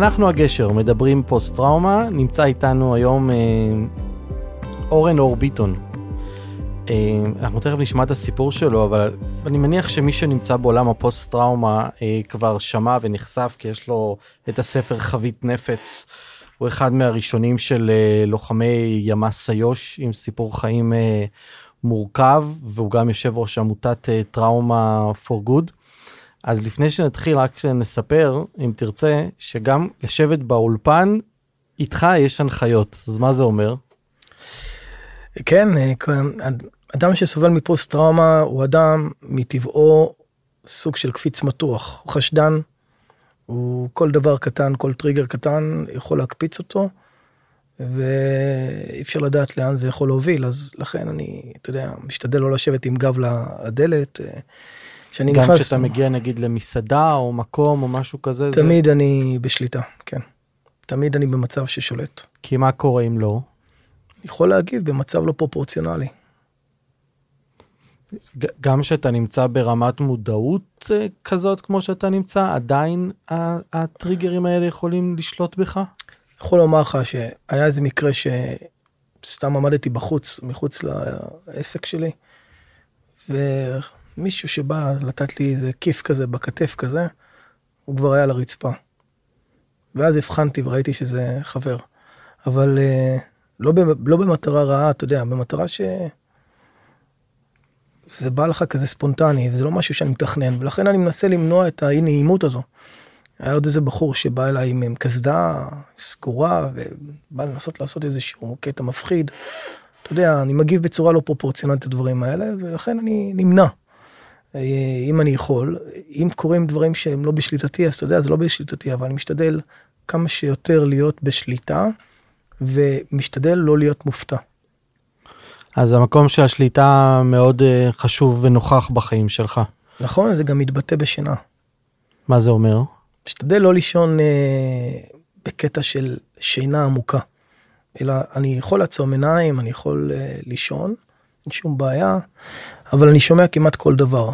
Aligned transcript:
אנחנו 0.00 0.28
הגשר, 0.28 0.72
מדברים 0.72 1.22
פוסט 1.22 1.56
טראומה, 1.56 2.08
נמצא 2.10 2.44
איתנו 2.44 2.94
היום 2.94 3.30
אה, 3.30 3.36
אורן 4.90 5.18
אור 5.18 5.36
ביטון. 5.36 5.74
אה, 6.90 6.94
אנחנו 7.40 7.60
תכף 7.60 7.76
נשמע 7.78 8.02
את 8.02 8.10
הסיפור 8.10 8.52
שלו, 8.52 8.84
אבל 8.84 9.16
אני 9.46 9.58
מניח 9.58 9.88
שמי 9.88 10.12
שנמצא 10.12 10.56
בעולם 10.56 10.88
הפוסט 10.88 11.30
טראומה 11.30 11.88
אה, 12.02 12.20
כבר 12.28 12.58
שמע 12.58 12.98
ונחשף, 13.00 13.56
כי 13.58 13.68
יש 13.68 13.88
לו 13.88 14.16
את 14.48 14.58
הספר 14.58 14.98
חבית 14.98 15.44
נפץ. 15.44 16.06
הוא 16.58 16.68
אחד 16.68 16.92
מהראשונים 16.92 17.58
של 17.58 17.90
אה, 17.90 18.24
לוחמי 18.26 19.00
ימ"ס 19.04 19.50
איו"ש 19.50 20.00
עם 20.02 20.12
סיפור 20.12 20.60
חיים 20.60 20.92
אה, 20.92 21.24
מורכב, 21.84 22.44
והוא 22.64 22.90
גם 22.90 23.08
יושב 23.08 23.38
ראש 23.38 23.58
עמותת 23.58 24.08
אה, 24.08 24.22
טראומה 24.30 25.12
for 25.26 25.48
good. 25.48 25.79
אז 26.44 26.66
לפני 26.66 26.90
שנתחיל, 26.90 27.38
רק 27.38 27.64
נספר, 27.64 28.44
אם 28.58 28.72
תרצה, 28.76 29.26
שגם 29.38 29.88
לשבת 30.02 30.38
באולפן, 30.38 31.18
איתך 31.78 32.06
יש 32.18 32.40
הנחיות. 32.40 33.02
אז 33.08 33.18
מה 33.18 33.32
זה 33.32 33.42
אומר? 33.42 33.74
כן, 35.46 35.68
אדם 36.96 37.14
שסובל 37.14 37.48
מפוסט 37.48 37.90
טראומה 37.90 38.40
הוא 38.40 38.64
אדם 38.64 39.10
מטבעו 39.22 40.14
סוג 40.66 40.96
של 40.96 41.12
קפיץ 41.12 41.42
מתוח, 41.42 42.00
הוא 42.04 42.12
חשדן, 42.12 42.60
הוא 43.46 43.88
כל 43.92 44.10
דבר 44.10 44.38
קטן, 44.38 44.72
כל 44.78 44.92
טריגר 44.94 45.26
קטן 45.26 45.84
יכול 45.92 46.18
להקפיץ 46.18 46.58
אותו, 46.58 46.88
ואי 47.80 49.02
אפשר 49.02 49.20
לדעת 49.20 49.56
לאן 49.56 49.76
זה 49.76 49.88
יכול 49.88 50.08
להוביל, 50.08 50.46
אז 50.46 50.72
לכן 50.78 51.08
אני, 51.08 51.52
אתה 51.62 51.70
יודע, 51.70 51.92
משתדל 52.02 52.38
לא 52.38 52.50
לשבת 52.50 52.84
עם 52.84 52.96
גב 52.96 53.18
לדלת. 53.18 54.20
שאני 55.12 55.32
גם 55.32 55.42
נכנס... 55.42 55.60
כשאתה 55.60 55.78
מגיע 55.78 56.08
נגיד 56.08 56.38
למסעדה 56.38 57.14
או 57.14 57.32
מקום 57.32 57.82
או 57.82 57.88
משהו 57.88 58.22
כזה? 58.22 58.50
תמיד 58.52 58.84
זה... 58.84 58.92
אני 58.92 59.38
בשליטה, 59.40 59.80
כן. 60.06 60.20
תמיד 60.86 61.16
אני 61.16 61.26
במצב 61.26 61.66
ששולט. 61.66 62.22
כי 62.42 62.56
מה 62.56 62.72
קורה 62.72 63.02
אם 63.02 63.20
לא? 63.20 63.40
יכול 64.24 64.48
להגיב 64.48 64.84
במצב 64.84 65.26
לא 65.26 65.32
פרופורציונלי. 65.32 66.06
גם 68.60 68.80
כשאתה 68.82 69.10
נמצא 69.10 69.46
ברמת 69.46 70.00
מודעות 70.00 70.90
אה, 70.90 71.06
כזאת 71.24 71.60
כמו 71.60 71.82
שאתה 71.82 72.08
נמצא, 72.08 72.54
עדיין 72.54 73.10
הטריגרים 73.72 74.46
האלה 74.46 74.66
יכולים 74.66 75.16
לשלוט 75.16 75.56
בך? 75.56 75.80
יכול 76.40 76.58
לומר 76.58 76.80
לך 76.80 76.98
שהיה 77.04 77.66
איזה 77.66 77.80
מקרה 77.80 78.10
שסתם 79.22 79.56
עמדתי 79.56 79.88
בחוץ, 79.88 80.40
מחוץ 80.42 80.82
לעסק 80.82 81.86
שלי, 81.86 82.10
ומישהו 84.18 84.48
שבא 84.48 84.94
לתת 85.00 85.40
לי 85.40 85.54
איזה 85.54 85.70
כיף 85.80 86.02
כזה 86.02 86.26
בכתף 86.26 86.74
כזה, 86.74 87.06
הוא 87.84 87.96
כבר 87.96 88.12
היה 88.12 88.22
על 88.22 88.30
הרצפה. 88.30 88.70
ואז 89.94 90.16
הבחנתי 90.16 90.62
וראיתי 90.62 90.92
שזה 90.92 91.38
חבר. 91.42 91.76
אבל 92.46 92.78
אה, 92.78 93.16
לא, 93.60 93.72
לא 94.06 94.16
במטרה 94.16 94.62
רעה, 94.64 94.90
אתה 94.90 95.04
יודע, 95.04 95.24
במטרה 95.24 95.68
ש... 95.68 95.80
זה 98.10 98.30
בא 98.30 98.46
לך 98.46 98.64
כזה 98.64 98.86
ספונטני, 98.86 99.50
וזה 99.52 99.64
לא 99.64 99.70
משהו 99.70 99.94
שאני 99.94 100.10
מתכנן, 100.10 100.54
ולכן 100.58 100.86
אני 100.86 100.98
מנסה 100.98 101.28
למנוע 101.28 101.68
את 101.68 101.82
האי 101.82 102.00
נעימות 102.00 102.44
הזו. 102.44 102.62
היה 103.38 103.52
עוד 103.52 103.64
איזה 103.64 103.80
בחור 103.80 104.14
שבא 104.14 104.48
אליי 104.48 104.70
עם 104.70 104.94
קסדה 104.94 105.68
סגורה, 105.98 106.70
ובא 106.74 107.44
לנסות 107.44 107.80
לעשות 107.80 108.04
איזשהו 108.04 108.56
קטע 108.60 108.82
מפחיד. 108.82 109.30
אתה 110.02 110.12
יודע, 110.12 110.42
אני 110.42 110.52
מגיב 110.52 110.82
בצורה 110.82 111.12
לא 111.12 111.20
פרופורציונלית 111.20 111.80
את 111.80 111.86
הדברים 111.86 112.22
האלה, 112.22 112.46
ולכן 112.58 112.98
אני 112.98 113.32
נמנע. 113.34 113.66
אה, 114.54 114.60
אם 115.08 115.20
אני 115.20 115.30
יכול, 115.30 115.78
אם 116.10 116.28
קורים 116.36 116.66
דברים 116.66 116.94
שהם 116.94 117.24
לא 117.24 117.32
בשליטתי, 117.32 117.86
אז 117.86 117.94
אתה 117.94 118.04
יודע, 118.04 118.20
זה 118.20 118.30
לא 118.30 118.36
בשליטתי, 118.36 118.92
אבל 118.92 119.06
אני 119.06 119.14
משתדל 119.14 119.60
כמה 120.08 120.28
שיותר 120.28 120.84
להיות 120.84 121.22
בשליטה, 121.22 121.86
ומשתדל 122.60 123.54
לא 123.54 123.78
להיות 123.78 124.06
מופתע. 124.06 124.36
אז 125.76 125.92
המקום 125.92 126.28
של 126.28 126.42
השליטה 126.42 127.22
מאוד 127.24 127.62
uh, 127.62 127.92
חשוב 127.92 128.44
ונוכח 128.44 128.90
בחיים 128.90 129.28
שלך. 129.28 129.60
נכון, 130.00 130.36
זה 130.36 130.44
גם 130.44 130.58
מתבטא 130.58 130.96
בשינה. 130.96 131.34
מה 132.28 132.40
זה 132.40 132.50
אומר? 132.50 132.82
משתדל 133.26 133.58
לא 133.58 133.74
לישון 133.74 134.18
uh, 134.18 135.16
בקטע 135.44 135.82
של 135.82 136.16
שינה 136.40 136.84
עמוקה. 136.84 137.18
אלא 138.00 138.14
אני 138.36 138.58
יכול 138.58 138.78
לעצום 138.78 139.12
עיניים, 139.12 139.60
אני 139.60 139.70
יכול 139.70 140.12
uh, 140.14 140.42
לישון, 140.46 140.94
אין 141.46 141.52
שום 141.52 141.78
בעיה, 141.78 142.18
אבל 142.92 143.08
אני 143.08 143.20
שומע 143.20 143.46
כמעט 143.46 143.76
כל 143.76 143.96
דבר. 143.96 144.30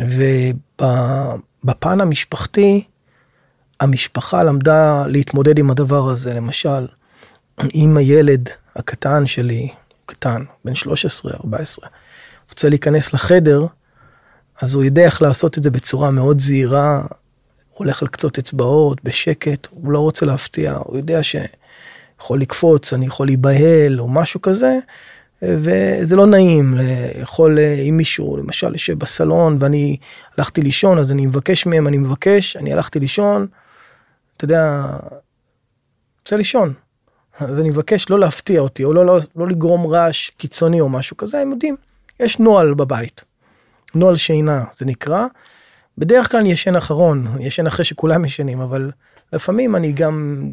ובפן 0.00 2.00
המשפחתי, 2.00 2.84
המשפחה 3.80 4.42
למדה 4.42 5.06
להתמודד 5.06 5.58
עם 5.58 5.70
הדבר 5.70 6.08
הזה. 6.08 6.34
למשל, 6.34 6.86
אם 7.74 7.96
הילד 7.96 8.48
הקטן 8.76 9.26
שלי, 9.26 9.68
קטן, 10.06 10.44
בן 10.64 10.74
13, 10.74 11.32
14, 11.44 11.88
רוצה 12.50 12.68
להיכנס 12.68 13.14
לחדר, 13.14 13.66
אז 14.60 14.74
הוא 14.74 14.84
יודע 14.84 15.02
איך 15.02 15.22
לעשות 15.22 15.58
את 15.58 15.62
זה 15.62 15.70
בצורה 15.70 16.10
מאוד 16.10 16.40
זהירה, 16.40 17.02
הולך 17.74 18.02
על 18.02 18.08
קצות 18.08 18.38
אצבעות, 18.38 19.04
בשקט, 19.04 19.68
הוא 19.70 19.92
לא 19.92 19.98
רוצה 19.98 20.26
להפתיע, 20.26 20.78
הוא 20.84 20.96
יודע 20.96 21.20
שיכול 21.22 22.40
לקפוץ, 22.40 22.92
אני 22.92 23.06
יכול 23.06 23.26
להיבהל 23.26 24.00
או 24.00 24.08
משהו 24.08 24.42
כזה, 24.42 24.78
וזה 25.42 26.16
לא 26.16 26.26
נעים, 26.26 26.74
יכול, 27.20 27.58
אם 27.88 27.96
מישהו 27.96 28.36
למשל 28.36 28.72
יושב 28.72 28.98
בסלון 28.98 29.56
ואני 29.60 29.96
הלכתי 30.38 30.60
לישון, 30.60 30.98
אז 30.98 31.12
אני 31.12 31.26
מבקש 31.26 31.66
מהם, 31.66 31.88
אני 31.88 31.98
מבקש, 31.98 32.56
אני 32.56 32.72
הלכתי 32.72 33.00
לישון, 33.00 33.46
אתה 34.36 34.44
יודע, 34.44 34.86
רוצה 36.20 36.36
לישון. 36.36 36.72
אז 37.40 37.60
אני 37.60 37.70
מבקש 37.70 38.10
לא 38.10 38.18
להפתיע 38.18 38.60
אותי, 38.60 38.84
או 38.84 38.92
לא, 38.92 39.06
לא, 39.06 39.18
לא 39.36 39.48
לגרום 39.48 39.86
רעש 39.86 40.30
קיצוני 40.30 40.80
או 40.80 40.88
משהו 40.88 41.16
כזה, 41.16 41.40
הם 41.40 41.50
יודעים, 41.50 41.76
יש 42.20 42.38
נוהל 42.38 42.74
בבית. 42.74 43.24
נוהל 43.94 44.16
שינה 44.16 44.64
זה 44.76 44.86
נקרא. 44.86 45.26
בדרך 45.98 46.30
כלל 46.30 46.40
אני 46.40 46.52
ישן 46.52 46.76
אחרון, 46.76 47.26
אני 47.26 47.46
ישן 47.46 47.66
אחרי 47.66 47.84
שכולם 47.84 48.24
ישנים, 48.24 48.60
אבל 48.60 48.90
לפעמים 49.32 49.76
אני 49.76 49.92
גם 49.92 50.48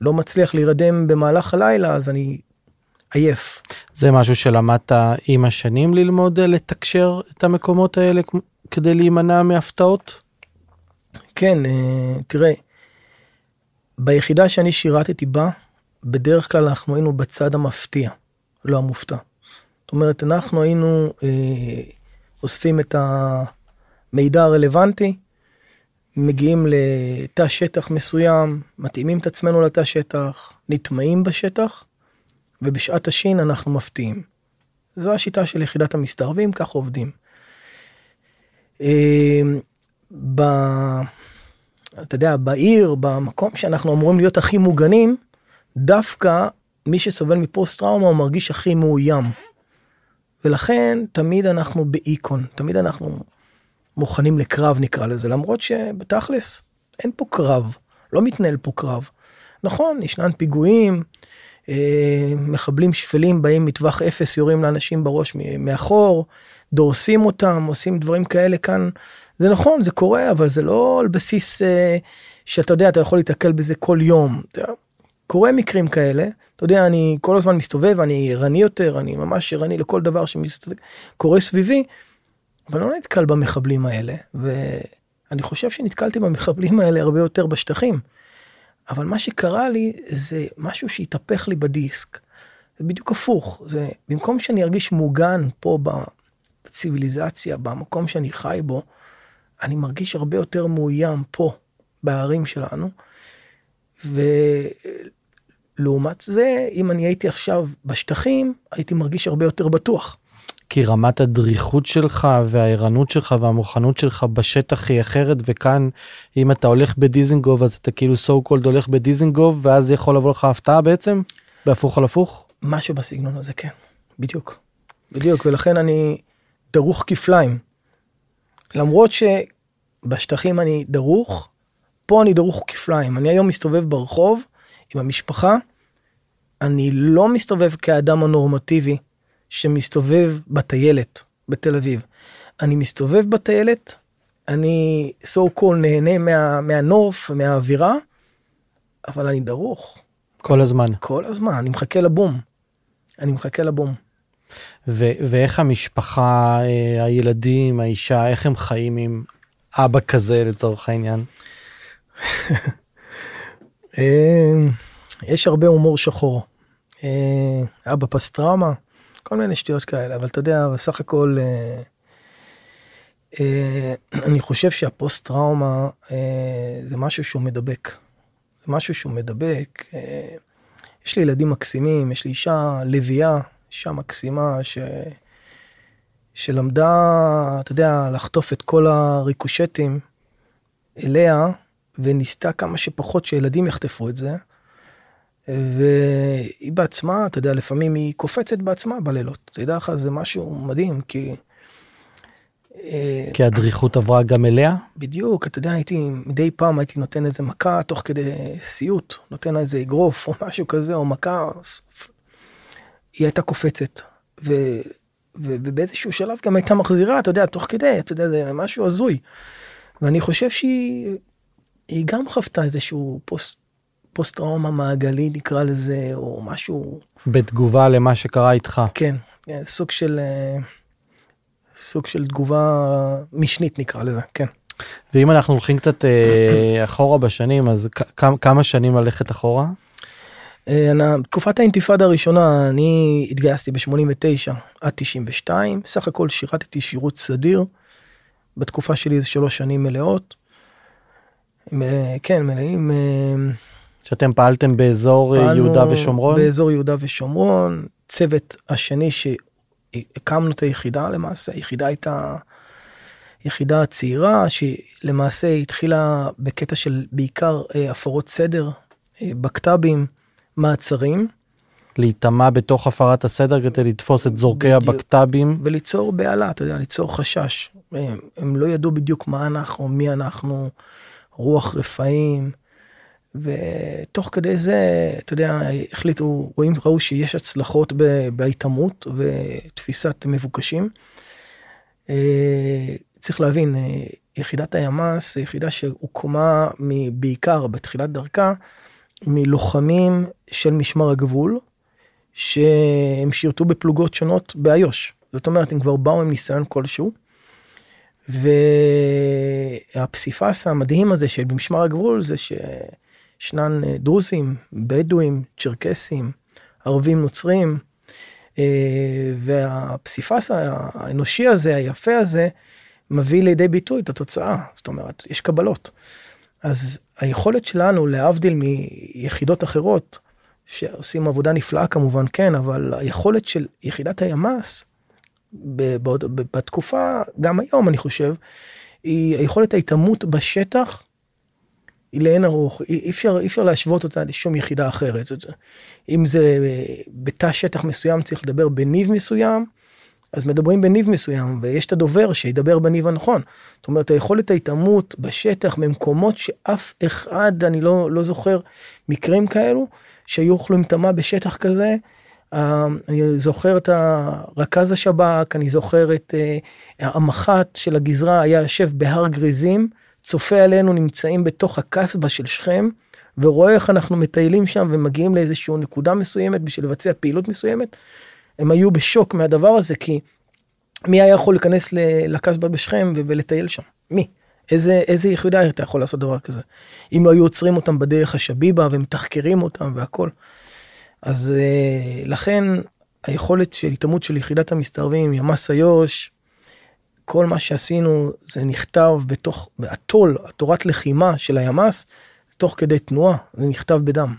לא 0.00 0.12
מצליח 0.12 0.54
להירדם 0.54 1.06
במהלך 1.06 1.54
הלילה, 1.54 1.94
אז 1.94 2.08
אני 2.08 2.38
עייף. 3.14 3.62
זה 3.92 4.10
משהו 4.10 4.36
שלמדת 4.36 4.92
עם 5.26 5.44
השנים 5.44 5.94
ללמוד 5.94 6.38
אה, 6.38 6.46
לתקשר 6.46 7.20
את 7.32 7.44
המקומות 7.44 7.98
האלה 7.98 8.20
כדי 8.70 8.94
להימנע 8.94 9.42
מהפתעות? 9.42 10.22
כן, 11.34 11.66
אה, 11.66 12.14
תראה, 12.26 12.52
ביחידה 13.98 14.48
שאני 14.48 14.72
שירתתי 14.72 15.26
בה, 15.26 15.50
בדרך 16.04 16.52
כלל 16.52 16.68
אנחנו 16.68 16.94
היינו 16.94 17.12
בצד 17.12 17.54
המפתיע, 17.54 18.10
לא 18.64 18.78
המופתע. 18.78 19.16
זאת 19.82 19.92
אומרת, 19.92 20.22
אנחנו 20.22 20.62
היינו 20.62 21.12
אה, 21.22 21.82
אוספים 22.42 22.80
את 22.80 22.94
המידע 22.98 24.42
הרלוונטי, 24.42 25.16
מגיעים 26.16 26.66
לתא 26.70 27.48
שטח 27.48 27.90
מסוים, 27.90 28.60
מתאימים 28.78 29.18
את 29.18 29.26
עצמנו 29.26 29.60
לתא 29.60 29.84
שטח, 29.84 30.52
נטמעים 30.68 31.22
בשטח, 31.22 31.84
ובשעת 32.62 33.08
השין 33.08 33.40
אנחנו 33.40 33.72
מפתיעים. 33.72 34.22
זו 34.96 35.12
השיטה 35.12 35.46
של 35.46 35.62
יחידת 35.62 35.94
המסתערבים, 35.94 36.52
כך 36.52 36.68
עובדים. 36.68 37.10
אה, 38.80 39.40
ב... 40.34 40.42
אתה 42.02 42.14
יודע, 42.14 42.36
בעיר, 42.36 42.94
במקום 42.94 43.56
שאנחנו 43.56 43.92
אמורים 43.92 44.18
להיות 44.18 44.38
הכי 44.38 44.58
מוגנים, 44.58 45.16
דווקא 45.76 46.48
מי 46.88 46.98
שסובל 46.98 47.36
מפוסט 47.36 47.78
טראומה 47.78 48.06
הוא 48.06 48.16
מרגיש 48.16 48.50
הכי 48.50 48.74
מאוים. 48.74 49.24
ולכן 50.44 50.98
תמיד 51.12 51.46
אנחנו 51.46 51.84
באיקון, 51.84 52.46
תמיד 52.54 52.76
אנחנו 52.76 53.18
מוכנים 53.96 54.38
לקרב 54.38 54.78
נקרא 54.80 55.06
לזה, 55.06 55.28
למרות 55.28 55.60
שבתכלס 55.60 56.62
אין 56.98 57.10
פה 57.16 57.24
קרב, 57.30 57.76
לא 58.12 58.22
מתנהל 58.22 58.56
פה 58.56 58.72
קרב. 58.74 59.08
נכון, 59.64 60.02
ישנן 60.02 60.32
פיגועים, 60.32 61.02
מחבלים 62.36 62.92
שפלים 62.92 63.42
באים 63.42 63.64
מטווח 63.64 64.02
אפס, 64.02 64.36
יורים 64.36 64.62
לאנשים 64.62 65.04
בראש 65.04 65.36
מאחור, 65.58 66.26
דורסים 66.72 67.26
אותם, 67.26 67.64
עושים 67.68 67.98
דברים 67.98 68.24
כאלה 68.24 68.58
כאן. 68.58 68.90
זה 69.38 69.48
נכון, 69.48 69.84
זה 69.84 69.90
קורה, 69.90 70.30
אבל 70.30 70.48
זה 70.48 70.62
לא 70.62 71.00
על 71.00 71.08
בסיס 71.08 71.62
אה, 71.62 71.98
שאתה 72.44 72.72
יודע, 72.72 72.88
אתה 72.88 73.00
יכול 73.00 73.18
להתקל 73.18 73.52
בזה 73.52 73.74
כל 73.74 73.98
יום. 74.02 74.42
קורה 75.26 75.52
מקרים 75.52 75.88
כאלה, 75.88 76.28
אתה 76.56 76.64
יודע, 76.64 76.86
אני 76.86 77.18
כל 77.20 77.36
הזמן 77.36 77.56
מסתובב, 77.56 78.00
אני 78.00 78.32
ערני 78.32 78.62
יותר, 78.62 79.00
אני 79.00 79.16
ממש 79.16 79.52
ערני 79.52 79.78
לכל 79.78 80.00
דבר 80.00 80.24
שקורה 80.24 81.40
סביבי, 81.40 81.84
אבל 82.70 82.80
לא 82.80 82.96
נתקל 82.96 83.24
במחבלים 83.24 83.86
האלה, 83.86 84.14
ואני 84.34 85.42
חושב 85.42 85.70
שנתקלתי 85.70 86.18
במחבלים 86.18 86.80
האלה 86.80 87.00
הרבה 87.00 87.20
יותר 87.20 87.46
בשטחים. 87.46 88.00
אבל 88.90 89.06
מה 89.06 89.18
שקרה 89.18 89.68
לי 89.68 89.92
זה 90.08 90.46
משהו 90.58 90.88
שהתהפך 90.88 91.48
לי 91.48 91.56
בדיסק. 91.56 92.18
זה 92.78 92.84
בדיוק 92.84 93.10
הפוך, 93.10 93.62
זה 93.66 93.88
במקום 94.08 94.40
שאני 94.40 94.62
ארגיש 94.62 94.92
מוגן 94.92 95.48
פה 95.60 95.78
בציוויליזציה, 96.64 97.56
במקום 97.56 98.08
שאני 98.08 98.32
חי 98.32 98.60
בו, 98.64 98.82
אני 99.62 99.74
מרגיש 99.74 100.16
הרבה 100.16 100.36
יותר 100.36 100.66
מאוים 100.66 101.22
פה, 101.30 101.52
בערים 102.02 102.46
שלנו. 102.46 102.90
ולעומת 105.78 106.20
זה, 106.20 106.68
אם 106.72 106.90
אני 106.90 107.06
הייתי 107.06 107.28
עכשיו 107.28 107.68
בשטחים, 107.84 108.54
הייתי 108.72 108.94
מרגיש 108.94 109.28
הרבה 109.28 109.44
יותר 109.44 109.68
בטוח. 109.68 110.16
כי 110.70 110.84
רמת 110.84 111.20
הדריכות 111.20 111.86
שלך 111.86 112.28
והערנות 112.46 113.10
שלך 113.10 113.34
והמוכנות 113.40 113.98
שלך 113.98 114.24
בשטח 114.24 114.88
היא 114.88 115.00
אחרת 115.00 115.36
וכאן 115.44 115.88
אם 116.36 116.50
אתה 116.50 116.66
הולך 116.66 116.98
בדיזינגוף 116.98 117.62
אז 117.62 117.74
אתה 117.74 117.90
כאילו 117.90 118.14
so 118.14 118.48
called 118.48 118.64
הולך 118.64 118.88
בדיזינגוף 118.88 119.56
ואז 119.62 119.90
יכול 119.90 120.16
לבוא 120.16 120.30
לך 120.30 120.44
הפתעה 120.44 120.80
בעצם 120.80 121.22
בהפוך 121.66 121.98
על 121.98 122.04
הפוך. 122.04 122.46
משהו 122.62 122.94
בסגנון 122.94 123.36
הזה 123.36 123.52
כן 123.52 123.68
בדיוק 124.18 124.60
בדיוק 125.12 125.46
ולכן 125.46 125.76
אני 125.76 126.18
דרוך 126.72 127.04
כפליים. 127.06 127.58
למרות 128.74 129.10
שבשטחים 129.12 130.60
אני 130.60 130.84
דרוך 130.88 131.48
פה 132.06 132.22
אני 132.22 132.34
דרוך 132.34 132.64
כפליים 132.66 133.18
אני 133.18 133.28
היום 133.28 133.46
מסתובב 133.46 133.84
ברחוב 133.84 134.42
עם 134.94 135.00
המשפחה. 135.00 135.56
אני 136.60 136.90
לא 136.92 137.28
מסתובב 137.28 137.70
כאדם 137.70 138.24
הנורמטיבי 138.24 138.96
שמסתובב 139.50 140.38
בטיילת 140.48 141.22
בתל 141.48 141.76
אביב. 141.76 142.00
אני 142.62 142.76
מסתובב 142.76 143.30
בטיילת, 143.30 143.94
אני 144.48 145.12
so 145.22 145.60
called 145.60 145.74
נהנה 145.76 146.18
מה, 146.18 146.60
מהנוף, 146.60 147.30
מהאווירה, 147.30 147.94
אבל 149.08 149.26
אני 149.26 149.40
דרוך. 149.40 149.98
כל 150.38 150.60
הזמן. 150.60 150.86
כל 151.00 151.24
הזמן, 151.24 151.54
אני 151.54 151.70
מחכה 151.70 152.00
לבום. 152.00 152.40
אני 153.18 153.32
מחכה 153.32 153.62
לבום. 153.62 153.94
ו- 154.88 155.12
ואיך 155.20 155.58
המשפחה, 155.58 156.58
אה, 156.62 157.04
הילדים, 157.04 157.80
האישה, 157.80 158.28
איך 158.28 158.46
הם 158.46 158.56
חיים 158.56 158.96
עם 158.96 159.24
אבא 159.74 160.00
כזה 160.00 160.44
לצורך 160.44 160.88
העניין? 160.88 161.24
אה, 163.98 164.52
יש 165.22 165.46
הרבה 165.46 165.66
הומור 165.66 165.98
שחור. 165.98 166.42
אה, 167.04 167.62
אבא 167.86 168.06
פסטרמה, 168.10 168.72
כל 169.30 169.36
מיני 169.36 169.56
שטויות 169.56 169.84
כאלה, 169.84 170.16
אבל 170.16 170.26
אתה 170.26 170.38
יודע, 170.38 170.68
בסך 170.68 171.00
הכל, 171.00 171.36
אה, 171.40 171.82
אה, 173.40 173.94
אני 174.14 174.40
חושב 174.40 174.70
שהפוסט 174.70 175.26
טראומה 175.26 175.88
אה, 176.10 176.80
זה 176.86 176.96
משהו 176.96 177.24
שהוא 177.24 177.42
מדבק. 177.42 177.88
זה 178.66 178.72
משהו 178.72 178.94
שהוא 178.94 179.12
מדבק. 179.12 179.84
אה, 179.94 180.36
יש 181.06 181.16
לי 181.16 181.22
ילדים 181.22 181.50
מקסימים, 181.50 182.12
יש 182.12 182.24
לי 182.24 182.30
אישה 182.30 182.80
לביאה, 182.86 183.40
אישה 183.70 183.92
מקסימה, 183.92 184.64
ש... 184.64 184.78
שלמדה, 186.34 187.56
אתה 187.60 187.72
יודע, 187.72 188.10
לחטוף 188.12 188.52
את 188.52 188.62
כל 188.62 188.86
הריקושטים 188.86 190.00
אליה, 191.04 191.46
וניסתה 191.98 192.52
כמה 192.52 192.78
שפחות 192.78 193.26
שילדים 193.26 193.66
יחטפו 193.66 194.08
את 194.08 194.16
זה. 194.16 194.36
והיא 195.50 196.72
בעצמה, 196.72 197.26
אתה 197.26 197.38
יודע, 197.38 197.54
לפעמים 197.54 197.94
היא 197.94 198.14
קופצת 198.16 198.58
בעצמה 198.58 199.00
בלילות. 199.00 199.50
תדע 199.52 199.76
לך, 199.76 199.92
זה 199.94 200.10
משהו 200.10 200.54
מדהים, 200.54 201.00
כי... 201.00 201.36
אה, 202.82 203.26
כי 203.34 203.44
הדריכות 203.44 203.96
עברה 203.96 204.22
גם 204.22 204.44
אליה? 204.44 204.76
בדיוק, 204.96 205.46
אתה 205.46 205.58
יודע, 205.58 205.70
הייתי, 205.70 206.10
מדי 206.26 206.50
פעם 206.50 206.78
הייתי 206.78 207.00
נותן 207.00 207.26
איזה 207.26 207.42
מכה 207.42 207.82
תוך 207.82 208.02
כדי 208.04 208.32
סיוט, 208.60 209.14
נותן 209.30 209.56
איזה 209.56 209.80
אגרוף 209.80 210.28
או 210.28 210.34
משהו 210.46 210.66
כזה, 210.66 210.94
או 210.94 211.04
מכה, 211.04 211.48
היא 213.12 213.26
הייתה 213.26 213.42
קופצת. 213.42 214.00
ו, 214.44 214.52
ו, 215.36 215.56
ובאיזשהו 215.62 216.12
שלב 216.12 216.38
גם 216.46 216.56
הייתה 216.56 216.74
מחזירה, 216.74 217.18
אתה 217.18 217.30
יודע, 217.30 217.46
תוך 217.46 217.66
כדי, 217.68 217.98
אתה 217.98 218.12
יודע, 218.12 218.28
זה 218.28 218.52
משהו 218.52 218.86
הזוי. 218.86 219.18
ואני 220.02 220.20
חושב 220.20 220.50
שהיא 220.50 221.16
גם 222.04 222.28
חוותה 222.28 222.62
איזשהו 222.62 223.20
פוסט 223.24 223.56
פוסט 224.12 224.36
טראומה 224.36 224.70
מעגלי 224.70 225.30
נקרא 225.34 225.62
לזה, 225.62 226.10
או 226.14 226.42
משהו... 226.44 227.00
בתגובה 227.26 227.88
למה 227.88 228.14
שקרה 228.14 228.52
איתך. 228.52 228.82
כן, 228.94 229.16
כן 229.42 229.60
סוג 229.64 229.90
של... 229.90 230.18
אה, 230.18 230.58
סוג 231.76 232.06
של 232.06 232.26
תגובה 232.26 233.16
משנית 233.32 233.78
נקרא 233.78 234.02
לזה, 234.02 234.20
כן. 234.34 234.44
ואם 235.14 235.30
אנחנו 235.30 235.54
הולכים 235.54 235.78
קצת 235.78 236.04
אה, 236.04 236.84
אחורה 236.84 237.18
בשנים, 237.18 237.68
אז 237.68 237.88
כמה 238.40 238.64
שנים 238.64 238.96
ללכת 238.96 239.30
אחורה? 239.30 239.66
אה, 240.68 240.92
תקופת 241.30 241.58
האינתיפאדה 241.58 242.04
הראשונה, 242.04 242.68
אני 242.68 243.26
התגייסתי 243.30 243.70
ב-89 243.70 244.52
עד 244.80 244.92
92, 244.96 245.80
סך 245.84 246.08
הכל 246.08 246.28
שירתתי 246.28 246.80
שירות 246.80 247.18
סדיר. 247.18 247.64
בתקופה 248.56 248.96
שלי 248.96 249.20
זה 249.20 249.26
שלוש 249.26 249.56
שנים 249.56 249.82
מלאות. 249.82 250.34
כן, 252.22 252.42
מלאים. 252.42 252.90
שאתם 254.10 254.32
פעלתם 254.32 254.76
באזור 254.76 255.36
אה, 255.36 255.54
יהודה 255.54 255.88
ושומרון? 255.88 256.36
באזור 256.36 256.70
יהודה 256.70 256.96
ושומרון, 256.98 257.86
צוות 258.08 258.56
השני 258.68 259.10
שהקמנו 259.10 260.50
את 260.50 260.60
היחידה 260.60 261.08
למעשה, 261.08 261.52
היחידה 261.52 261.86
הייתה 261.86 262.36
יחידה 263.44 263.86
צעירה 263.86 264.44
שלמעשה 264.48 265.48
התחילה 265.48 266.28
בקטע 266.38 266.76
של 266.76 267.04
בעיקר 267.12 267.62
אה, 267.74 267.90
הפרות 267.90 268.28
סדר, 268.28 268.70
אה, 269.22 269.30
בקת"בים, 269.40 270.06
מעצרים. 270.56 271.28
להיטמע 271.98 272.50
בתוך 272.50 272.86
הפרת 272.86 273.24
הסדר 273.24 273.70
כדי 273.70 273.84
לתפוס 273.84 274.26
את 274.26 274.38
זורקי 274.38 274.72
הבקת"בים. 274.72 275.60
וליצור 275.62 276.12
בהלה, 276.12 276.50
אתה 276.50 276.64
יודע, 276.64 276.78
ליצור 276.78 277.16
חשש. 277.16 277.70
הם, 277.92 278.18
הם 278.36 278.56
לא 278.56 278.66
ידעו 278.66 278.90
בדיוק 278.90 279.28
מה 279.28 279.46
אנחנו, 279.46 279.88
מי 279.88 280.10
אנחנו, 280.10 280.70
רוח 281.36 281.74
רפאים. 281.74 282.50
ותוך 283.34 284.28
כדי 284.32 284.56
זה, 284.56 285.12
אתה 285.18 285.32
יודע, 285.32 285.60
החליטו, 285.92 286.52
רואים, 286.56 286.72
ראו 286.84 287.00
שיש 287.00 287.34
הצלחות 287.34 287.92
בהיטמעות 288.36 289.06
ותפיסת 289.16 290.26
מבוקשים. 290.26 290.88
אה, 292.10 292.96
צריך 293.20 293.40
להבין, 293.40 293.74
אה, 293.74 293.80
יחידת 294.36 294.74
הימ"ס, 294.74 295.36
יחידה 295.36 295.70
שהוקמה 295.70 296.68
בעיקר 297.12 297.66
בתחילת 297.66 298.10
דרכה, 298.10 298.52
מלוחמים 299.26 300.26
של 300.50 300.70
משמר 300.70 301.10
הגבול, 301.10 301.58
שהם 302.32 303.32
שירתו 303.32 303.64
בפלוגות 303.64 304.14
שונות 304.14 304.56
באיו"ש. 304.56 305.12
זאת 305.32 305.46
אומרת, 305.46 305.72
הם 305.72 305.80
כבר 305.80 305.96
באו 305.96 306.20
עם 306.20 306.30
ניסיון 306.30 306.64
כלשהו. 306.68 307.12
והפסיפס 309.94 310.66
המדהים 310.66 311.12
הזה 311.12 311.28
של 311.28 311.44
משמר 311.52 311.82
הגבול 311.82 312.22
זה 312.22 312.36
ש... 312.36 312.52
ישנן 313.42 313.84
אה, 313.84 313.98
דרוזים, 313.98 314.56
בדואים, 314.72 315.42
צ'רקסים, 315.60 316.30
ערבים 316.84 317.22
נוצרים, 317.22 317.78
אה, 318.58 319.32
והפסיפס 319.38 320.50
האנושי 320.54 321.46
הזה, 321.46 321.76
היפה 321.76 322.16
הזה, 322.16 322.48
מביא 323.10 323.42
לידי 323.42 323.68
ביטוי 323.68 324.00
את 324.00 324.08
התוצאה. 324.08 324.56
זאת 324.74 324.88
אומרת, 324.88 325.22
יש 325.30 325.40
קבלות. 325.40 325.90
אז 326.62 326.98
היכולת 327.18 327.64
שלנו, 327.64 328.06
להבדיל 328.06 328.54
מיחידות 328.54 329.64
אחרות, 329.64 330.18
שעושים 330.66 331.28
עבודה 331.28 331.52
נפלאה 331.52 331.86
כמובן, 331.86 332.24
כן, 332.32 332.54
אבל 332.54 332.94
היכולת 332.94 333.48
של 333.48 333.66
יחידת 333.82 334.22
הימ"ס, 334.22 334.84
בתקופה, 335.52 337.20
גם 337.40 337.60
היום 337.60 337.88
אני 337.88 337.96
חושב, 337.96 338.34
היא 339.04 339.36
היכולת 339.36 339.74
ההתעמות 339.74 340.24
בשטח 340.24 341.02
היא 342.12 342.22
לאין 342.22 342.44
ארוך, 342.44 342.82
אי 342.88 343.10
אפשר, 343.10 343.38
אי 343.40 343.46
אפשר 343.46 343.62
להשוות 343.62 344.04
אותה 344.04 344.24
לשום 344.24 344.56
יחידה 344.56 344.88
אחרת. 344.88 345.26
אם 346.08 346.26
זה 346.26 346.58
בתא 347.08 347.52
שטח 347.52 347.84
מסוים 347.84 348.22
צריך 348.22 348.40
לדבר 348.44 348.68
בניב 348.68 349.12
מסוים, 349.12 349.66
אז 350.32 350.46
מדברים 350.46 350.80
בניב 350.80 351.10
מסוים, 351.10 351.58
ויש 351.62 351.86
את 351.86 351.92
הדובר 351.92 352.32
שידבר 352.32 352.78
בניב 352.78 353.06
הנכון. 353.06 353.42
זאת 353.76 353.88
אומרת, 353.88 354.10
היכולת 354.10 354.50
ההתעמות 354.50 355.14
בשטח, 355.18 355.74
במקומות 355.74 356.38
שאף 356.38 356.94
אחד, 357.06 357.64
אני 357.64 357.80
לא, 357.80 358.10
לא 358.10 358.22
זוכר 358.22 358.60
מקרים 359.08 359.46
כאלו, 359.46 359.86
שהיו 360.26 360.54
יכולים 360.54 360.82
להיטמע 360.82 361.12
בשטח 361.12 361.56
כזה. 361.56 361.96
אה, 362.54 362.86
אני 363.08 363.38
זוכר 363.38 363.76
את 363.76 363.88
רכז 364.56 364.92
השב"כ, 364.92 365.56
אני 365.56 365.68
זוכר 365.68 366.14
את 366.14 366.34
אה, 366.36 366.58
המח"ט 367.08 367.76
של 367.76 367.96
הגזרה 367.96 368.40
היה 368.40 368.60
יושב 368.60 368.90
בהר 368.92 369.28
גריזים. 369.28 369.88
צופה 370.22 370.62
עלינו 370.62 370.92
נמצאים 370.92 371.44
בתוך 371.44 371.78
הקסבה 371.78 372.28
של 372.28 372.46
שכם, 372.46 372.88
ורואה 373.38 373.72
איך 373.72 373.90
אנחנו 373.90 374.16
מטיילים 374.16 374.66
שם 374.66 374.88
ומגיעים 374.90 375.34
לאיזושהי 375.34 375.74
נקודה 375.76 376.14
מסוימת 376.14 376.60
בשביל 376.60 376.86
לבצע 376.86 377.12
פעילות 377.20 377.48
מסוימת. 377.48 377.96
הם 378.58 378.70
היו 378.70 378.90
בשוק 378.90 379.34
מהדבר 379.34 379.68
הזה, 379.68 379.94
כי 379.94 380.20
מי 381.06 381.20
היה 381.20 381.34
יכול 381.34 381.54
להיכנס 381.54 381.92
לקסבה 382.28 382.68
בשכם 382.68 383.12
ולטייל 383.26 383.68
שם? 383.68 383.82
מי? 384.10 384.26
איזה, 384.70 385.02
איזה 385.08 385.28
יחידה 385.28 385.68
אתה 385.68 385.82
יכול 385.82 386.00
לעשות 386.00 386.20
דבר 386.20 386.38
כזה? 386.38 386.60
אם 387.12 387.22
לא 387.24 387.32
היו 387.32 387.42
עוצרים 387.42 387.76
אותם 387.76 387.98
בדרך 387.98 388.34
השביבה 388.34 388.88
ומתחקרים 388.90 389.62
אותם 389.62 389.92
והכל. 389.96 390.28
אז 391.22 391.54
אה, 391.56 392.22
לכן 392.26 392.64
היכולת 393.24 393.72
של 393.72 393.88
התעמות 393.88 394.22
של 394.22 394.36
יחידת 394.36 394.72
המסתערבים, 394.72 395.32
ימ"ס 395.32 395.70
איו"ש, 395.70 396.30
כל 397.32 397.46
מה 397.46 397.58
שעשינו 397.58 398.32
זה 398.52 398.64
נכתב 398.64 399.12
בתוך, 399.26 399.68
באטול, 399.78 400.38
התורת 400.44 400.86
לחימה 400.86 401.38
של 401.38 401.58
הימ"ס, 401.58 402.06
תוך 402.56 402.74
כדי 402.76 402.98
תנועה, 402.98 403.36
זה 403.54 403.66
נכתב 403.66 403.94
בדם. 404.04 404.34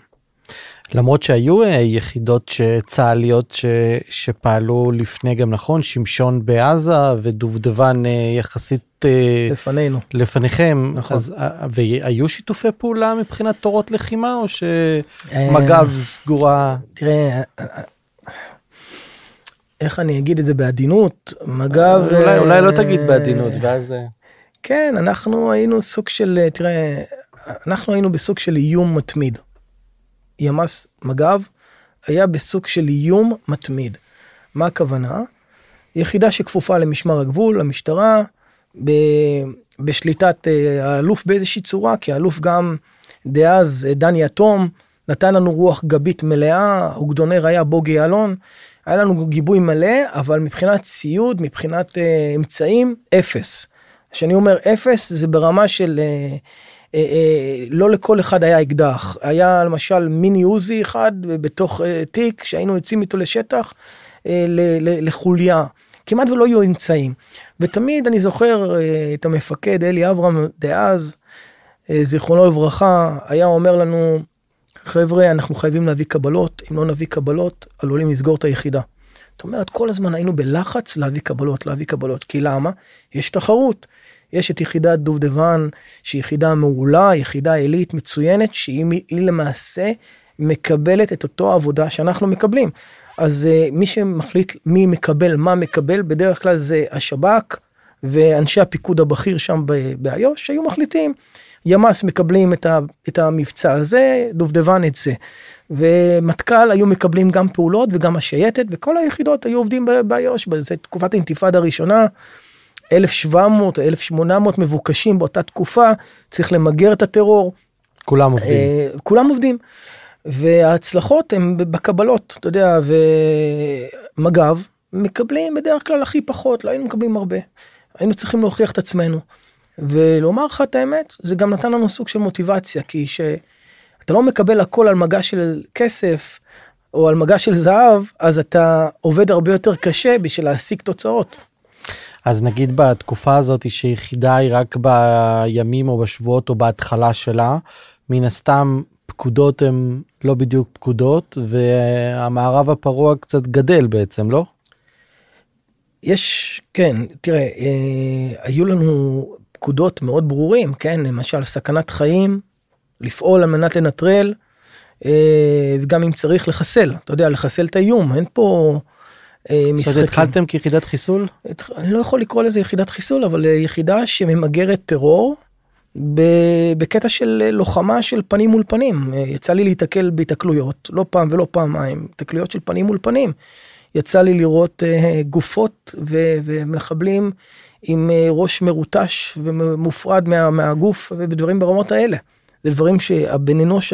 למרות 0.94 1.24
שהיו 1.24 1.64
אה, 1.64 1.68
יחידות 1.68 2.52
צה"ליות 2.88 3.52
ש... 3.52 3.66
שפעלו 4.10 4.92
לפני 4.96 5.36
גם 5.36 5.50
נכון 5.50 5.82
שמשון 5.82 6.46
בעזה 6.46 7.14
ודובדבן 7.22 8.06
אה, 8.06 8.12
יחסית 8.38 9.06
אה, 9.06 9.48
לפנינו 9.52 10.00
לפניכם 10.14 10.94
נכון. 10.96 11.18
אז 11.18 11.34
והיו 11.72 12.30
שיתופי 12.30 12.68
פעולה 12.78 13.16
מבחינת 13.16 13.56
תורות 13.60 13.92
לחימה 13.92 14.36
או 14.36 14.48
שמג"ב 14.48 15.94
סגורה 15.94 16.78
תראה 16.94 17.42
איך 19.82 20.00
אני 20.00 20.20
אגיד 20.20 20.40
את 20.40 20.46
זה 20.46 20.54
בעדינות 20.54 21.34
מג"ב 21.46 22.08
אולי 22.12 22.38
אולי 22.38 22.62
לא 22.62 22.72
תגיד 22.72 23.00
בעדינות 23.08 23.54
ואז 23.62 23.94
כן 24.64 24.96
אנחנו 24.98 25.52
היינו 25.52 25.82
סוג 25.82 26.10
של 26.10 26.48
תראה 26.54 27.04
אנחנו 27.68 27.94
היינו 27.94 28.12
בסוג 28.12 28.40
של 28.40 28.56
איום 28.56 28.98
מתמיד. 28.98 29.38
ימ"ס 30.40 30.88
מג"ב 31.02 31.42
היה 32.08 32.28
בסוג 32.28 32.68
של 32.68 32.88
איום 32.88 33.34
מתמיד. 33.48 33.98
מה 34.56 34.66
הכוונה? 34.66 35.22
יחידה 35.96 36.32
שכפופה 36.32 36.78
למשמר 36.78 37.20
הגבול, 37.20 37.60
למשטרה, 37.60 38.24
ב, 38.84 38.92
בשליטת 39.80 40.48
אה, 40.48 40.86
האלוף 40.86 41.26
באיזושהי 41.26 41.62
צורה, 41.62 41.98
כי 41.98 42.14
האלוף 42.14 42.40
גם 42.40 42.76
דאז, 43.26 43.88
אה, 43.90 43.94
דני 43.94 44.26
אטום, 44.26 44.70
נתן 45.10 45.34
לנו 45.34 45.52
רוח 45.52 45.84
גבית 45.86 46.24
מלאה, 46.24 46.94
אוגדונר 46.96 47.46
היה 47.46 47.64
בוגי 47.64 47.92
יעלון, 47.92 48.36
היה 48.86 48.98
לנו 48.98 49.26
גיבוי 49.28 49.60
מלא, 49.60 49.96
אבל 50.08 50.40
מבחינת 50.40 50.82
ציוד, 50.82 51.42
מבחינת 51.42 51.98
אה, 51.98 52.34
אמצעים, 52.36 52.96
אפס. 53.20 53.68
כשאני 54.12 54.34
אומר 54.34 54.58
אפס, 54.74 55.14
זה 55.14 55.28
ברמה 55.28 55.68
של... 55.68 56.00
אה, 56.04 56.38
אה, 56.96 57.00
אה, 57.00 57.66
לא 57.70 57.90
לכל 57.90 58.20
אחד 58.20 58.44
היה 58.44 58.62
אקדח. 58.62 59.18
היה 59.22 59.64
למשל 59.64 60.08
מיני 60.08 60.42
עוזי 60.42 60.82
אחד 60.82 61.12
בתוך 61.22 61.82
אה, 61.82 62.04
תיק 62.12 62.44
שהיינו 62.44 62.76
יוצאים 62.76 63.02
איתו 63.02 63.18
לשטח 63.18 63.74
לחוליה. 64.80 65.66
כמעט 66.06 66.30
ולא 66.30 66.46
היו 66.46 66.62
אמצעים. 66.62 67.14
ותמיד 67.60 68.08
אני 68.08 68.20
זוכר 68.20 68.76
את 69.14 69.26
המפקד 69.26 69.84
אלי 69.84 70.10
אברהם 70.10 70.48
דאז 70.60 71.16
זיכרונו 72.02 72.46
לברכה 72.46 73.18
היה 73.26 73.46
אומר 73.46 73.76
לנו 73.76 74.20
חבר'ה 74.84 75.32
אנחנו 75.32 75.56
חייבים 75.56 75.88
להביא 75.88 76.06
קבלות 76.06 76.62
אם 76.72 76.78
לא 76.78 76.86
נביא 76.86 77.08
קבלות 77.08 77.68
עלולים 77.80 78.10
לסגור 78.10 78.36
את 78.36 78.44
היחידה. 78.44 78.82
זאת 79.32 79.44
אומרת 79.44 79.70
כל 79.70 79.90
הזמן 79.90 80.16
היינו 80.16 80.36
בלחץ 80.36 80.98
להביא 80.98 81.22
קבלות 81.22 81.66
להביא 81.66 81.86
קבלות 81.86 82.24
כי 82.24 82.42
למה 82.42 82.72
יש 83.14 83.30
תחרות 83.30 83.88
יש 84.34 84.52
את 84.52 84.62
יחידת 84.62 85.00
דובדבן 85.00 85.70
שהיא 86.04 86.20
יחידה 86.20 86.56
מעולה, 86.56 87.16
יחידה 87.16 87.54
עילית 87.54 87.94
מצוינת 87.94 88.54
שהיא 88.54 88.86
למעשה 89.12 89.92
מקבלת 90.40 91.14
את 91.14 91.24
אותו 91.24 91.52
עבודה 91.52 91.90
שאנחנו 91.90 92.28
מקבלים. 92.28 92.70
אז 93.18 93.50
uh, 93.52 93.72
מי 93.72 93.86
שמחליט 93.86 94.56
מי 94.66 94.86
מקבל 94.86 95.36
מה 95.36 95.56
מקבל 95.56 96.02
בדרך 96.02 96.42
כלל 96.42 96.58
זה 96.58 96.86
השב"כ 96.92 97.60
ואנשי 98.04 98.62
הפיקוד 98.62 99.00
הבכיר 99.00 99.38
שם 99.38 99.64
באיו"ש 99.98 100.46
שהיו 100.46 100.64
מחליטים. 100.64 101.14
ימ"ס 101.66 102.04
מקבלים 102.04 102.54
את, 102.54 102.66
ה, 102.66 102.80
את 103.10 103.20
המבצע 103.20 103.72
הזה, 103.72 104.30
דובדבן 104.34 104.82
את 104.88 104.96
זה. 104.96 105.14
ומטכ"ל 105.70 106.72
היו 106.72 106.86
מקבלים 106.86 107.30
גם 107.30 107.48
פעולות 107.50 107.90
וגם 107.92 108.16
השייטת 108.16 108.66
וכל 108.70 108.98
היחידות 108.98 109.46
היו 109.46 109.58
עובדים 109.58 109.88
באיו"ש, 110.06 110.48
זו 110.60 110.76
תקופת 110.82 111.14
האינתיפאדה 111.14 111.58
הראשונה. 111.58 112.06
1700 112.92 113.78
או 113.78 113.84
1800 113.84 114.58
מבוקשים 114.58 115.20
באותה 115.20 115.44
תקופה, 115.44 115.90
צריך 116.32 116.54
למגר 116.54 116.94
את 116.94 117.02
הטרור. 117.02 117.54
כולם 118.06 118.32
עובדים. 118.32 118.52
Uh, 118.96 119.00
כולם 119.04 119.30
עובדים. 119.30 119.58
וההצלחות 120.26 121.34
הן 121.34 121.58
בקבלות, 121.58 122.38
אתה 122.40 122.48
יודע, 122.48 122.80
ומג"ב 124.18 124.58
מקבלים 124.94 125.54
בדרך 125.54 125.88
כלל 125.88 126.02
הכי 126.02 126.22
פחות, 126.22 126.64
לא 126.64 126.70
היינו 126.70 126.86
מקבלים 126.86 127.18
הרבה. 127.18 127.38
היינו 128.00 128.14
צריכים 128.14 128.40
להוכיח 128.40 128.72
את 128.72 128.78
עצמנו. 128.78 129.20
ולומר 129.82 130.46
לך 130.46 130.62
את 130.62 130.76
האמת, 130.76 131.14
זה 131.22 131.36
גם 131.36 131.54
נתן 131.54 131.72
לנו 131.72 131.90
סוג 131.90 132.08
של 132.08 132.20
מוטיבציה, 132.20 132.84
כי 132.84 133.08
שאתה 133.08 134.14
לא 134.14 134.24
מקבל 134.24 134.60
הכל 134.60 134.88
על 134.88 134.96
מגע 134.96 135.22
של 135.22 135.64
כסף, 135.76 136.40
או 136.94 137.10
על 137.10 137.16
מגע 137.16 137.38
של 137.38 137.56
זהב, 137.56 138.04
אז 138.20 138.40
אתה 138.40 138.90
עובד 139.02 139.32
הרבה 139.32 139.52
יותר 139.52 139.76
קשה 139.76 140.16
בשביל 140.22 140.46
להשיג 140.46 140.82
תוצאות. 140.82 141.38
אז 142.26 142.44
נגיד 142.44 142.76
בתקופה 142.76 143.36
הזאת 143.36 143.72
שיחידה 143.72 144.36
היא 144.36 144.50
רק 144.54 144.76
בימים 144.76 145.90
או 145.90 145.98
בשבועות 145.98 146.50
או 146.50 146.56
בהתחלה 146.56 147.14
שלה, 147.14 147.58
מן 148.10 148.24
הסתם 148.24 148.82
פקודות 149.06 149.62
הן 149.62 150.02
לא 150.24 150.34
בדיוק 150.34 150.70
פקודות 150.74 151.38
והמערב 151.48 152.70
הפרוע 152.70 153.16
קצת 153.16 153.44
גדל 153.48 153.88
בעצם, 153.88 154.32
לא? 154.32 154.46
יש, 156.04 156.62
כן, 156.74 156.96
תראה, 157.22 157.40
אה, 157.40 158.44
היו 158.44 158.66
לנו 158.66 159.26
פקודות 159.62 160.02
מאוד 160.02 160.28
ברורים, 160.28 160.74
כן, 160.74 161.00
למשל 161.00 161.44
סכנת 161.44 161.90
חיים, 161.90 162.40
לפעול 163.02 163.44
על 163.44 163.50
מנת 163.50 163.76
לנטרל, 163.76 164.34
אה, 165.06 165.78
וגם 165.82 166.04
אם 166.04 166.12
צריך 166.12 166.48
לחסל, 166.48 166.94
אתה 167.04 167.14
יודע, 167.14 167.30
לחסל 167.30 167.66
את 167.66 167.76
האיום, 167.76 168.16
אין 168.16 168.26
פה... 168.34 168.80
משחקים. 169.50 169.78
זאת 169.78 169.96
אומרת 169.96 170.10
התחלתם 170.10 170.46
כיחידת 170.46 170.86
חיסול? 170.86 171.28
אני 171.78 171.92
לא 171.92 172.00
יכול 172.00 172.22
לקרוא 172.22 172.44
לזה 172.44 172.60
יחידת 172.60 172.90
חיסול 172.90 173.24
אבל 173.24 173.46
אה, 173.46 173.52
יחידה 173.52 174.08
שממגרת 174.08 174.82
טרור 174.86 175.36
בקטע 176.78 177.10
של 177.10 177.44
אה, 177.46 177.52
לוחמה 177.52 178.02
של 178.02 178.22
פנים 178.28 178.50
מול 178.50 178.64
פנים. 178.68 179.14
אה, 179.14 179.20
יצא 179.20 179.54
לי 179.54 179.64
להיתקל 179.64 180.10
בהיתקלויות 180.10 180.90
לא 180.94 181.06
פעם 181.10 181.28
ולא 181.32 181.48
פעמיים, 181.52 182.08
היתקלויות 182.10 182.52
של 182.52 182.60
פנים 182.66 182.86
מול 182.86 182.98
פנים. 183.02 183.32
יצא 183.96 184.22
לי 184.22 184.34
לראות 184.34 184.84
גופות 185.30 185.96
ומחבלים 186.46 187.32
עם 187.84 188.12
ראש 188.30 188.62
מרוטש 188.62 189.38
ומופרד 189.44 190.30
מה, 190.30 190.50
מהגוף 190.50 191.12
ודברים 191.18 191.60
ברמות 191.60 191.92
האלה. 191.92 192.18
זה 192.64 192.72
דברים 192.72 193.00
שהבן 193.00 193.60
אנוש 193.60 193.94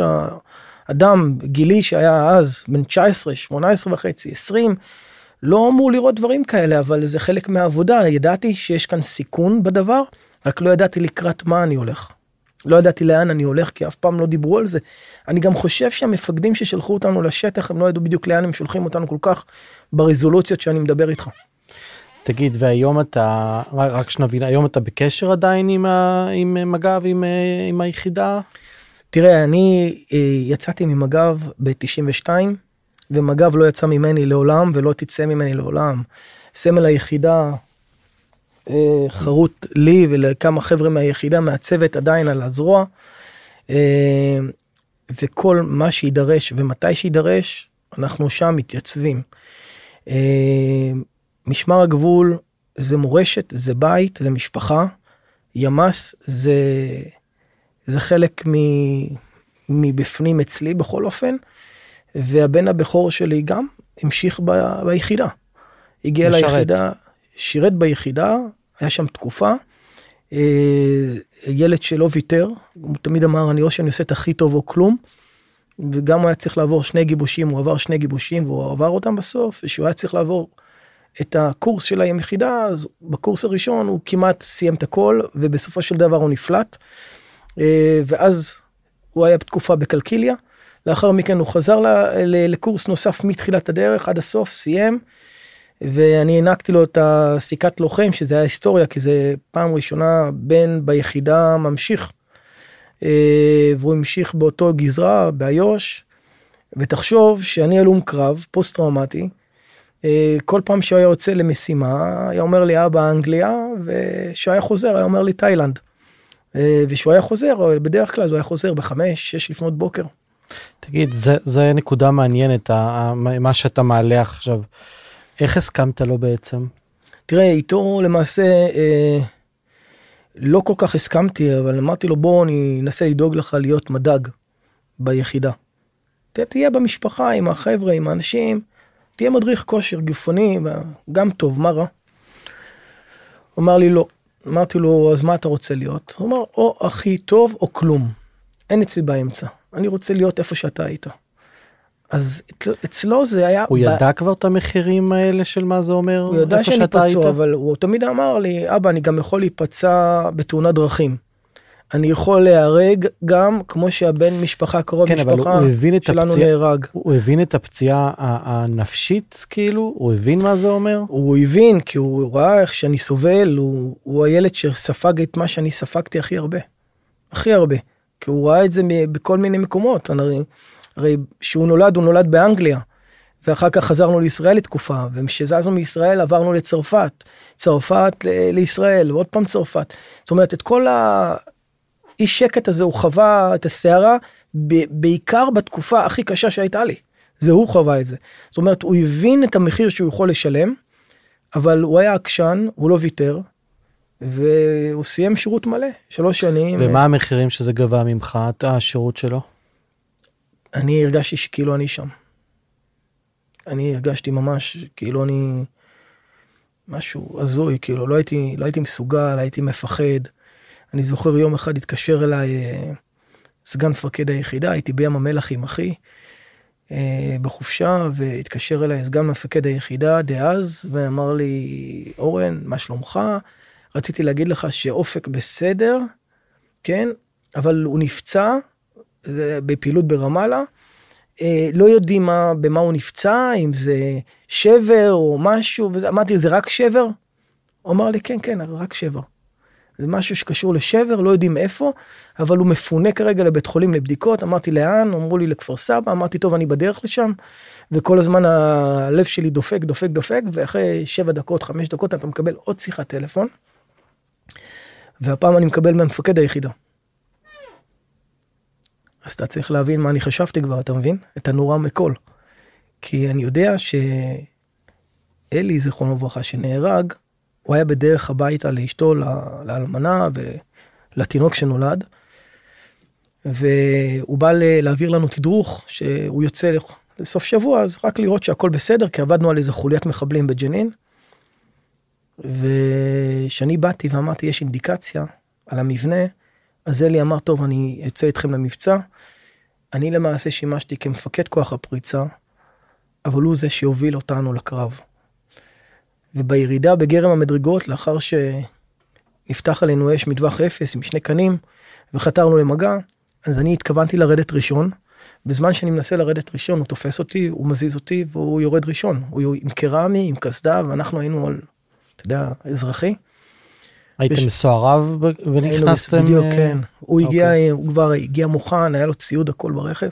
האדם 0.87 1.37
גילי 1.43 1.83
שהיה 1.83 2.29
אז 2.29 2.63
בן 2.67 2.83
19 2.83 3.35
18 3.35 3.93
וחצי 3.93 4.31
20 4.31 4.75
לא 5.43 5.69
אמור 5.69 5.91
לראות 5.91 6.15
דברים 6.15 6.43
כאלה, 6.43 6.79
אבל 6.79 7.05
זה 7.05 7.19
חלק 7.19 7.49
מהעבודה. 7.49 8.07
ידעתי 8.07 8.53
שיש 8.53 8.85
כאן 8.85 9.01
סיכון 9.01 9.63
בדבר, 9.63 10.01
רק 10.45 10.61
לא 10.61 10.69
ידעתי 10.69 10.99
לקראת 10.99 11.45
מה 11.45 11.63
אני 11.63 11.75
הולך. 11.75 12.11
לא 12.65 12.77
ידעתי 12.77 13.03
לאן 13.03 13.29
אני 13.29 13.43
הולך, 13.43 13.69
כי 13.69 13.87
אף 13.87 13.95
פעם 13.95 14.19
לא 14.19 14.25
דיברו 14.25 14.57
על 14.57 14.67
זה. 14.67 14.79
אני 15.27 15.39
גם 15.39 15.53
חושב 15.53 15.91
שהמפקדים 15.91 16.55
ששלחו 16.55 16.93
אותנו 16.93 17.21
לשטח, 17.21 17.71
הם 17.71 17.79
לא 17.79 17.89
ידעו 17.89 18.03
בדיוק 18.03 18.27
לאן 18.27 18.43
הם 18.43 18.53
שולחים 18.53 18.85
אותנו 18.85 19.07
כל 19.07 19.17
כך 19.21 19.45
ברזולוציות 19.93 20.61
שאני 20.61 20.79
מדבר 20.79 21.09
איתך. 21.09 21.29
תגיד, 22.27 22.55
והיום 22.59 22.99
אתה, 22.99 23.61
רק 23.73 24.09
שנבין, 24.09 24.43
היום 24.43 24.65
אתה 24.65 24.79
בקשר 24.79 25.31
עדיין 25.31 25.69
עם, 25.69 25.85
ה, 25.85 26.27
עם 26.33 26.71
מג"ב, 26.71 27.01
עם, 27.05 27.23
עם 27.69 27.81
היחידה? 27.81 28.39
תראה, 29.09 29.43
אני 29.43 29.97
אה, 30.13 30.17
יצאתי 30.43 30.85
ממג"ב 30.85 31.37
ב-92, 31.59 32.29
ומג"ב 33.11 33.57
לא 33.57 33.67
יצא 33.67 33.87
ממני 33.87 34.25
לעולם 34.25 34.71
ולא 34.73 34.93
תצא 34.93 35.25
ממני 35.25 35.53
לעולם. 35.53 36.03
סמל 36.55 36.85
היחידה 36.85 37.51
אה, 38.69 39.05
חרוט 39.09 39.65
לי 39.75 40.07
ולכמה 40.09 40.61
חבר'ה 40.61 40.89
מהיחידה 40.89 41.39
מהצוות 41.39 41.95
עדיין 41.95 42.27
על 42.27 42.41
הזרוע. 42.41 42.85
אה, 43.69 44.37
וכל 45.21 45.61
מה 45.61 45.91
שידרש 45.91 46.53
ומתי 46.55 46.95
שידרש 46.95 47.69
אנחנו 47.97 48.29
שם 48.29 48.55
מתייצבים. 48.55 49.21
משמר 51.47 51.81
הגבול 51.81 52.37
זה 52.77 52.97
מורשת 52.97 53.53
זה 53.57 53.75
בית 53.75 54.19
זה 54.23 54.29
משפחה. 54.29 54.85
ימ"ס 55.55 56.15
זה 56.25 56.53
זה 57.87 57.99
חלק 57.99 58.43
מבפנים 59.69 60.39
אצלי 60.39 60.73
בכל 60.73 61.05
אופן. 61.05 61.35
והבן 62.15 62.67
הבכור 62.67 63.11
שלי 63.11 63.41
גם 63.41 63.67
המשיך 64.01 64.39
ב, 64.45 64.51
ביחידה. 64.85 65.27
הגיע 66.05 66.29
משרת. 66.29 66.43
ליחידה, 66.43 66.91
שירת 67.35 67.73
ביחידה, 67.73 68.37
היה 68.79 68.89
שם 68.89 69.07
תקופה. 69.07 69.53
אה, 70.33 71.13
ילד 71.47 71.83
שלא 71.83 72.09
ויתר, 72.11 72.49
הוא 72.73 72.95
תמיד 73.01 73.23
אמר 73.23 73.51
אני 73.51 73.61
או 73.61 73.71
שאני 73.71 73.87
עושה 73.87 74.03
את 74.03 74.11
הכי 74.11 74.33
טוב 74.33 74.53
או 74.53 74.65
כלום. 74.65 74.97
וגם 75.91 76.19
הוא 76.19 76.27
היה 76.27 76.35
צריך 76.35 76.57
לעבור 76.57 76.83
שני 76.83 77.05
גיבושים, 77.05 77.49
הוא 77.49 77.59
עבר 77.59 77.77
שני 77.77 77.97
גיבושים 77.97 78.45
והוא 78.45 78.71
עבר 78.71 78.89
אותם 78.89 79.15
בסוף, 79.15 79.61
ושהוא 79.63 79.85
היה 79.85 79.93
צריך 79.93 80.13
לעבור 80.13 80.49
את 81.21 81.35
הקורס 81.39 81.83
של 81.83 82.01
היחידה, 82.01 82.65
אז 82.65 82.87
בקורס 83.01 83.45
הראשון 83.45 83.87
הוא 83.87 83.99
כמעט 84.05 84.43
סיים 84.43 84.73
את 84.73 84.83
הכל, 84.83 85.21
ובסופו 85.35 85.81
של 85.81 85.95
דבר 85.95 86.17
הוא 86.17 86.29
נפלט. 86.29 86.77
אה, 87.59 88.01
ואז 88.05 88.55
הוא 89.11 89.25
היה 89.25 89.37
בתקופה 89.37 89.75
בקלקיליה, 89.75 90.35
לאחר 90.85 91.11
מכן 91.11 91.37
הוא 91.37 91.47
חזר 91.47 91.81
לקורס 92.25 92.87
נוסף 92.87 93.23
מתחילת 93.23 93.69
הדרך 93.69 94.09
עד 94.09 94.17
הסוף, 94.17 94.51
סיים. 94.51 94.99
ואני 95.81 96.35
הענקתי 96.35 96.71
לו 96.71 96.83
את 96.83 96.97
הסיכת 97.01 97.79
לוחם 97.79 98.11
שזה 98.11 98.35
היה 98.35 98.43
היסטוריה 98.43 98.87
כי 98.87 98.99
זה 98.99 99.33
פעם 99.51 99.75
ראשונה 99.75 100.29
בן 100.33 100.85
ביחידה 100.85 101.57
ממשיך. 101.57 102.11
אה, 103.03 103.73
והוא 103.79 103.93
המשיך 103.93 104.35
באותו 104.35 104.73
גזרה 104.73 105.31
באיו"ש. 105.31 106.03
ותחשוב 106.77 107.43
שאני 107.43 107.79
הלום 107.79 108.01
קרב 108.01 108.45
פוסט 108.51 108.75
טראומטי. 108.75 109.29
אה, 110.05 110.37
כל 110.45 110.61
פעם 110.65 110.81
שהוא 110.81 110.97
היה 110.97 111.05
יוצא 111.05 111.33
למשימה 111.33 112.29
היה 112.29 112.41
אומר 112.41 112.63
לי 112.63 112.85
אבא 112.85 113.11
אנגליה 113.11 113.53
וכשהוא 113.83 114.51
היה 114.51 114.61
חוזר 114.61 114.95
היה 114.95 115.05
אומר 115.05 115.23
לי 115.23 115.33
תאילנד. 115.33 115.79
אה, 116.55 116.83
וכשהוא 116.89 117.13
היה 117.13 117.21
חוזר 117.21 117.79
בדרך 117.79 118.15
כלל 118.15 118.29
הוא 118.29 118.35
היה 118.35 118.43
חוזר 118.43 118.73
בחמש 118.73 119.31
שש 119.31 119.51
לפנות 119.51 119.77
בוקר. 119.77 120.03
תגיד 120.79 121.09
זה 121.09 121.37
זה 121.43 121.73
נקודה 121.73 122.11
מעניינת 122.11 122.69
מה 123.39 123.53
שאתה 123.53 123.83
מעלה 123.83 124.21
עכשיו. 124.21 124.61
איך 125.39 125.57
הסכמת 125.57 126.01
לו 126.01 126.17
בעצם? 126.17 126.65
תראה 127.25 127.51
איתו 127.51 128.01
למעשה 128.03 128.43
אה, 128.75 129.19
לא 130.35 130.59
כל 130.65 130.73
כך 130.77 130.95
הסכמתי 130.95 131.59
אבל 131.59 131.77
אמרתי 131.77 132.07
לו 132.07 132.15
בוא 132.15 132.43
אני 132.43 132.79
אנסה 132.81 133.09
לדאוג 133.09 133.35
לך 133.35 133.57
להיות 133.61 133.89
מדאג 133.89 134.27
ביחידה. 134.99 135.51
תהיה 136.31 136.69
במשפחה 136.69 137.31
עם 137.31 137.47
החבר'ה 137.47 137.93
עם 137.93 138.07
האנשים 138.07 138.61
תהיה 139.17 139.29
מדריך 139.29 139.63
כושר 139.63 139.99
גופני 139.99 140.59
גם 141.11 141.31
טוב 141.31 141.61
מה 141.61 141.71
רע. 141.71 141.85
אמר 143.59 143.77
לי 143.77 143.89
לא 143.89 144.07
אמרתי 144.47 144.77
לו 144.77 145.09
אז 145.13 145.23
מה 145.23 145.35
אתה 145.35 145.47
רוצה 145.47 145.75
להיות? 145.75 146.13
הוא 146.17 146.27
אמר 146.27 146.43
או 146.57 146.77
הכי 146.81 147.17
טוב 147.17 147.55
או 147.61 147.73
כלום. 147.73 148.07
אין 148.69 148.81
אצלי 148.81 149.01
באמצע 149.01 149.47
אני 149.73 149.87
רוצה 149.87 150.13
להיות 150.13 150.39
איפה 150.39 150.55
שאתה 150.55 150.85
היית. 150.85 151.07
אז 152.09 152.41
אצלו 152.85 153.25
זה 153.25 153.47
היה... 153.47 153.65
הוא 153.69 153.77
ב... 153.77 153.81
ידע 153.81 154.13
כבר 154.13 154.33
את 154.33 154.45
המחירים 154.45 155.11
האלה 155.11 155.45
של 155.45 155.63
מה 155.63 155.81
זה 155.81 155.93
אומר? 155.93 156.21
הוא 156.21 156.41
ידע 156.41 156.63
שאני 156.63 156.87
פצוע, 156.87 157.29
אבל 157.29 157.53
הוא 157.53 157.75
תמיד 157.75 158.03
אמר 158.03 158.37
לי, 158.37 158.75
אבא, 158.75 158.89
אני 158.89 159.01
גם 159.01 159.19
יכול 159.19 159.39
להיפצע 159.39 160.21
בתאונת 160.35 160.75
דרכים. 160.75 161.17
אני 161.93 162.07
יכול 162.07 162.41
להיהרג 162.41 163.07
גם 163.25 163.59
כמו 163.67 163.91
שהבן 163.91 164.33
משפחה 164.41 164.81
קרוב 164.81 165.07
כן, 165.07 165.15
משפחה 165.15 165.59
שלנו 166.03 166.31
הפציע, 166.31 166.47
נהרג. 166.47 166.85
הוא 166.91 167.13
הבין 167.13 167.41
את 167.41 167.55
הפציעה 167.55 168.13
הנפשית 168.17 169.45
כאילו? 169.49 169.93
הוא 169.97 170.13
הבין 170.13 170.39
מה 170.43 170.55
זה 170.55 170.67
אומר? 170.67 171.01
הוא 171.07 171.37
הבין 171.37 171.79
כי 171.79 171.97
הוא 171.97 172.33
ראה 172.33 172.61
איך 172.61 172.73
שאני 172.73 172.97
סובל, 172.97 173.57
הוא, 173.57 173.95
הוא 174.03 174.25
הילד 174.25 174.55
שספג 174.55 175.21
את 175.21 175.37
מה 175.37 175.47
שאני 175.47 175.71
ספגתי 175.71 176.19
הכי 176.19 176.37
הרבה. 176.37 176.59
הכי 177.31 177.53
הרבה. 177.53 177.75
כי 178.21 178.29
הוא 178.29 178.49
ראה 178.49 178.65
את 178.65 178.71
זה 178.71 178.81
בכל 179.11 179.37
מיני 179.37 179.57
מקומות. 179.57 180.09
אני, 180.09 180.43
הרי 180.97 181.17
כשהוא 181.39 181.67
נולד 181.67 181.95
הוא 181.95 182.03
נולד 182.03 182.31
באנגליה. 182.31 182.79
ואחר 183.47 183.69
כך 183.69 183.85
חזרנו 183.85 184.19
לישראל 184.19 184.57
לתקופה 184.57 185.03
וכשזזנו 185.13 185.71
מישראל 185.71 186.21
עברנו 186.21 186.53
לצרפת 186.53 187.23
צרפת 187.57 188.13
לישראל 188.53 189.11
ועוד 189.11 189.25
פעם 189.25 189.45
צרפת 189.45 189.93
זאת 190.19 190.31
אומרת 190.31 190.53
את 190.53 190.61
כל 190.61 190.87
האי 192.19 192.27
שקט 192.27 192.67
הזה 192.67 192.83
הוא 192.83 192.93
חווה 192.93 193.55
את 193.55 193.65
הסערה 193.65 194.17
בעיקר 194.89 195.49
בתקופה 195.49 196.05
הכי 196.05 196.23
קשה 196.23 196.51
שהייתה 196.51 196.83
לי 196.83 196.95
זה 197.39 197.51
הוא 197.51 197.67
חווה 197.67 198.01
את 198.01 198.05
זה 198.05 198.15
זאת 198.49 198.57
אומרת 198.57 198.83
הוא 198.83 198.95
הבין 198.95 199.43
את 199.43 199.55
המחיר 199.55 199.89
שהוא 199.89 200.09
יכול 200.09 200.29
לשלם 200.29 200.73
אבל 201.55 201.81
הוא 201.81 201.99
היה 201.99 202.13
עקשן 202.13 202.67
הוא 202.75 202.89
לא 202.89 202.97
ויתר 203.01 203.39
והוא 204.21 205.03
סיים 205.03 205.35
שירות 205.35 205.67
מלא 205.67 205.87
שלוש 206.09 206.39
שנים 206.39 206.79
ומה 206.79 207.03
המחירים 207.03 207.49
שזה 207.49 207.73
גבה 207.73 208.03
ממך 208.03 208.39
את 208.49 208.63
השירות 208.63 209.17
שלו. 209.17 209.41
אני 210.73 211.03
הרגשתי 211.03 211.37
שכאילו 211.37 211.75
אני 211.75 211.87
שם. 211.87 212.07
אני 213.67 213.95
הרגשתי 213.95 214.31
ממש 214.31 214.77
כאילו 214.95 215.23
אני 215.23 215.63
משהו 216.87 217.41
הזוי 217.41 217.77
כאילו 217.81 218.07
לא 218.07 218.15
הייתי 218.15 218.55
לא 218.57 218.65
הייתי 218.65 218.79
מסוגל 218.79 219.39
הייתי 219.39 219.61
מפחד. 219.61 220.03
אני 220.93 221.03
זוכר 221.03 221.37
יום 221.37 221.53
אחד 221.53 221.77
התקשר 221.77 222.23
אליי 222.23 222.55
אה, 222.55 222.91
סגן 223.65 223.87
מפקד 223.87 224.29
היחידה 224.31 224.71
הייתי 224.71 224.93
בים 224.93 225.15
המלח 225.15 225.51
עם 225.51 225.63
אחי 225.63 225.93
אה, 226.91 227.37
בחופשה 227.41 228.09
והתקשר 228.13 228.85
אליי 228.85 229.05
סגן 229.05 229.21
מפקד 229.21 229.67
היחידה 229.67 230.21
דאז 230.21 230.85
ואמר 230.91 231.33
לי 231.33 232.11
אורן 232.17 232.59
מה 232.63 232.77
שלומך 232.77 233.19
רציתי 233.95 234.23
להגיד 234.23 234.47
לך 234.47 234.67
שאופק 234.73 235.27
בסדר 235.27 235.99
כן 236.83 237.09
אבל 237.55 237.83
הוא 237.83 237.99
נפצע 237.99 238.57
בפעילות 239.65 240.07
ברמאללה. 240.07 240.63
אה, 241.41 241.69
לא 241.73 241.85
יודעים 241.85 242.25
מה, 242.25 242.53
במה 242.61 242.79
הוא 242.79 242.93
נפצע, 242.93 243.53
אם 243.53 243.73
זה 243.73 244.19
שבר 244.47 245.13
או 245.13 245.37
משהו, 245.41 245.91
אמרתי, 246.07 246.37
זה 246.37 246.49
רק 246.49 246.69
שבר? 246.69 247.07
הוא 247.81 247.93
אמר 247.93 248.11
לי, 248.11 248.21
כן, 248.21 248.37
כן, 248.43 248.61
רק 248.61 248.93
שבר. 248.93 249.21
זה 249.97 250.07
משהו 250.07 250.35
שקשור 250.35 250.73
לשבר, 250.73 251.21
לא 251.21 251.29
יודעים 251.29 251.57
איפה, 251.57 251.91
אבל 252.39 252.57
הוא 252.57 252.67
מפונה 252.67 253.11
כרגע 253.11 253.43
לבית 253.43 253.65
חולים 253.65 253.93
לבדיקות, 253.93 254.43
אמרתי 254.43 254.71
לאן, 254.71 255.13
אמרו 255.13 255.37
לי 255.37 255.47
לכפר 255.47 255.77
סבא, 255.77 256.11
אמרתי 256.11 256.39
טוב 256.39 256.53
אני 256.53 256.65
בדרך 256.65 256.99
לשם, 257.03 257.31
וכל 257.91 258.19
הזמן 258.19 258.45
הלב 258.45 259.25
שלי 259.25 259.49
דופק, 259.49 259.81
דופק, 259.81 260.09
דופק, 260.09 260.41
ואחרי 260.53 261.05
שבע 261.05 261.31
דקות, 261.31 261.63
חמש 261.63 261.87
דקות 261.87 262.13
אתה 262.13 262.27
מקבל 262.27 262.53
עוד 262.53 262.79
שיחת 262.79 263.07
טלפון, 263.07 263.47
והפעם 265.21 265.57
אני 265.57 265.65
מקבל 265.65 265.93
מהמפקד 265.93 266.39
היחידה. 266.39 266.69
אז 269.25 269.33
אתה 269.33 269.47
צריך 269.47 269.71
להבין 269.71 270.01
מה 270.01 270.09
אני 270.09 270.19
חשבתי 270.19 270.61
כבר, 270.61 270.79
אתה 270.79 270.93
מבין? 270.93 271.17
את 271.37 271.47
הנורא 271.47 271.77
מכל. 271.77 272.13
כי 273.01 273.29
אני 273.29 273.43
יודע 273.43 273.73
שאלי, 273.77 275.79
זיכרונו 275.79 276.15
לברכה, 276.15 276.43
שנהרג, 276.43 277.13
הוא 277.67 277.75
היה 277.75 277.85
בדרך 277.85 278.29
הביתה 278.29 278.71
לאשתו, 278.71 279.15
לאלמנה 279.65 280.27
ולתינוק 281.15 281.55
שנולד. 281.55 282.03
והוא 283.45 284.37
בא 284.37 284.51
להעביר 284.55 285.09
לנו 285.09 285.27
תדרוך 285.27 285.85
שהוא 285.87 286.43
יוצא 286.43 286.71
לסוף 287.19 287.43
שבוע, 287.43 287.81
אז 287.81 287.97
רק 288.03 288.19
לראות 288.19 288.43
שהכל 288.43 288.69
בסדר, 288.69 289.07
כי 289.07 289.21
עבדנו 289.21 289.49
על 289.49 289.57
איזה 289.57 289.71
חוליית 289.71 290.05
מחבלים 290.05 290.47
בג'נין. 290.47 290.89
וכשאני 292.39 293.77
באתי 293.77 294.07
ואמרתי, 294.07 294.45
יש 294.45 294.61
אינדיקציה 294.61 295.25
על 295.65 295.79
המבנה, 295.79 296.25
אז 296.85 297.03
אלי 297.03 297.21
אמר, 297.21 297.39
טוב, 297.39 297.63
אני 297.63 298.03
אצא 298.07 298.27
איתכם 298.27 298.51
למבצע. 298.51 298.97
אני 299.93 300.11
למעשה 300.11 300.49
שימשתי 300.49 300.97
כמפקד 300.97 301.47
כוח 301.47 301.73
הפריצה, 301.73 302.23
אבל 303.25 303.41
הוא 303.41 303.55
זה 303.55 303.69
שהוביל 303.69 304.15
אותנו 304.15 304.53
לקרב. 304.53 304.99
ובירידה 306.35 306.95
בגרם 306.95 307.29
המדרגות, 307.29 307.87
לאחר 307.87 308.17
שנפתח 308.19 309.83
עלינו 309.83 310.15
אש 310.15 310.27
מטווח 310.27 310.61
אפס 310.61 310.95
עם 310.95 311.01
שני 311.01 311.19
קנים, 311.19 311.57
וחתרנו 312.13 312.57
למגע, 312.57 312.97
אז 313.45 313.59
אני 313.59 313.73
התכוונתי 313.73 314.17
לרדת 314.17 314.53
ראשון. 314.53 314.89
בזמן 315.45 315.73
שאני 315.73 315.91
מנסה 315.91 316.15
לרדת 316.15 316.53
ראשון, 316.53 316.79
הוא 316.79 316.85
תופס 316.85 317.19
אותי, 317.19 317.47
הוא 317.47 317.67
מזיז 317.67 317.95
אותי, 317.95 318.25
והוא 318.31 318.61
יורד 318.61 318.85
ראשון. 318.85 319.23
הוא 319.29 319.55
עם 319.61 319.69
קרמי, 319.69 320.29
עם 320.29 320.35
קסדה, 320.35 320.81
ואנחנו 320.87 321.19
היינו 321.19 321.47
על, 321.47 321.59
אתה 322.15 322.25
יודע, 322.25 322.49
אזרחי. 322.63 323.15
הייתם 324.17 324.45
מסועריו 324.45 325.17
ונכנסתם? 325.45 326.23
בדיוק, 326.23 326.45
אה, 326.45 326.51
כן. 326.51 326.77
הוא 326.99 327.21
הגיע, 327.21 327.45
אוקיי. 327.45 327.69
הוא 327.69 327.87
כבר 327.87 328.11
הגיע 328.11 328.47
מוכן, 328.47 328.95
היה 328.95 329.05
לו 329.05 329.13
ציוד 329.13 329.49
הכל 329.49 329.71
ברכב. 329.71 330.09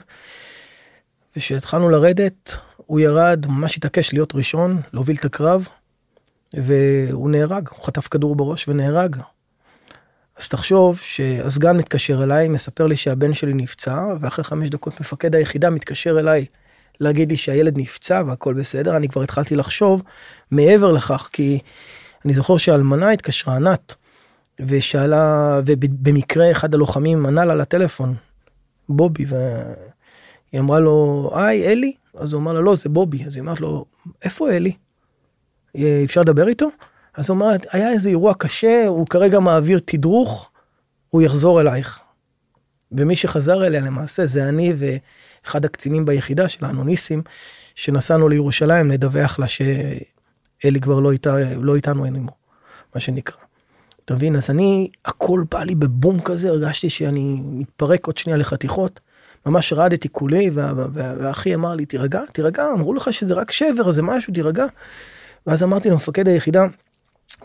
וכשהתחלנו 1.36 1.88
לרדת, 1.88 2.56
הוא 2.76 3.00
ירד, 3.00 3.46
ממש 3.48 3.76
התעקש 3.76 4.12
להיות 4.12 4.34
ראשון, 4.34 4.80
להוביל 4.92 5.16
את 5.16 5.24
הקרב, 5.24 5.68
והוא 6.62 7.30
נהרג, 7.30 7.68
הוא 7.68 7.84
חטף 7.84 8.08
כדור 8.08 8.36
בראש 8.36 8.68
ונהרג. 8.68 9.16
אז 10.36 10.48
תחשוב 10.48 10.98
שהסגן 10.98 11.76
מתקשר 11.76 12.22
אליי, 12.22 12.48
מספר 12.48 12.86
לי 12.86 12.96
שהבן 12.96 13.34
שלי 13.34 13.54
נפצע, 13.54 14.04
ואחרי 14.20 14.44
חמש 14.44 14.70
דקות 14.70 15.00
מפקד 15.00 15.34
היחידה 15.34 15.70
מתקשר 15.70 16.18
אליי 16.20 16.44
להגיד 17.00 17.30
לי 17.30 17.36
שהילד 17.36 17.78
נפצע 17.78 18.22
והכל 18.26 18.54
בסדר, 18.54 18.96
אני 18.96 19.08
כבר 19.08 19.22
התחלתי 19.22 19.56
לחשוב 19.56 20.02
מעבר 20.50 20.92
לכך, 20.92 21.28
כי 21.32 21.58
אני 22.24 22.34
זוכר 22.34 22.56
שאלמנה 22.56 23.10
התקשרה, 23.10 23.56
ענת, 23.56 23.94
ושאלה, 24.60 25.60
ובמקרה 25.66 26.50
אחד 26.50 26.74
הלוחמים 26.74 27.26
ענה 27.26 27.44
לה 27.44 27.54
לטלפון, 27.54 28.14
בובי, 28.88 29.24
והיא 29.28 30.60
אמרה 30.60 30.80
לו, 30.80 31.30
היי, 31.34 31.72
אלי? 31.72 31.92
אז 32.14 32.32
הוא 32.32 32.40
אמר 32.40 32.52
לה, 32.52 32.60
לא, 32.60 32.74
זה 32.74 32.88
בובי. 32.88 33.24
אז 33.24 33.36
היא 33.36 33.42
אמרת 33.42 33.60
לו, 33.60 33.84
איפה 34.22 34.50
אלי? 34.50 34.72
אפשר 36.04 36.20
לדבר 36.20 36.48
איתו? 36.48 36.68
אז 37.14 37.30
הוא 37.30 37.36
אמר, 37.36 37.50
היה 37.72 37.92
איזה 37.92 38.08
אירוע 38.08 38.34
קשה, 38.34 38.86
הוא 38.86 39.06
כרגע 39.06 39.40
מעביר 39.40 39.78
תדרוך, 39.84 40.50
הוא 41.08 41.22
יחזור 41.22 41.60
אלייך. 41.60 42.00
ומי 42.92 43.16
שחזר 43.16 43.66
אליה 43.66 43.80
למעשה 43.80 44.26
זה 44.26 44.48
אני 44.48 44.72
ואחד 44.76 45.64
הקצינים 45.64 46.04
ביחידה 46.04 46.48
שלנו, 46.48 46.84
ניסים, 46.84 47.22
שנסענו 47.74 48.28
לירושלים 48.28 48.90
לדווח 48.90 49.38
לה 49.38 49.46
אלי 50.64 50.80
כבר 50.80 51.00
לא, 51.00 51.12
איתה, 51.12 51.36
לא 51.60 51.76
איתנו 51.76 52.06
אנימו, 52.06 52.32
מה 52.94 53.00
שנקרא. 53.00 53.36
אתה 54.04 54.14
מבין? 54.14 54.36
אז 54.36 54.50
אני, 54.50 54.90
הכל 55.04 55.44
בא 55.50 55.62
לי 55.62 55.74
בבום 55.74 56.20
כזה, 56.20 56.48
הרגשתי 56.48 56.90
שאני 56.90 57.40
מתפרק 57.42 58.06
עוד 58.06 58.18
שנייה 58.18 58.36
לחתיכות. 58.38 59.00
ממש 59.46 59.72
רעדתי 59.72 60.08
כולי, 60.08 60.50
והאחי 60.94 61.54
אמר 61.54 61.74
לי, 61.74 61.86
תירגע, 61.86 62.20
תירגע, 62.32 62.66
אמרו 62.74 62.94
לך 62.94 63.12
שזה 63.12 63.34
רק 63.34 63.50
שבר, 63.50 63.92
זה 63.92 64.02
משהו, 64.02 64.34
תירגע. 64.34 64.66
ואז 65.46 65.62
אמרתי 65.62 65.90
למפקד 65.90 66.28
היחידה, 66.28 66.64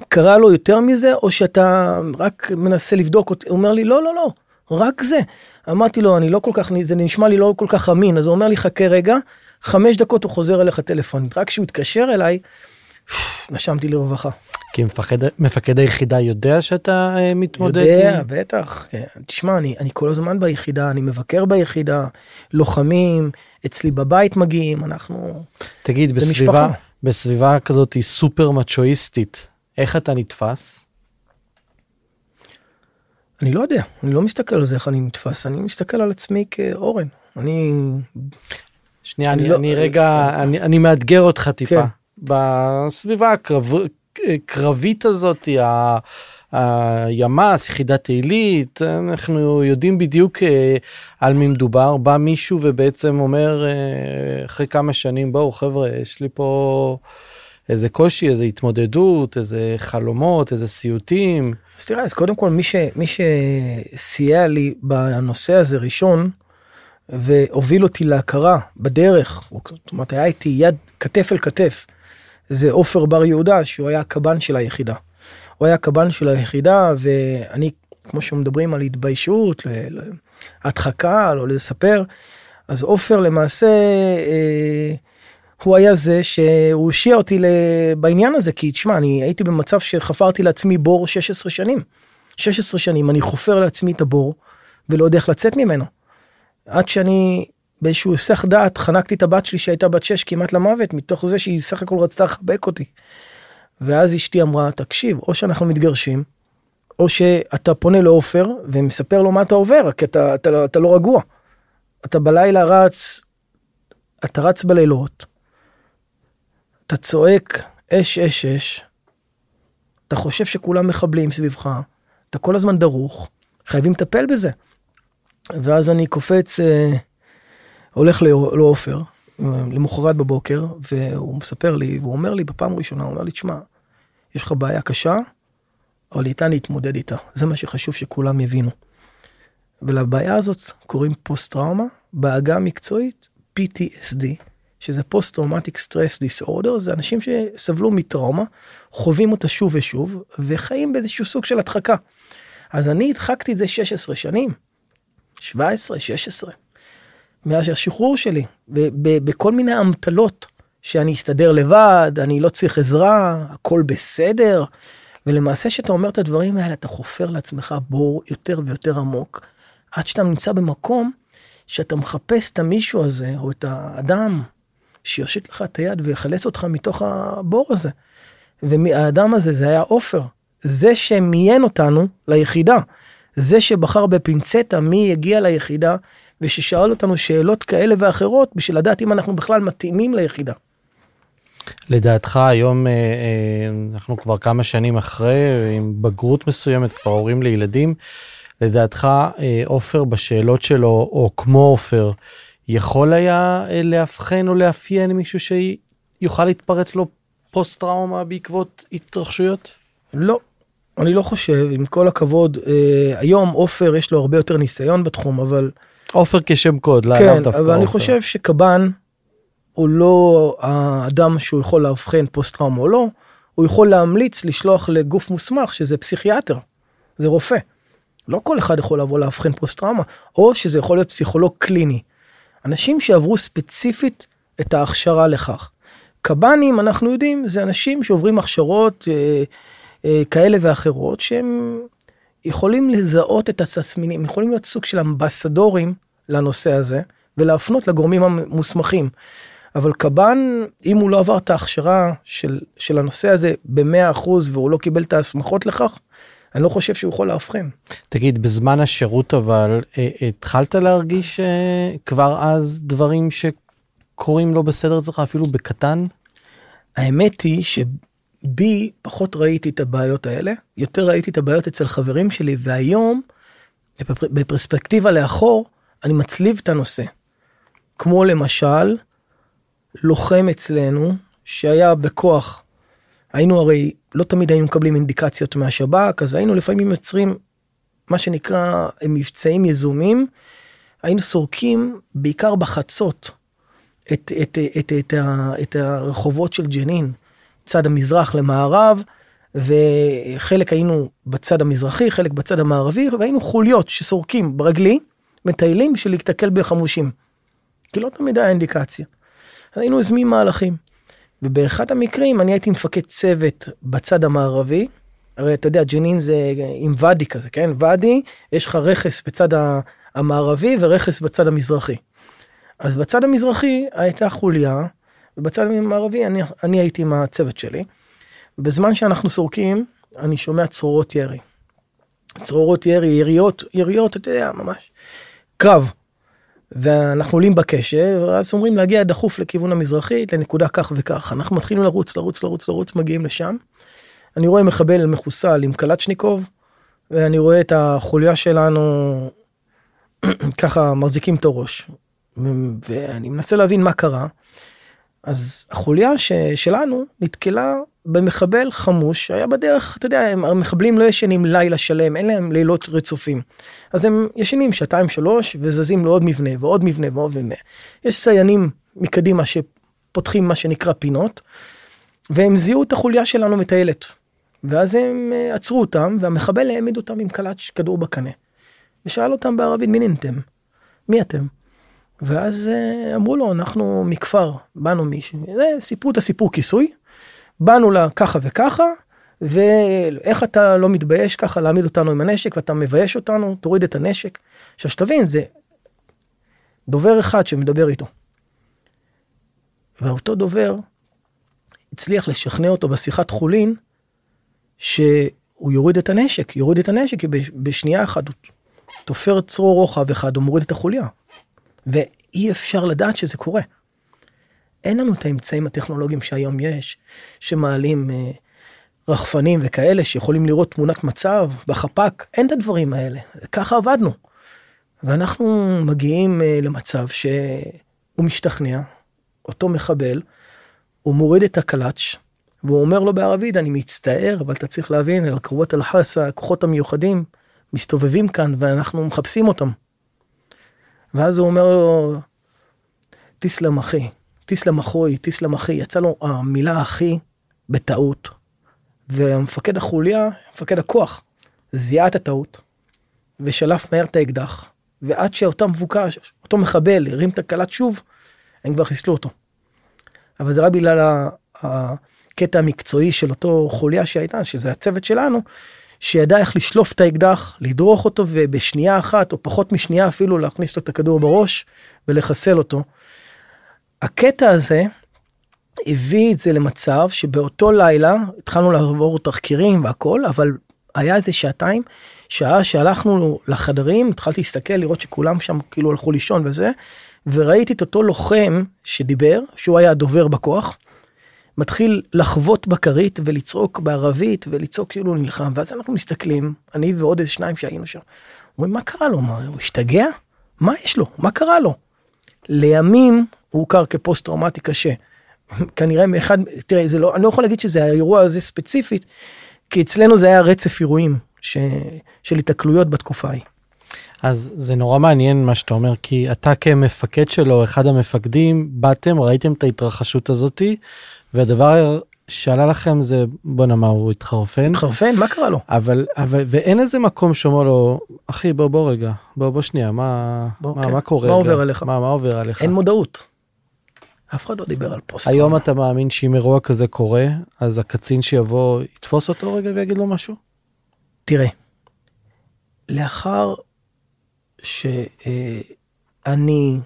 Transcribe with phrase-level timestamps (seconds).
[0.09, 3.49] קרה לו יותר מזה, או שאתה רק מנסה לבדוק אותי?
[3.49, 4.31] הוא אומר לי, לא, לא, לא,
[4.71, 5.19] רק זה.
[5.69, 8.35] אמרתי לו, אני לא כל כך, זה נשמע לי לא כל כך אמין, אז הוא
[8.35, 9.15] אומר לי, חכה רגע,
[9.61, 11.37] חמש דקות הוא חוזר אליך טלפונית.
[11.37, 12.39] רק כשהוא התקשר אליי,
[13.51, 14.29] נשמתי לרווחה.
[14.73, 17.81] כי מפקד, מפקד היחידה יודע שאתה uh, מתמודד?
[17.81, 18.23] יודע, עם...
[18.27, 18.87] בטח.
[18.89, 19.03] כן.
[19.25, 22.05] תשמע, אני, אני כל הזמן ביחידה, אני מבקר ביחידה,
[22.53, 23.31] לוחמים,
[23.65, 25.43] אצלי בבית מגיעים, אנחנו...
[25.83, 26.71] תגיד, בסביבה,
[27.03, 30.85] בסביבה כזאת היא סופר מצ'ואיסטית, איך אתה נתפס?
[33.41, 36.45] אני לא יודע, אני לא מסתכל על זה איך אני נתפס, אני מסתכל על עצמי
[36.51, 37.07] כאורן.
[37.37, 37.73] אני...
[39.03, 39.55] שנייה, אני, אני, לא...
[39.55, 41.81] אני רגע, אני, אני מאתגר אותך טיפה.
[41.81, 41.87] כן.
[42.17, 43.73] בסביבה הקרב,
[44.45, 45.49] קרבית הזאת,
[46.51, 50.75] הימ"ס, יחידת עילית, אנחנו יודעים בדיוק אה,
[51.19, 51.97] על מי מדובר.
[51.97, 56.97] בא מישהו ובעצם אומר אה, אחרי כמה שנים, בואו חבר'ה, יש לי פה
[57.69, 61.53] איזה קושי, איזה התמודדות, איזה חלומות, איזה סיוטים.
[61.77, 66.29] אז תראה, אז קודם כל מי, ש, מי שסייע לי בנושא הזה ראשון,
[67.09, 71.87] והוביל אותי להכרה בדרך, זאת אומרת היה איתי יד כתף אל כתף.
[72.49, 74.93] זה עופר בר יהודה, שהוא היה הקב"ן של היחידה.
[75.61, 77.71] הוא היה הקב"ן של היחידה, ואני,
[78.03, 79.63] כמו שמדברים על התביישות,
[80.65, 82.03] להדחקה, לא לספר,
[82.67, 83.67] אז עופר למעשה,
[84.17, 84.93] אה,
[85.63, 87.39] הוא היה זה שהוא הושיע אותי
[87.97, 91.79] בעניין הזה, כי תשמע, אני הייתי במצב שחפרתי לעצמי בור 16 שנים.
[92.37, 94.35] 16 שנים אני חופר לעצמי את הבור,
[94.89, 95.85] ולא יודע איך לצאת ממנו.
[96.65, 97.45] עד שאני
[97.81, 101.61] באיזשהו היסח דעת חנקתי את הבת שלי שהייתה בת 6 כמעט למוות מתוך זה שהיא
[101.61, 102.85] סך הכל רצתה לחבק אותי.
[103.81, 106.23] ואז אשתי אמרה תקשיב או שאנחנו מתגרשים
[106.99, 111.21] או שאתה פונה לעופר ומספר לו מה אתה עובר כי אתה, אתה, אתה, לא רגוע.
[112.05, 113.21] אתה בלילה רץ,
[114.25, 115.25] אתה רץ בלילות,
[116.87, 117.63] אתה צועק
[117.93, 118.81] אש אש אש,
[120.07, 121.69] אתה חושב שכולם מחבלים סביבך,
[122.29, 123.29] אתה כל הזמן דרוך,
[123.65, 124.51] חייבים לטפל בזה.
[125.49, 126.91] ואז אני קופץ אה,
[127.93, 129.01] הולך לעופר,
[129.71, 133.59] למחרת בבוקר, והוא מספר לי, והוא אומר לי בפעם הראשונה, הוא אומר לי, תשמע,
[134.35, 135.17] יש לך בעיה קשה,
[136.11, 137.15] אבל ניתן להתמודד איתה.
[137.33, 138.69] זה מה שחשוב שכולם יבינו.
[139.81, 143.27] ולבעיה הזאת קוראים פוסט-טראומה, בעגה מקצועית
[143.59, 144.25] PTSD,
[144.79, 148.43] שזה post-traumatic stress disorder, זה אנשים שסבלו מטראומה,
[148.91, 151.95] חווים אותה שוב ושוב, וחיים באיזשהו סוג של הדחקה.
[152.71, 154.49] אז אני הדחקתי את זה 16 שנים,
[155.39, 156.51] 17, 16.
[157.45, 158.45] מאז השחרור שלי,
[159.23, 160.45] בכל מיני אמתלות,
[160.81, 164.63] שאני אסתדר לבד, אני לא צריך עזרה, הכל בסדר.
[165.25, 169.45] ולמעשה כשאתה אומר את הדברים האלה, אתה חופר לעצמך בור יותר ויותר עמוק,
[169.91, 171.11] עד שאתה נמצא במקום
[171.67, 174.41] שאתה מחפש את המישהו הזה, או את האדם
[175.03, 177.89] שיושיט לך את היד ויחלץ אותך מתוך הבור הזה.
[178.63, 180.21] והאדם הזה, זה היה עופר.
[180.61, 182.77] זה שמיין אותנו ליחידה.
[183.35, 185.95] זה שבחר בפינצטה מי יגיע ליחידה
[186.41, 190.53] וששאל אותנו שאלות כאלה ואחרות בשביל לדעת אם אנחנו בכלל מתאימים ליחידה.
[191.89, 195.37] לדעתך היום אה, אה, אנחנו כבר כמה שנים אחרי
[195.77, 197.93] עם בגרות מסוימת כבר הורים לילדים
[198.61, 199.07] לדעתך
[199.39, 202.11] אה, עופר בשאלות שלו או כמו עופר
[202.67, 207.07] יכול היה לאבחן או לאפיין מישהו שיוכל להתפרץ לו
[207.51, 209.67] פוסט טראומה בעקבות התרחשויות?
[210.13, 210.39] לא,
[210.97, 212.57] אני לא חושב עם כל הכבוד
[213.17, 215.71] היום עופר יש לו הרבה יותר ניסיון בתחום אבל.
[216.11, 218.89] עופר כשם קוד, לא כן, דווקא אבל אני חושב שקב"ן
[219.81, 223.07] הוא לא האדם שהוא יכול לאבחן פוסט טראומה או לא,
[223.55, 226.57] הוא יכול להמליץ לשלוח לגוף מוסמך שזה פסיכיאטר,
[227.17, 227.57] זה רופא.
[228.27, 230.03] לא כל אחד יכול לבוא לאבחן פוסט טראומה,
[230.37, 232.01] או שזה יכול להיות פסיכולוג קליני.
[232.65, 234.27] אנשים שעברו ספציפית
[234.61, 235.71] את ההכשרה לכך.
[236.21, 239.43] קב"נים אנחנו יודעים זה אנשים שעוברים הכשרות אה,
[240.05, 241.79] אה, כאלה ואחרות שהם
[242.45, 245.93] יכולים לזהות את התסמינים, יכולים להיות סוג של אמבסדורים
[246.29, 247.01] לנושא הזה,
[247.37, 249.09] ולהפנות לגורמים המוסמכים.
[249.75, 250.37] אבל קב"ן,
[250.85, 255.13] אם הוא לא עבר את ההכשרה של, של הנושא הזה ב-100% והוא לא קיבל את
[255.13, 255.99] ההסמכות לכך,
[256.55, 257.69] אני לא חושב שהוא יכול לאבחן.
[258.09, 265.19] תגיד, בזמן השירות אבל, אה, התחלת להרגיש אה, כבר אז דברים שקורים לא בסדר אצלך,
[265.19, 266.05] אפילו בקטן?
[266.95, 267.79] האמת היא ש...
[268.43, 273.21] בי פחות ראיתי את הבעיות האלה, יותר ראיתי את הבעיות אצל חברים שלי, והיום,
[274.21, 275.65] בפרספקטיבה לאחור,
[276.03, 277.03] אני מצליב את הנושא.
[277.99, 278.95] כמו למשל,
[280.03, 281.13] לוחם אצלנו,
[281.45, 282.63] שהיה בכוח,
[283.33, 287.37] היינו הרי, לא תמיד היינו מקבלים אינדיקציות מהשב"כ, אז היינו לפעמים יוצרים
[288.09, 290.27] מה שנקרא מבצעים יזומים,
[291.03, 293.31] היינו סורקים בעיקר בחצות
[294.13, 295.13] את, את, את, את, את,
[295.61, 297.11] את הרחובות של ג'נין.
[297.65, 299.03] צד המזרח למערב,
[299.55, 304.99] וחלק היינו בצד המזרחי, חלק בצד המערבי, והיינו חוליות שסורקים ברגלי,
[305.45, 307.11] מטיילים בשביל להתקל בחמושים.
[307.93, 309.05] כי לא תמיד היה אינדיקציה.
[309.75, 310.75] היינו יוזמים מהלכים.
[311.41, 314.87] ובאחד המקרים אני הייתי מפקד צוות בצד המערבי,
[315.37, 316.35] הרי אתה יודע ג'נין זה
[316.75, 319.49] עם ואדי כזה כן ואדי יש לך רכס בצד
[320.15, 321.95] המערבי ורכס בצד המזרחי.
[322.79, 324.81] אז בצד המזרחי הייתה חוליה
[325.37, 327.83] ובצד המערבי אני, אני הייתי עם הצוות שלי.
[328.57, 329.85] בזמן שאנחנו סורקים
[330.17, 331.37] אני שומע צרורות ירי.
[332.43, 334.91] צרורות ירי יריות יריות אתה יודע ממש
[335.57, 335.91] קרב.
[336.71, 342.17] ואנחנו עולים בקשר ואז אומרים להגיע דחוף לכיוון המזרחית לנקודה כך וכך אנחנו מתחילים לרוץ
[342.17, 343.55] לרוץ לרוץ לרוץ מגיעים לשם.
[344.37, 346.49] אני רואה מחבל מחוסל עם קלצ'ניקוב
[347.11, 349.29] ואני רואה את החוליה שלנו
[350.61, 351.87] ככה מחזיקים את הראש
[352.89, 354.27] ואני מנסה להבין מה קרה.
[355.23, 361.77] אז החוליה ש, שלנו נתקלה במחבל חמוש שהיה בדרך אתה יודע המחבלים לא ישנים לילה
[361.77, 363.41] שלם אין להם לילות רצופים
[363.93, 367.55] אז הם ישנים שעתיים שלוש וזזים לעוד מבנה ועוד מבנה ועוד מבנה
[368.03, 371.41] יש סיינים מקדימה שפותחים מה שנקרא פינות
[372.29, 374.05] והם זיהו את החוליה שלנו מטיילת
[374.63, 378.29] ואז הם אה, עצרו אותם והמחבל העמיד אותם עם קלאץ' כדור בקנה.
[379.05, 380.33] ושאל אותם בערבית מי נהנתם?
[381.09, 381.45] מי אתם?
[382.21, 385.45] ואז אה, אמרו לו אנחנו מכפר באנו מישהו
[385.79, 386.91] סיפרו את הסיפור כיסוי
[387.61, 388.83] באנו לה ככה וככה
[389.41, 394.39] ואיך אתה לא מתבייש ככה להעמיד אותנו עם הנשק ואתה מבייש אותנו תוריד את הנשק.
[394.75, 395.43] עכשיו שתבין זה
[396.89, 398.05] דובר אחד שמדבר איתו.
[400.01, 400.75] ואותו דובר
[401.93, 403.75] הצליח לשכנע אותו בשיחת חולין
[404.77, 408.35] שהוא יוריד את הנשק, יוריד את הנשק, כי בשנייה אחת הוא
[409.05, 411.07] תופר צרור רוחב אחד, הוא מוריד את החוליה.
[411.87, 413.61] ואי אפשר לדעת שזה קורה.
[414.83, 416.97] אין לנו את האמצעים הטכנולוגיים שהיום יש,
[417.39, 418.31] שמעלים אה,
[419.07, 423.19] רחפנים וכאלה, שיכולים לראות תמונת מצב בחפ"ק, אין את הדברים האלה.
[423.51, 424.11] ככה עבדנו.
[425.03, 428.81] ואנחנו מגיעים אה, למצב שהוא משתכנע,
[429.45, 430.21] אותו מחבל,
[431.03, 432.15] הוא מוריד את הקלאץ',
[432.63, 437.23] והוא אומר לו בערבית אני מצטער אבל אתה צריך להבין אל קרובות אל-חסה הכוחות המיוחדים
[437.73, 439.71] מסתובבים כאן ואנחנו מחפשים אותם.
[441.13, 442.15] ואז הוא אומר לו
[443.39, 444.09] תיסלם אחי
[444.51, 447.19] תיסלם אחוי תיסלם אחי יצא לו המילה אחי
[447.69, 448.29] בטעות.
[449.09, 451.23] והמפקד החוליה מפקד הכוח
[451.71, 452.61] זיהה את הטעות
[453.39, 458.01] ושלף מהר את האקדח ועד שאותו מבוקש אותו מחבל הרים את הקלט שוב
[458.65, 459.29] הם כבר חיסלו אותו.
[460.39, 461.27] אבל זה רק בגלל.
[461.55, 465.41] הקטע המקצועי של אותו חוליה שהייתה, שזה הצוות שלנו,
[465.99, 470.81] שידע איך לשלוף את האקדח, לדרוך אותו ובשנייה אחת או פחות משנייה אפילו להכניס לו
[470.81, 471.65] את הכדור בראש
[472.07, 472.83] ולחסל אותו.
[474.01, 474.83] הקטע הזה
[475.87, 480.51] הביא את זה למצב שבאותו לילה התחלנו לעבור תחקירים והכל, אבל
[480.95, 481.83] היה איזה שעתיים,
[482.29, 486.71] שעה שהלכנו לחדרים, התחלתי להסתכל לראות שכולם שם כאילו הלכו לישון וזה,
[487.27, 490.77] וראיתי את אותו לוחם שדיבר, שהוא היה הדובר בכוח.
[491.57, 497.57] מתחיל לחבוט בכרית ולצעוק בערבית ולצעוק כאילו נלחם ואז אנחנו מסתכלים אני ועוד איזה שניים
[497.57, 497.99] שהיינו שם.
[498.57, 500.05] אומרים מה קרה לו מה הוא השתגע
[500.59, 501.75] מה יש לו מה קרה לו.
[502.49, 504.93] לימים הוא הוכר כפוסט טראומטי קשה.
[505.75, 506.37] כנראה מאחד
[506.67, 509.05] תראה זה לא אני לא יכול להגיד שזה האירוע הזה ספציפית
[509.69, 511.57] כי אצלנו זה היה רצף אירועים ש,
[512.23, 513.41] של התקלויות בתקופה ההיא.
[514.23, 519.53] אז זה נורא מעניין מה שאתה אומר כי אתה כמפקד שלו אחד המפקדים באתם ראיתם
[519.53, 520.75] את ההתרחשות הזאתי
[521.33, 526.79] והדבר שעלה לכם זה בואנה מה הוא התחרפן התחרפן מה קרה לו אבל אבל ואין
[526.79, 530.91] איזה מקום שאומר לו אחי בוא בוא רגע בוא בוא שנייה מה בוא, מה, כן.
[530.91, 533.30] מה קורה מה עובר עליך מה, מה עובר עליך אין מודעות.
[534.35, 537.25] אף אחד לא דיבר על פוסט היום אתה מאמין שאם אירוע כזה קורה
[537.59, 540.35] אז הקצין שיבוא יתפוס אותו רגע ויגיד לו משהו.
[541.25, 541.47] תראה.
[542.89, 543.55] לאחר
[544.63, 546.79] שאני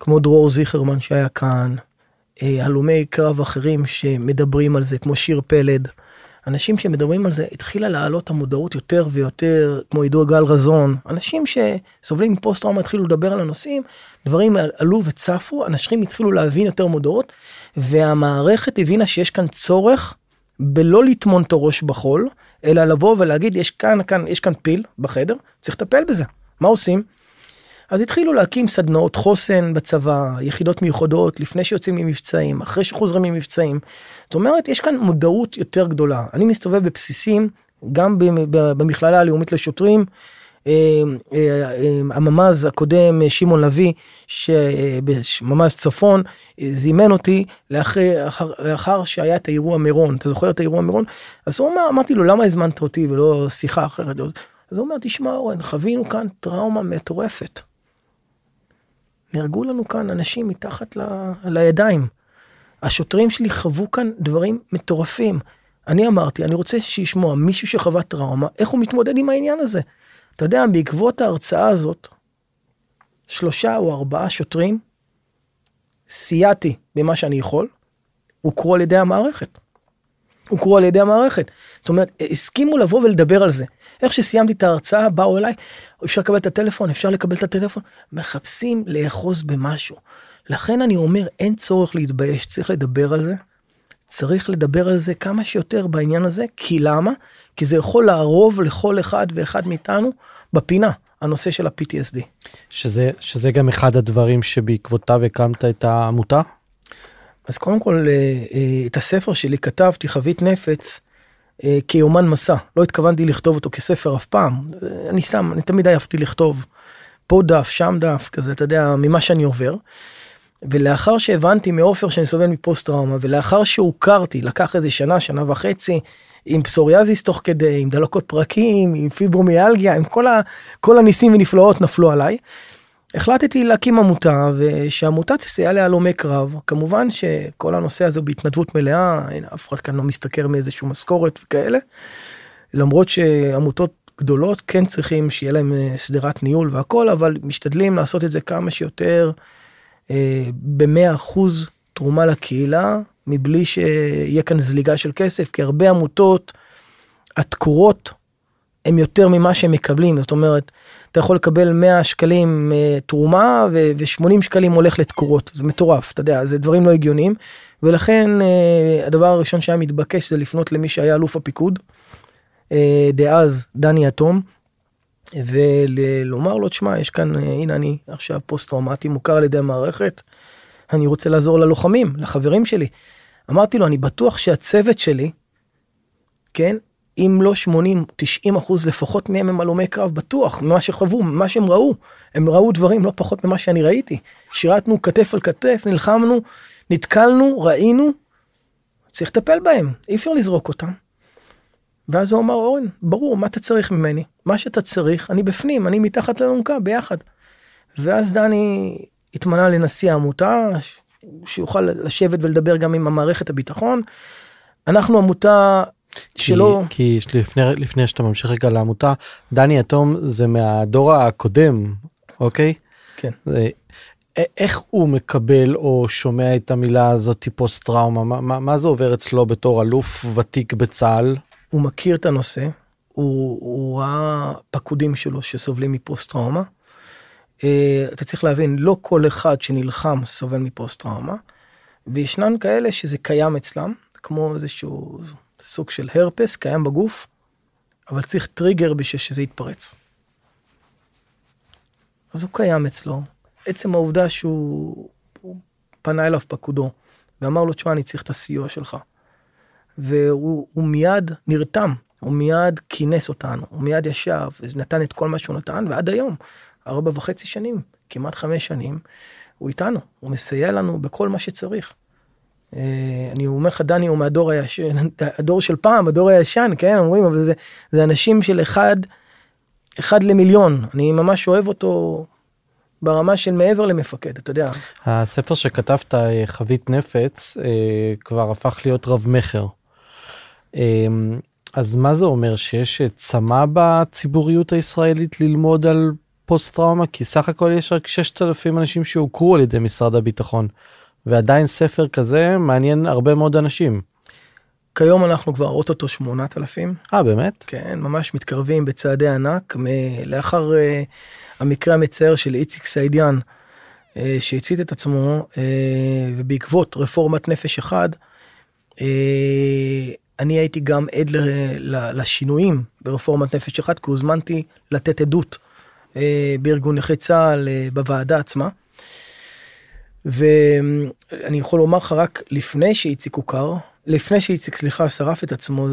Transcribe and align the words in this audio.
כמו 0.00 0.18
דרור 0.18 0.50
זיכרמן 0.50 1.00
שהיה 1.00 1.28
כאן 1.28 1.76
אה, 2.42 2.64
הלומי 2.64 3.06
קרב 3.06 3.40
אחרים 3.40 3.86
שמדברים 3.86 4.76
על 4.76 4.84
זה, 4.84 4.98
כמו 4.98 5.16
שיר 5.16 5.40
פלד, 5.46 5.88
אנשים 6.46 6.78
שמדברים 6.78 7.26
על 7.26 7.32
זה, 7.32 7.46
התחילה 7.52 7.88
לעלות 7.88 8.30
המודעות 8.30 8.74
יותר 8.74 9.06
ויותר, 9.10 9.80
כמו 9.90 10.02
עידו 10.02 10.26
גל 10.26 10.44
רזון, 10.44 10.96
אנשים 11.08 11.44
שסובלים 11.46 12.32
מפוסט 12.32 12.62
טראומה 12.62 12.80
התחילו 12.80 13.04
לדבר 13.04 13.32
על 13.32 13.40
הנושאים, 13.40 13.82
דברים 14.26 14.56
עלו 14.78 15.04
וצפו, 15.04 15.66
אנשים 15.66 16.02
התחילו 16.02 16.32
להבין 16.32 16.66
יותר 16.66 16.86
מודעות, 16.86 17.32
והמערכת 17.76 18.78
הבינה 18.78 19.06
שיש 19.06 19.30
כאן 19.30 19.48
צורך 19.48 20.14
בלא 20.60 21.04
לטמון 21.04 21.42
את 21.42 21.52
הראש 21.52 21.82
בחול, 21.82 22.28
אלא 22.64 22.84
לבוא 22.84 23.16
ולהגיד, 23.18 23.56
יש 23.56 23.70
כאן, 23.70 23.98
כאן, 24.06 24.24
יש 24.28 24.40
כאן 24.40 24.52
פיל 24.62 24.82
בחדר, 24.98 25.34
צריך 25.60 25.76
לטפל 25.76 26.04
בזה. 26.04 26.24
מה 26.60 26.68
עושים? 26.68 27.02
אז 27.90 28.00
התחילו 28.00 28.32
להקים 28.32 28.68
סדנאות 28.68 29.16
חוסן 29.16 29.74
בצבא, 29.74 30.32
יחידות 30.40 30.82
מיוחדות, 30.82 31.40
לפני 31.40 31.64
שיוצאים 31.64 31.94
ממבצעים, 31.94 32.62
אחרי 32.62 32.84
שחוזרים 32.84 33.22
ממבצעים. 33.22 33.80
זאת 34.24 34.34
אומרת, 34.34 34.68
יש 34.68 34.80
כאן 34.80 34.96
מודעות 34.96 35.56
יותר 35.56 35.86
גדולה. 35.86 36.26
אני 36.34 36.44
מסתובב 36.44 36.84
בבסיסים, 36.84 37.48
גם 37.92 38.16
במכללה 38.50 39.20
הלאומית 39.20 39.52
לשוטרים, 39.52 40.04
הממ"ז 42.10 42.64
הקודם, 42.64 43.28
שמעון 43.28 43.60
לביא, 43.60 43.92
ממ"ז 45.42 45.74
צפון, 45.74 46.22
זימן 46.72 47.12
אותי 47.12 47.44
לאחר, 47.70 48.52
לאחר 48.58 49.04
שהיה 49.04 49.36
את 49.36 49.48
האירוע 49.48 49.78
מירון. 49.78 50.16
אתה 50.16 50.28
זוכר 50.28 50.50
את 50.50 50.60
האירוע 50.60 50.80
מירון? 50.80 51.04
אז 51.46 51.60
הוא 51.60 51.72
אמר, 51.72 51.86
אמרתי 51.90 52.14
לו, 52.14 52.24
למה 52.24 52.44
הזמנת 52.44 52.82
אותי 52.82 53.06
ולא 53.06 53.46
שיחה 53.48 53.86
אחרת? 53.86 54.16
אז 54.70 54.78
הוא 54.78 54.84
אומר, 54.84 54.96
תשמע 55.00 55.30
אורן, 55.30 55.62
חווינו 55.62 56.08
כאן 56.08 56.26
טראומה 56.40 56.82
מטורפת. 56.82 57.60
נהרגו 59.34 59.64
לנו 59.64 59.88
כאן 59.88 60.10
אנשים 60.10 60.48
מתחת 60.48 60.96
ל, 60.96 61.02
לידיים. 61.44 62.06
השוטרים 62.82 63.30
שלי 63.30 63.50
חוו 63.50 63.90
כאן 63.90 64.10
דברים 64.18 64.58
מטורפים. 64.72 65.38
אני 65.88 66.06
אמרתי, 66.06 66.44
אני 66.44 66.54
רוצה 66.54 66.80
שישמוע 66.80 67.34
מישהו 67.34 67.68
שחווה 67.68 68.02
טראומה, 68.02 68.46
איך 68.58 68.68
הוא 68.68 68.80
מתמודד 68.80 69.18
עם 69.18 69.28
העניין 69.28 69.60
הזה. 69.60 69.80
אתה 70.36 70.44
יודע, 70.44 70.64
בעקבות 70.72 71.20
ההרצאה 71.20 71.68
הזאת, 71.68 72.08
שלושה 73.28 73.76
או 73.76 73.94
ארבעה 73.94 74.30
שוטרים, 74.30 74.78
סייעתי 76.08 76.76
במה 76.96 77.16
שאני 77.16 77.38
יכול, 77.38 77.68
הוכרו 78.40 78.74
על 78.74 78.80
ידי 78.80 78.96
המערכת. 78.96 79.58
הוכרו 80.48 80.76
על 80.76 80.84
ידי 80.84 81.00
המערכת. 81.00 81.50
זאת 81.80 81.88
אומרת, 81.88 82.22
הסכימו 82.30 82.78
לבוא 82.78 83.00
ולדבר 83.02 83.42
על 83.42 83.50
זה. 83.50 83.64
איך 84.02 84.12
שסיימתי 84.12 84.52
את 84.52 84.62
ההרצאה, 84.62 85.08
באו 85.08 85.38
אליי, 85.38 85.54
אפשר 86.04 86.20
לקבל 86.20 86.36
את 86.36 86.46
הטלפון, 86.46 86.90
אפשר 86.90 87.10
לקבל 87.10 87.36
את 87.36 87.42
הטלפון, 87.42 87.82
מחפשים 88.12 88.84
לאחוז 88.86 89.42
במשהו. 89.42 89.96
לכן 90.50 90.82
אני 90.82 90.96
אומר, 90.96 91.26
אין 91.38 91.54
צורך 91.54 91.94
להתבייש, 91.94 92.46
צריך 92.46 92.70
לדבר 92.70 93.12
על 93.12 93.22
זה. 93.22 93.34
צריך 94.08 94.50
לדבר 94.50 94.88
על 94.88 94.98
זה 94.98 95.14
כמה 95.14 95.44
שיותר 95.44 95.86
בעניין 95.86 96.24
הזה, 96.24 96.44
כי 96.56 96.78
למה? 96.78 97.12
כי 97.56 97.66
זה 97.66 97.76
יכול 97.76 98.06
לערוב 98.06 98.60
לכל 98.60 99.00
אחד 99.00 99.26
ואחד 99.34 99.68
מאיתנו 99.68 100.10
בפינה, 100.52 100.90
הנושא 101.22 101.50
של 101.50 101.66
ה-PTSD. 101.66 102.20
שזה, 102.70 103.10
שזה 103.20 103.52
גם 103.52 103.68
אחד 103.68 103.96
הדברים 103.96 104.42
שבעקבותיו 104.42 105.24
הקמת 105.24 105.64
את 105.64 105.84
העמותה? 105.84 106.40
אז 107.48 107.58
קודם 107.58 107.80
כל, 107.80 108.06
אה, 108.08 108.12
אה, 108.54 108.86
את 108.86 108.96
הספר 108.96 109.32
שלי 109.32 109.58
כתבתי, 109.58 110.08
חבית 110.08 110.42
נפץ, 110.42 111.00
כיומן 111.88 112.28
מסע. 112.28 112.56
לא 112.76 112.82
התכוונתי 112.82 113.24
לכתוב 113.24 113.54
אותו 113.54 113.70
כספר 113.70 114.16
אף 114.16 114.26
פעם. 114.26 114.52
אני 115.10 115.22
שם, 115.22 115.52
אני 115.52 115.62
תמיד 115.62 115.88
עייפתי 115.88 116.16
לכתוב 116.18 116.64
פה 117.26 117.42
דף, 117.44 117.68
שם 117.68 117.96
דף, 118.00 118.28
כזה, 118.32 118.52
אתה 118.52 118.64
יודע, 118.64 118.94
ממה 118.98 119.20
שאני 119.20 119.42
עובר. 119.42 119.74
ולאחר 120.62 121.18
שהבנתי 121.18 121.70
מעופר 121.70 122.08
שאני 122.08 122.26
סובל 122.26 122.46
מפוסט 122.46 122.86
טראומה, 122.86 123.16
ולאחר 123.20 123.64
שהוכרתי, 123.64 124.42
לקח 124.42 124.76
איזה 124.76 124.90
שנה, 124.90 125.20
שנה 125.20 125.50
וחצי, 125.50 126.00
עם 126.46 126.62
פסוריאזיס 126.62 127.22
תוך 127.22 127.40
כדי, 127.44 127.80
עם 127.80 127.90
דלקות 127.90 128.24
פרקים, 128.26 128.94
עם 128.94 129.08
פיברומיאלגיה, 129.08 129.94
עם 129.94 130.04
כל, 130.04 130.26
ה, 130.26 130.40
כל 130.80 130.98
הניסים 130.98 131.34
ונפלאות 131.34 131.80
נפלו 131.80 132.10
עליי. 132.10 132.36
החלטתי 133.14 133.64
להקים 133.64 133.98
עמותה 133.98 134.50
ושעמותה 134.56 135.36
תסייע 135.36 135.72
להלומי 135.72 136.12
קרב 136.12 136.54
כמובן 136.66 137.10
שכל 137.10 137.74
הנושא 137.74 138.04
הזה 138.04 138.20
בהתנדבות 138.20 138.74
מלאה 138.74 139.28
אין 139.30 139.44
אף 139.44 139.68
אחד 139.68 139.80
כאן 139.80 139.94
לא 139.94 140.02
משתכר 140.02 140.46
מאיזשהו 140.46 140.88
משכורת 140.88 141.38
וכאלה. 141.44 141.78
למרות 142.74 143.08
שעמותות 143.08 143.92
גדולות 144.20 144.62
כן 144.66 144.86
צריכים 144.86 145.30
שיהיה 145.30 145.52
להם 145.52 145.72
אה, 145.72 145.98
שדרת 145.98 146.42
ניהול 146.42 146.68
והכל 146.72 147.08
אבל 147.08 147.36
משתדלים 147.42 147.96
לעשות 147.96 148.24
את 148.24 148.30
זה 148.30 148.40
כמה 148.40 148.70
שיותר 148.70 149.30
אה, 150.10 150.44
במאה 150.52 151.14
אחוז 151.14 151.68
תרומה 151.92 152.26
לקהילה 152.26 152.98
מבלי 153.26 153.64
שיהיה 153.64 154.42
כאן 154.42 154.58
זליגה 154.58 154.96
של 154.96 155.12
כסף 155.14 155.50
כי 155.50 155.62
הרבה 155.62 155.90
עמותות 155.90 156.52
התקורות 157.36 158.12
הם 158.84 158.98
יותר 158.98 159.28
ממה 159.28 159.54
שהם 159.54 159.72
מקבלים 159.72 160.20
זאת 160.20 160.30
אומרת 160.30 160.72
אתה 161.12 161.20
יכול 161.20 161.36
לקבל 161.36 161.72
100 161.72 162.04
שקלים 162.04 162.72
uh, 162.72 163.00
תרומה 163.06 163.66
ו-80 163.72 164.42
שקלים 164.42 164.72
הולך 164.72 164.98
לתקורות 164.98 165.50
זה 165.54 165.64
מטורף 165.64 166.12
אתה 166.12 166.20
יודע 166.20 166.44
זה 166.44 166.58
דברים 166.58 166.86
לא 166.86 166.90
הגיוניים 166.90 167.34
ולכן 167.82 168.30
uh, 168.40 169.06
הדבר 169.06 169.26
הראשון 169.26 169.60
שהיה 169.60 169.76
מתבקש 169.78 170.30
זה 170.30 170.36
לפנות 170.36 170.72
למי 170.72 170.88
שהיה 170.88 171.14
אלוף 171.14 171.36
הפיקוד 171.36 171.78
uh, 172.68 172.72
דאז 173.12 173.66
דני 173.76 174.08
אטום 174.08 174.40
ולומר 175.46 176.54
לו 176.54 176.68
תשמע 176.68 176.98
יש 176.98 177.10
כאן 177.10 177.36
הנה 177.36 177.74
אני 177.74 177.98
עכשיו 178.08 178.40
פוסט 178.46 178.68
טראומטי 178.70 179.08
מוכר 179.08 179.36
על 179.36 179.44
ידי 179.44 179.58
המערכת 179.58 180.22
אני 180.92 181.06
רוצה 181.06 181.30
לעזור 181.30 181.58
ללוחמים 181.58 182.12
לחברים 182.16 182.66
שלי. 182.66 182.88
אמרתי 183.50 183.78
לו 183.78 183.86
אני 183.86 183.98
בטוח 183.98 184.38
שהצוות 184.38 184.98
שלי 184.98 185.30
כן 186.54 186.76
אם 187.18 187.38
לא 187.42 187.54
80 187.54 188.04
90 188.16 188.56
אחוז 188.56 188.86
לפחות 188.86 189.28
מהם 189.28 189.48
הם 189.48 189.60
הלומי 189.60 189.86
קרב 189.86 190.14
בטוח 190.14 190.62
ממה 190.62 190.80
שחוו 190.80 191.22
ממה 191.22 191.48
שהם 191.48 191.70
ראו 191.70 191.94
הם 192.34 192.48
ראו 192.48 192.72
דברים 192.72 193.04
לא 193.04 193.12
פחות 193.16 193.44
ממה 193.44 193.58
שאני 193.58 193.82
ראיתי 193.82 194.18
שירתנו 194.52 195.02
כתף 195.02 195.34
על 195.34 195.40
כתף 195.40 195.82
נלחמנו 195.86 196.40
נתקלנו 196.90 197.60
ראינו 197.60 198.10
צריך 199.12 199.30
לטפל 199.30 199.60
בהם 199.60 199.92
אי 200.08 200.16
אפשר 200.16 200.32
לזרוק 200.32 200.68
אותם. 200.68 200.90
ואז 202.08 202.32
הוא 202.32 202.40
אמר 202.40 202.54
אורן 202.54 202.84
ברור 203.02 203.36
מה 203.36 203.46
אתה 203.46 203.60
צריך 203.60 203.90
ממני 203.90 204.24
מה 204.46 204.58
שאתה 204.58 204.82
צריך 204.82 205.30
אני 205.30 205.42
בפנים 205.42 205.86
אני 205.86 205.98
מתחת 205.98 206.40
לאלונקה 206.40 206.80
ביחד. 206.80 207.16
ואז 207.98 208.32
דני 208.32 208.98
התמנה 209.34 209.68
לנשיא 209.68 210.10
העמותה 210.10 210.68
שיוכל 211.46 211.80
לשבת 211.80 212.38
ולדבר 212.42 212.76
גם 212.76 212.94
עם 212.94 213.06
המערכת 213.06 213.50
הביטחון. 213.50 214.02
אנחנו 214.86 215.18
עמותה 215.18 215.84
שלא 216.34 216.82
כי, 216.90 217.18
כי 217.28 217.38
לפני 217.38 217.62
לפני 217.76 218.06
שאתה 218.06 218.22
ממשיך 218.22 218.50
רגע 218.50 218.70
לעמותה 218.70 219.12
דני 219.52 219.80
אטום 219.80 220.16
זה 220.20 220.46
מהדור 220.46 221.12
הקודם 221.12 221.94
אוקיי 222.40 222.74
כן 223.16 223.30
זה, 223.46 223.68
איך 224.58 224.82
הוא 224.90 225.08
מקבל 225.08 225.76
או 225.76 226.06
שומע 226.08 226.56
את 226.56 226.70
המילה 226.70 227.08
הזאת 227.08 227.48
פוסט 227.54 227.84
טראומה 227.84 228.24
מה, 228.24 228.40
מה, 228.40 228.60
מה 228.60 228.78
זה 228.78 228.88
עובר 228.88 229.14
אצלו 229.14 229.46
בתור 229.46 229.82
אלוף 229.82 230.24
ותיק 230.34 230.72
בצה"ל. 230.72 231.36
הוא 231.70 231.80
מכיר 231.80 232.16
את 232.16 232.26
הנושא 232.26 232.68
הוא, 233.12 233.58
הוא 233.60 234.00
ראה 234.00 234.52
פקודים 234.70 235.14
שלו 235.16 235.42
שסובלים 235.42 235.92
מפוסט 235.92 236.32
טראומה. 236.32 236.62
Uh, 237.58 237.62
אתה 238.12 238.24
צריך 238.24 238.44
להבין 238.44 238.76
לא 238.78 238.96
כל 239.00 239.26
אחד 239.26 239.62
שנלחם 239.62 240.20
סובל 240.24 240.58
מפוסט 240.58 241.02
טראומה 241.02 241.34
וישנן 242.06 242.58
כאלה 242.58 242.92
שזה 242.92 243.18
קיים 243.18 243.56
אצלם 243.56 243.92
כמו 244.14 244.54
איזשהו 244.54 245.20
סוג 245.60 245.90
של 245.90 246.08
הרפס 246.14 246.56
קיים 246.56 246.84
בגוף, 246.84 247.26
אבל 248.10 248.22
צריך 248.22 248.46
טריגר 248.46 248.94
בשביל 248.94 249.20
שזה 249.20 249.42
יתפרץ. 249.42 249.94
אז 252.34 252.42
הוא 252.42 252.50
קיים 252.52 252.86
אצלו. 252.86 253.22
עצם 253.66 253.94
העובדה 253.94 254.28
שהוא 254.28 255.08
פנה 256.02 256.26
אליו 256.26 256.40
פקודו 256.48 256.90
ואמר 257.40 257.64
לו, 257.64 257.72
תשמע, 257.72 257.92
אני 257.92 258.02
צריך 258.02 258.22
את 258.22 258.30
הסיוע 258.30 258.68
שלך. 258.68 258.96
והוא 259.98 260.84
מיד 260.84 261.30
נרתם, 261.46 261.94
הוא 262.20 262.32
מיד 262.32 262.80
כינס 262.88 263.28
אותנו, 263.28 263.66
הוא 263.70 263.82
מיד 263.82 264.06
ישב, 264.06 264.48
ונתן 264.60 265.02
את 265.02 265.12
כל 265.12 265.28
מה 265.28 265.38
שהוא 265.38 265.56
נתן, 265.56 265.84
ועד 265.88 266.08
היום, 266.08 266.36
ארבע 266.86 267.10
וחצי 267.14 267.46
שנים, 267.46 267.82
כמעט 268.10 268.34
חמש 268.34 268.66
שנים, 268.66 268.98
הוא 269.58 269.68
איתנו, 269.68 270.00
הוא 270.20 270.30
מסייע 270.30 270.72
לנו 270.72 270.98
בכל 270.98 271.28
מה 271.28 271.38
שצריך. 271.38 271.94
אה, 272.76 272.82
אני 273.32 273.46
אומר 273.46 273.68
לך 273.68 273.80
דני 273.80 274.06
הוא 274.06 274.18
מהדור 274.18 274.50
הישן, 274.50 274.96
הדור 275.20 275.60
של 275.60 275.76
פעם 275.76 276.08
הדור 276.08 276.28
הישן 276.28 276.70
כן 276.78 276.98
אומרים 276.98 277.24
אבל 277.24 277.38
זה 277.38 277.52
זה 277.92 278.04
אנשים 278.04 278.42
של 278.42 278.62
אחד 278.62 278.96
אחד 279.98 280.22
למיליון 280.22 280.84
אני 280.94 281.12
ממש 281.12 281.48
אוהב 281.48 281.68
אותו 281.68 282.24
ברמה 283.02 283.36
של 283.36 283.52
מעבר 283.52 283.86
למפקד 283.86 284.38
אתה 284.38 284.50
יודע. 284.50 284.70
הספר 285.04 285.54
שכתבת 285.54 286.14
אה, 286.14 286.42
חבית 286.46 286.90
נפץ 286.90 287.56
אה, 287.56 288.14
כבר 288.24 288.50
הפך 288.50 288.80
להיות 288.84 289.08
רב 289.08 289.24
מכר. 289.28 289.66
אז 291.74 291.96
מה 291.96 292.14
זה 292.14 292.24
אומר 292.24 292.56
שיש 292.56 293.02
צמא 293.16 293.64
בציבוריות 293.72 294.72
הישראלית 294.72 295.40
ללמוד 295.40 295.86
על 295.86 296.12
פוסט 296.46 296.74
טראומה 296.74 297.06
כי 297.06 297.24
סך 297.24 297.48
הכל 297.48 297.72
יש 297.74 297.92
רק 297.92 298.06
6,000 298.06 298.78
אנשים 298.78 299.04
שהוכרו 299.04 299.54
על 299.54 299.60
ידי 299.60 299.78
משרד 299.78 300.14
הביטחון. 300.14 300.68
ועדיין 301.26 301.66
ספר 301.66 302.08
כזה 302.08 302.58
מעניין 302.58 303.06
הרבה 303.06 303.34
מאוד 303.34 303.56
אנשים. 303.56 304.00
כיום 304.94 305.24
אנחנו 305.24 305.54
כבר 305.54 305.68
אוטוטו 305.68 306.08
8,000. 306.08 306.94
אה 307.14 307.22
באמת? 307.22 307.64
כן, 307.66 307.98
ממש 308.00 308.34
מתקרבים 308.34 308.84
בצעדי 308.84 309.28
ענק. 309.28 309.76
מ- 309.76 309.86
לאחר 310.26 310.70
uh, 310.70 311.06
המקרה 311.60 311.94
המצער 311.94 312.34
של 312.34 312.54
איציק 312.54 312.86
סעידיאן, 312.86 313.38
uh, 314.14 314.18
שהצית 314.40 314.80
את 314.80 314.92
עצמו, 314.92 315.46
uh, 315.52 315.56
ובעקבות 316.36 316.96
רפורמת 316.96 317.48
נפש 317.48 317.78
אחד, 317.78 318.08
uh, 318.94 318.98
אני 320.40 320.58
הייתי 320.58 320.80
גם 320.80 321.06
עד 321.12 321.30
ל- 321.30 321.96
ל- 321.96 322.20
לשינויים 322.20 322.82
ברפורמת 323.02 323.54
נפש 323.54 323.78
אחד, 323.78 323.98
כי 323.98 324.10
הוזמנתי 324.10 324.62
לתת 324.90 325.20
עדות 325.20 325.58
uh, 326.14 326.16
בארגון 326.62 326.98
נכי 326.98 327.16
צה"ל 327.16 327.68
uh, 327.68 327.94
בוועדה 327.94 328.38
עצמה. 328.38 328.68
ואני 330.24 331.58
יכול 331.58 331.78
לומר 331.78 331.98
לך 331.98 332.12
רק 332.12 332.42
לפני 332.50 332.94
שאיציק 332.94 333.34
הוכר, 333.34 333.74
לפני 334.06 334.40
שאיציק 334.40 334.76
סליחה 334.76 335.08
שרף 335.08 335.44
את 335.44 335.52
עצמו, 335.52 335.88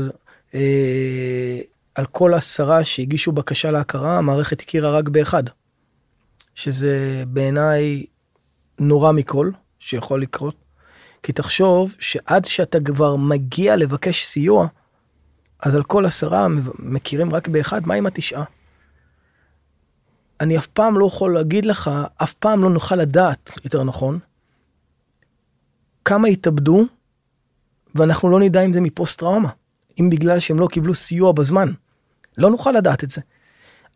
אה, 0.53 1.59
על 1.95 2.05
כל 2.05 2.33
עשרה 2.33 2.85
שהגישו 2.85 3.31
בקשה 3.31 3.71
להכרה, 3.71 4.17
המערכת 4.17 4.61
הכירה 4.61 4.91
רק 4.91 5.09
באחד. 5.09 5.43
שזה 6.57 7.23
בעיניי 7.27 8.05
נורא 8.79 9.11
מכל 9.11 9.51
שיכול 9.79 10.21
לקרות. 10.21 10.55
כי 11.23 11.31
תחשוב 11.31 11.95
שעד 11.99 12.45
שאתה 12.45 12.79
כבר 12.79 13.15
מגיע 13.15 13.75
לבקש 13.75 14.25
סיוע, 14.25 14.67
אז 15.59 15.75
על 15.75 15.83
כל 15.83 16.05
עשרה 16.05 16.47
מכירים 16.79 17.33
רק 17.33 17.47
באחד, 17.47 17.87
מה 17.87 17.93
עם 17.93 18.05
התשעה? 18.05 18.43
אני 20.41 20.57
אף 20.57 20.67
פעם 20.67 20.97
לא 20.99 21.05
יכול 21.05 21.33
להגיד 21.33 21.65
לך, 21.65 21.91
אף 22.23 22.33
פעם 22.33 22.63
לא 22.63 22.69
נוכל 22.69 22.95
לדעת, 22.95 23.51
יותר 23.63 23.83
נכון, 23.83 24.19
כמה 26.05 26.27
התאבדו, 26.27 26.85
ואנחנו 27.95 28.29
לא 28.29 28.39
נדע 28.39 28.61
אם 28.61 28.73
זה 28.73 28.81
מפוסט 28.81 29.19
טראומה, 29.19 29.49
אם 29.99 30.09
בגלל 30.09 30.39
שהם 30.39 30.59
לא 30.59 30.67
קיבלו 30.67 30.93
סיוע 30.93 31.31
בזמן. 31.31 31.71
לא 32.37 32.49
נוכל 32.49 32.71
לדעת 32.71 33.03
את 33.03 33.11
זה. 33.11 33.21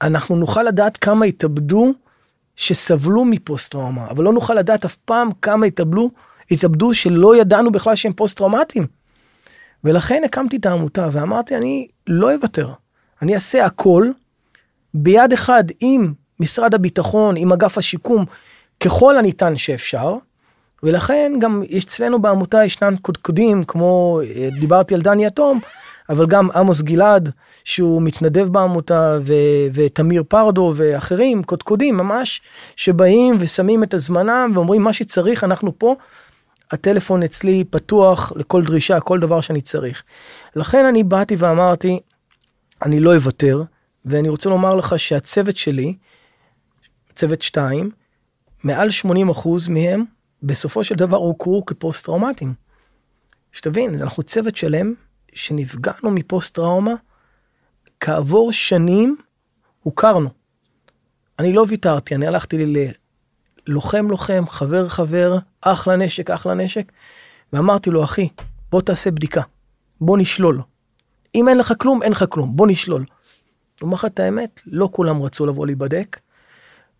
אנחנו 0.02 0.36
נוכל 0.36 0.64
לדעת 0.64 0.98
כמה 0.98 1.26
התאבדו 1.26 1.94
שסבלו 2.56 3.26
מפוסט 3.26 3.72
טראומה, 3.72 4.08
אבל 4.10 4.24
לא 4.24 4.34
נוכל 4.34 4.54
לדעת 4.54 4.86
אף 4.86 4.96
פעם 4.96 5.30
כמה 5.42 5.66
התאבדו, 5.66 6.12
התאבדו 6.52 6.94
שלא 6.94 7.36
ידענו 7.36 7.72
בכלל 7.72 7.96
שהם 7.96 8.14
פוסט 8.14 8.38
טראומטיים. 8.38 8.88
ולכן 9.84 10.22
הקמתי 10.26 10.58
את 10.58 10.66
העמותה 10.66 11.10
ואמרתי, 11.12 11.56
אני 11.56 11.88
לא 12.08 12.34
אוותר. 12.36 12.74
אני 13.22 13.36
אעשה 13.36 13.66
הכל 13.66 14.12
ביד 14.94 15.34
אחד 15.34 15.64
עם 15.80 16.14
משרד 16.42 16.76
הביטחון, 16.76 17.36
עם 17.38 17.52
אגף 17.54 17.78
השיקום, 17.78 18.26
ככל 18.80 19.18
הניתן 19.18 19.58
שאפשר. 19.58 20.16
ולכן 20.84 21.32
גם 21.40 21.64
אצלנו 21.78 22.22
בעמותה 22.22 22.66
ישנן 22.66 22.96
קודקודים, 23.02 23.64
כמו 23.64 24.22
אה, 24.24 24.50
דיברתי 24.60 24.96
על 24.96 25.02
דני 25.02 25.26
יתום, 25.26 25.60
אבל 26.10 26.26
גם 26.26 26.52
עמוס 26.52 26.82
גלעד, 26.82 27.32
שהוא 27.64 28.02
מתנדב 28.02 28.48
בעמותה, 28.48 29.18
ו- 29.22 29.68
ותמיר 29.74 30.24
פרדו 30.28 30.74
ואחרים, 30.76 31.44
קודקודים 31.44 31.98
ממש, 31.98 32.42
שבאים 32.76 33.38
ושמים 33.40 33.84
את 33.84 33.94
הזמנם 33.94 34.52
ואומרים 34.54 34.82
מה 34.82 34.94
שצריך, 34.94 35.44
אנחנו 35.44 35.80
פה. 35.80 35.96
הטלפון 36.72 37.24
אצלי 37.24 37.64
פתוח 37.70 38.34
לכל 38.36 38.64
דרישה, 38.64 39.00
כל 39.00 39.20
דבר 39.20 39.42
שאני 39.42 39.62
צריך. 39.62 40.04
לכן 40.56 40.86
אני 40.86 41.04
באתי 41.04 41.36
ואמרתי, 41.38 42.00
אני 42.86 43.00
לא 43.00 43.16
אוותר, 43.16 43.64
ואני 44.06 44.30
רוצה 44.30 44.50
לומר 44.50 44.76
לך 44.76 45.00
שהצוות 45.00 45.58
שלי, 45.58 45.96
צוות 47.16 47.42
2, 47.42 47.92
מעל 48.64 48.90
80% 49.06 49.48
מהם 49.70 50.04
בסופו 50.44 50.84
של 50.84 50.96
דבר 50.96 51.18
הוכרו 51.18 51.66
כפוסט 51.66 52.06
טראומטיים. 52.06 52.54
שתבין, 53.52 54.02
אנחנו 54.02 54.24
צוות 54.24 54.56
שלם 54.56 54.94
שנפגענו 55.34 56.12
מפוסט 56.12 56.56
טראומה, 56.56 56.94
כעבור 58.00 58.52
שנים 58.52 59.18
הוכרנו. 59.84 60.30
אני 61.40 61.54
לא 61.54 61.66
ויתרתי, 61.68 62.16
אני 62.16 62.28
הלכתי 62.28 62.58
ללוחם 63.68 64.10
לוחם, 64.10 64.44
חבר 64.50 64.90
חבר, 64.90 65.38
אחלה 65.62 65.96
נשק, 65.96 66.30
אחלה 66.30 66.54
נשק, 66.54 66.92
ואמרתי 67.54 67.90
לו, 67.90 68.04
אחי, 68.04 68.30
בוא 68.72 68.82
תעשה 68.82 69.12
בדיקה, 69.12 69.42
בוא 70.02 70.18
נשלול. 70.18 70.62
אם 71.36 71.50
אין 71.50 71.58
לך 71.58 71.74
כלום, 71.78 72.04
אין 72.04 72.12
לך 72.12 72.26
כלום, 72.30 72.56
בוא 72.56 72.68
נשלול. 72.68 73.06
אומר 73.82 73.94
לך 73.94 74.06
את 74.06 74.20
האמת, 74.20 74.62
לא 74.66 74.90
כולם 74.92 75.24
רצו 75.24 75.46
לבוא 75.46 75.66
להיבדק. 75.66 76.20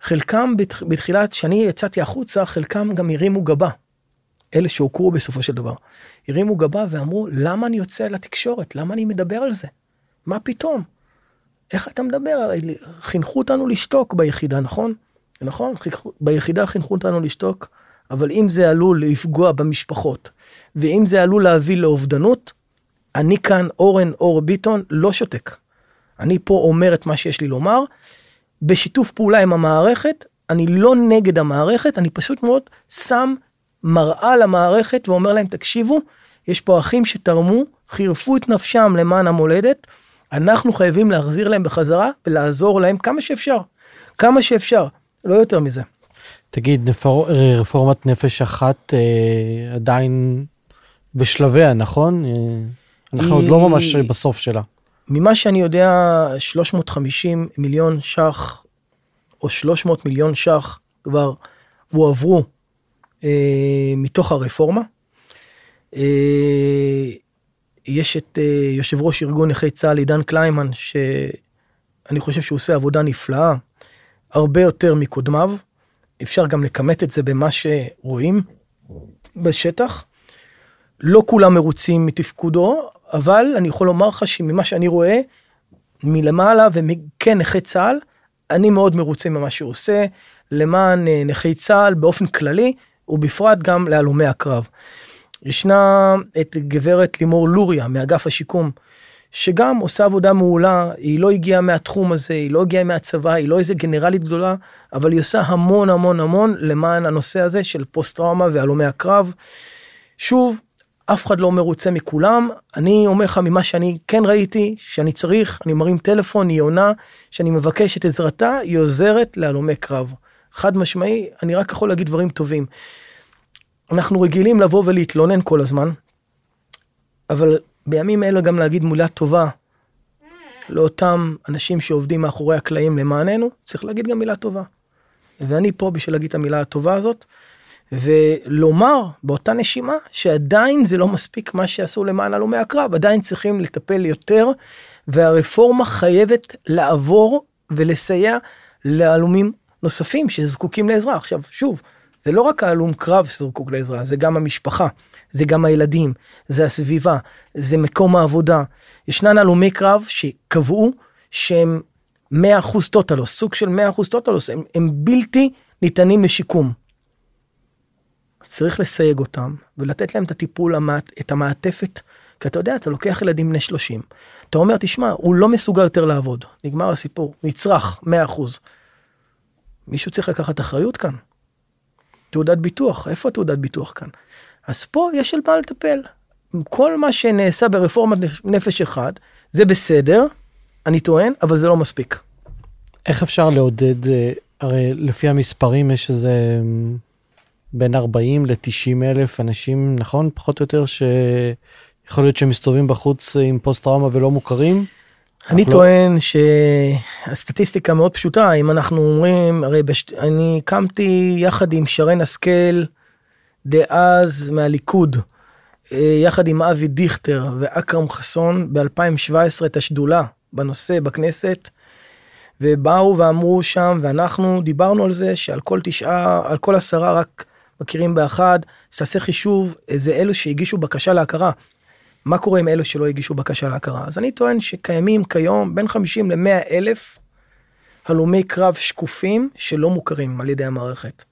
חלקם 0.02 0.54
בתחילת, 0.88 1.32
כשאני 1.32 1.64
יצאתי 1.64 2.02
החוצה, 2.02 2.46
חלקם 2.46 2.96
גם 2.96 3.10
הרימו 3.10 3.42
גבה. 3.42 3.70
אלה 4.56 4.70
שהוכרו 4.70 5.12
בסופו 5.12 5.42
של 5.42 5.54
דבר. 5.54 5.74
הרימו 6.28 6.56
גבה 6.56 6.86
ואמרו, 6.90 7.28
למה 7.32 7.68
אני 7.68 7.78
יוצא 7.78 8.08
לתקשורת? 8.08 8.76
למה 8.76 8.94
אני 8.94 9.06
מדבר 9.06 9.36
על 9.36 9.54
זה? 9.54 9.68
מה 10.26 10.40
פתאום? 10.40 10.84
איך 11.74 11.88
אתה 11.88 12.04
מדבר? 12.04 12.50
חינכו 13.00 13.40
אותנו 13.40 13.68
לשתוק 13.68 14.14
ביחידה, 14.14 14.60
נכון? 14.60 14.94
נכון? 15.42 15.74
ביחידה 16.22 16.66
חינכו 16.66 16.94
אותנו 16.94 17.20
לשתוק, 17.20 17.70
אבל 18.12 18.32
אם 18.32 18.50
זה 18.50 18.70
עלול 18.70 19.06
לפגוע 19.06 19.52
במשפחות, 19.52 20.30
ואם 20.76 21.06
זה 21.06 21.24
עלול 21.24 21.44
להביא 21.44 21.78
לאובדנות, 21.78 22.54
אני 23.16 23.38
כאן, 23.38 23.68
אורן 23.80 24.12
אור 24.12 24.42
ביטון, 24.42 24.84
לא 24.90 25.12
שותק. 25.12 25.58
אני 26.20 26.40
פה 26.40 26.54
אומר 26.54 26.94
את 26.94 27.06
מה 27.06 27.18
שיש 27.18 27.42
לי 27.42 27.48
לומר, 27.48 27.84
בשיתוף 28.62 29.12
פעולה 29.12 29.42
עם 29.42 29.54
המערכת, 29.54 30.26
אני 30.50 30.68
לא 30.68 30.96
נגד 30.96 31.40
המערכת, 31.40 31.98
אני 31.98 32.10
פשוט 32.10 32.44
מאוד 32.44 32.62
שם 32.90 33.36
מראה 33.84 34.38
למערכת 34.38 35.10
ואומר 35.10 35.34
להם, 35.34 35.48
תקשיבו, 35.48 36.00
יש 36.48 36.62
פה 36.62 36.80
אחים 36.80 37.06
שתרמו, 37.06 37.64
חירפו 37.90 38.38
את 38.38 38.50
נפשם 38.50 38.96
למען 38.98 39.28
המולדת, 39.28 39.88
אנחנו 40.32 40.74
חייבים 40.74 41.12
להחזיר 41.12 41.48
להם 41.48 41.64
בחזרה 41.64 42.10
ולעזור 42.28 42.82
להם 42.82 42.98
כמה 42.98 43.22
שאפשר, 43.22 43.58
כמה 44.18 44.42
שאפשר, 44.42 44.88
לא 45.26 45.36
יותר 45.36 45.60
מזה. 45.60 45.82
תגיד, 46.50 46.90
רפורמת 47.60 48.06
נפש 48.06 48.42
אחת 48.42 48.94
אה, 48.94 49.76
עדיין 49.76 50.46
בשלביה, 51.16 51.74
נכון? 51.74 52.26
אה, 52.26 52.32
אנחנו 53.14 53.40
היא... 53.40 53.44
עוד 53.44 53.50
לא 53.50 53.70
ממש 53.70 53.96
בסוף 53.96 54.38
שלה. 54.38 54.62
ממה 55.14 55.36
שאני 55.36 55.62
יודע, 55.62 55.90
350 56.40 57.50
מיליון 57.58 58.02
ש"ח 58.02 58.64
או 59.42 59.50
300 59.50 60.06
מיליון 60.06 60.36
ש"ח 60.36 60.80
כבר 61.04 61.34
הועברו 61.92 62.44
אה, 63.24 63.94
מתוך 63.98 64.32
הרפורמה. 64.32 64.82
אה, 65.96 66.02
יש 67.88 68.18
את 68.18 68.38
אה, 68.42 68.70
יושב 68.72 69.02
ראש 69.02 69.24
ארגון 69.24 69.52
נכי 69.52 69.72
צה"ל 69.72 69.98
עידן 69.98 70.24
קליימן, 70.24 70.68
שאני 70.74 72.20
חושב 72.20 72.42
שהוא 72.42 72.56
עושה 72.56 72.76
עבודה 72.76 73.02
נפלאה, 73.02 73.54
הרבה 74.32 74.62
יותר 74.62 74.96
מקודמיו. 74.96 75.52
אפשר 76.22 76.48
גם 76.48 76.64
לכמת 76.64 77.04
את 77.04 77.12
זה 77.12 77.24
במה 77.24 77.48
שרואים 77.52 78.42
בשטח. 79.36 80.06
לא 81.00 81.24
כולם 81.26 81.54
מרוצים 81.54 82.06
מתפקודו, 82.06 82.90
אבל 83.14 83.54
אני 83.58 83.68
יכול 83.68 83.88
לומר 83.88 84.08
לך 84.08 84.28
שממה 84.28 84.64
שאני 84.64 84.88
רואה 84.88 85.22
מלמעלה 86.04 86.68
וכן 86.74 87.38
נכי 87.38 87.62
צה"ל, 87.62 87.98
אני 88.52 88.70
מאוד 88.70 88.96
מרוצה 88.96 89.30
ממה 89.30 89.50
שהוא 89.50 89.70
עושה 89.70 90.06
למען 90.52 91.08
אה, 91.08 91.24
נכי 91.26 91.56
צה"ל 91.56 91.94
באופן 91.94 92.26
כללי, 92.28 92.74
ובפרט 93.08 93.58
גם 93.58 93.88
להלומי 93.88 94.26
הקרב. 94.26 94.68
ישנה 95.44 96.16
את 96.42 96.58
גברת 96.58 97.22
לימור 97.22 97.50
לוריה 97.50 97.88
מאגף 97.88 98.28
השיקום, 98.28 98.72
שגם 99.32 99.78
עושה 99.78 100.06
עבודה 100.06 100.34
מעולה, 100.34 100.92
היא 100.98 101.20
לא 101.20 101.32
הגיעה 101.32 101.62
מהתחום 101.62 102.12
הזה, 102.12 102.34
היא 102.34 102.52
לא 102.52 102.62
הגיעה 102.62 102.84
מהצבא, 102.84 103.34
היא 103.34 103.50
לא 103.50 103.60
איזה 103.60 103.74
גנרלית 103.74 104.24
גדולה, 104.24 104.56
אבל 104.94 105.12
היא 105.12 105.20
עושה 105.20 105.42
המון 105.42 105.90
המון 105.90 106.20
המון 106.20 106.56
למען 106.60 107.06
הנושא 107.06 107.40
הזה 107.40 107.64
של 107.64 107.86
פוסט 107.86 108.16
טראומה 108.16 108.48
והלומי 108.52 108.86
הקרב. 108.86 109.34
שוב, 110.18 110.60
אף 111.14 111.26
אחד 111.26 111.40
לא 111.40 111.52
מרוצה 111.52 111.92
מכולם, 111.92 112.50
אני 112.76 113.08
אומר 113.08 113.26
לך 113.26 113.38
ממה 113.38 113.64
שאני 113.64 113.98
כן 114.08 114.26
ראיתי, 114.26 114.76
שאני 114.80 115.12
צריך, 115.12 115.60
אני 115.66 115.74
מרים 115.74 115.98
טלפון, 115.98 116.50
היא 116.50 116.62
עונה, 116.62 116.92
שאני 117.32 117.50
מבקש 117.50 117.98
את 117.98 118.06
עזרתה, 118.06 118.58
היא 118.58 118.78
עוזרת 118.78 119.38
להלומי 119.38 119.76
קרב. 119.76 120.14
חד 120.52 120.78
משמעי, 120.78 121.30
אני 121.44 121.56
רק 121.56 121.72
יכול 121.72 121.90
להגיד 121.90 122.08
דברים 122.08 122.30
טובים. 122.30 122.66
אנחנו 123.92 124.22
רגילים 124.22 124.62
לבוא 124.62 124.84
ולהתלונן 124.86 125.40
כל 125.44 125.62
הזמן, 125.62 125.90
אבל 127.30 127.60
בימים 127.88 128.24
אלה 128.24 128.42
גם 128.42 128.60
להגיד 128.60 128.86
מילה 128.86 129.08
טובה 129.08 129.50
לאותם 130.70 131.36
אנשים 131.50 131.82
שעובדים 131.82 132.22
מאחורי 132.22 132.58
הקלעים 132.58 132.98
למעננו, 132.98 133.50
צריך 133.66 133.84
להגיד 133.86 134.08
גם 134.08 134.20
מילה 134.20 134.36
טובה. 134.36 134.64
ואני 135.40 135.72
פה 135.72 135.92
בשביל 135.92 136.16
להגיד 136.16 136.30
את 136.30 136.36
המילה 136.36 136.62
הטובה 136.62 136.94
הזאת, 136.94 137.26
ולומר 137.92 139.06
באותה 139.24 139.54
נשימה 139.54 139.94
שעדיין 140.12 140.86
זה 140.86 140.98
לא 140.98 141.08
מספיק 141.08 141.54
מה 141.54 141.68
שעשו 141.68 142.04
למען 142.04 142.34
הלומי 142.34 142.58
הקרב, 142.58 142.96
עדיין 142.96 143.22
צריכים 143.22 143.62
לטפל 143.62 144.06
יותר, 144.06 144.48
והרפורמה 145.08 145.86
חייבת 145.86 146.56
לעבור 146.68 147.46
ולסייע 147.72 148.38
להלומים 148.86 149.52
נוספים 149.84 150.30
שזקוקים 150.30 150.90
לעזרה. 150.90 151.16
עכשיו, 151.16 151.42
שוב, 151.50 151.82
זה 152.24 152.32
לא 152.32 152.42
רק 152.42 152.64
ההלום 152.64 152.94
קרב 152.94 153.26
שזקוק 153.26 153.72
לעזרה, 153.72 154.04
זה 154.04 154.16
גם 154.16 154.38
המשפחה, 154.38 154.88
זה 155.32 155.46
גם 155.46 155.66
הילדים, 155.66 156.14
זה 156.48 156.66
הסביבה, 156.66 157.18
זה 157.54 157.78
מקום 157.78 158.16
העבודה. 158.16 158.64
ישנן 159.08 159.38
הלומי 159.38 159.72
קרב 159.72 160.06
שקבעו 160.08 160.92
שהם 161.32 161.82
100% 162.34 162.38
טוטלוס, 162.90 163.36
סוג 163.36 163.54
של 163.54 163.68
100% 163.98 164.10
טוטלוס, 164.10 164.50
הם, 164.50 164.64
הם 164.76 164.90
בלתי 164.94 165.54
ניתנים 165.82 166.24
לשיקום. 166.24 166.81
צריך 168.42 168.80
לסייג 168.80 169.20
אותם 169.20 169.56
ולתת 169.78 170.16
להם 170.16 170.24
את 170.24 170.32
הטיפול, 170.32 170.76
את 171.22 171.32
המעטפת, 171.32 172.00
כי 172.40 172.48
אתה 172.48 172.60
יודע, 172.60 172.76
אתה 172.76 172.90
לוקח 172.90 173.22
ילדים 173.22 173.50
בני 173.50 173.60
30, 173.60 174.02
אתה 174.50 174.58
אומר, 174.58 174.78
תשמע, 174.80 175.12
הוא 175.12 175.36
לא 175.36 175.50
מסוגל 175.50 175.84
יותר 175.84 176.06
לעבוד, 176.06 176.46
נגמר 176.64 176.90
הסיפור, 176.90 177.34
נצרך, 177.44 178.00
100%. 178.04 178.08
מישהו 179.88 180.12
צריך 180.12 180.30
לקחת 180.30 180.60
אחריות 180.60 180.98
כאן. 180.98 181.16
תעודת 182.30 182.58
ביטוח, 182.58 183.08
איפה 183.08 183.30
התעודת 183.30 183.58
ביטוח 183.58 183.94
כאן? 183.96 184.08
אז 184.68 184.86
פה 184.86 185.10
יש 185.14 185.34
על 185.34 185.40
מה 185.48 185.60
לטפל. 185.60 186.00
כל 186.70 186.98
מה 186.98 187.12
שנעשה 187.12 187.68
ברפורמת 187.68 188.18
נפש 188.44 188.82
אחד, 188.82 189.14
זה 189.52 189.66
בסדר, 189.66 190.28
אני 190.86 191.00
טוען, 191.00 191.34
אבל 191.42 191.58
זה 191.58 191.68
לא 191.68 191.78
מספיק. 191.78 192.20
איך 193.06 193.24
אפשר 193.24 193.50
לעודד, 193.50 194.08
אה, 194.08 194.32
הרי 194.60 194.94
לפי 194.94 195.28
המספרים 195.28 195.92
יש 195.92 196.10
איזה 196.10 196.62
בין 197.74 197.96
40 197.96 198.46
ל-90 198.46 199.04
אלף 199.04 199.40
אנשים, 199.40 199.96
נכון? 200.00 200.30
פחות 200.34 200.60
או 200.60 200.64
יותר, 200.64 200.86
שיכול 200.86 202.24
להיות 202.24 202.38
שהם 202.38 202.50
מסתובבים 202.50 202.88
בחוץ 202.88 203.36
עם 203.36 203.60
פוסט 203.60 203.84
טראומה 203.84 204.08
ולא 204.12 204.32
מוכרים? 204.32 204.86
אני 205.50 205.66
לא- 205.66 205.72
טוען 205.72 206.18
שהסטטיסטיקה 206.20 207.94
מאוד 207.94 208.14
פשוטה, 208.14 208.54
אם 208.54 208.72
אנחנו 208.72 208.98
אומרים, 209.02 209.64
הרי 209.64 209.84
בש... 209.84 210.06
אני 210.18 210.62
קמתי 210.66 211.36
יחד 211.38 211.74
עם 211.74 211.86
שרן 211.86 212.22
השכל, 212.22 212.84
דאז 213.66 214.50
מהליכוד, 214.50 215.16
אה, 215.92 216.20
יחד 216.24 216.48
עם 216.48 216.62
אבי 216.62 216.88
דיכטר 216.88 217.50
ואכרם 217.60 218.10
חסון 218.10 218.74
ב-2017 218.74 219.66
את 219.66 219.78
השדולה 219.78 220.24
בנושא 220.54 221.00
בכנסת, 221.00 221.70
ובאו 222.62 223.18
ואמרו 223.18 223.64
שם, 223.64 224.00
ואנחנו 224.02 224.62
דיברנו 224.62 225.06
על 225.06 225.12
זה 225.12 225.36
שעל 225.36 225.60
כל 225.62 225.80
תשעה, 225.84 226.42
על 226.46 226.58
כל 226.58 226.76
עשרה 226.76 227.14
רק 227.14 227.46
מכירים 227.82 228.16
באחד, 228.16 228.60
תעשה 228.90 229.20
חישוב, 229.20 229.76
זה 229.96 230.14
אלו 230.14 230.34
שהגישו 230.34 230.78
בקשה 230.78 231.14
להכרה. 231.14 231.52
מה 232.26 232.38
קורה 232.38 232.60
עם 232.60 232.68
אלו 232.68 232.86
שלא 232.86 233.08
הגישו 233.08 233.34
בקשה 233.34 233.70
להכרה? 233.70 234.08
אז 234.08 234.18
אני 234.18 234.32
טוען 234.32 234.60
שקיימים 234.60 235.24
כיום 235.24 235.76
בין 235.76 235.88
50 235.88 236.32
ל-100 236.32 236.72
אלף 236.72 237.20
הלומי 238.06 238.44
קרב 238.44 238.74
שקופים 238.74 239.50
שלא 239.56 239.90
מוכרים 239.90 240.42
על 240.42 240.50
ידי 240.50 240.66
המערכת. 240.66 241.24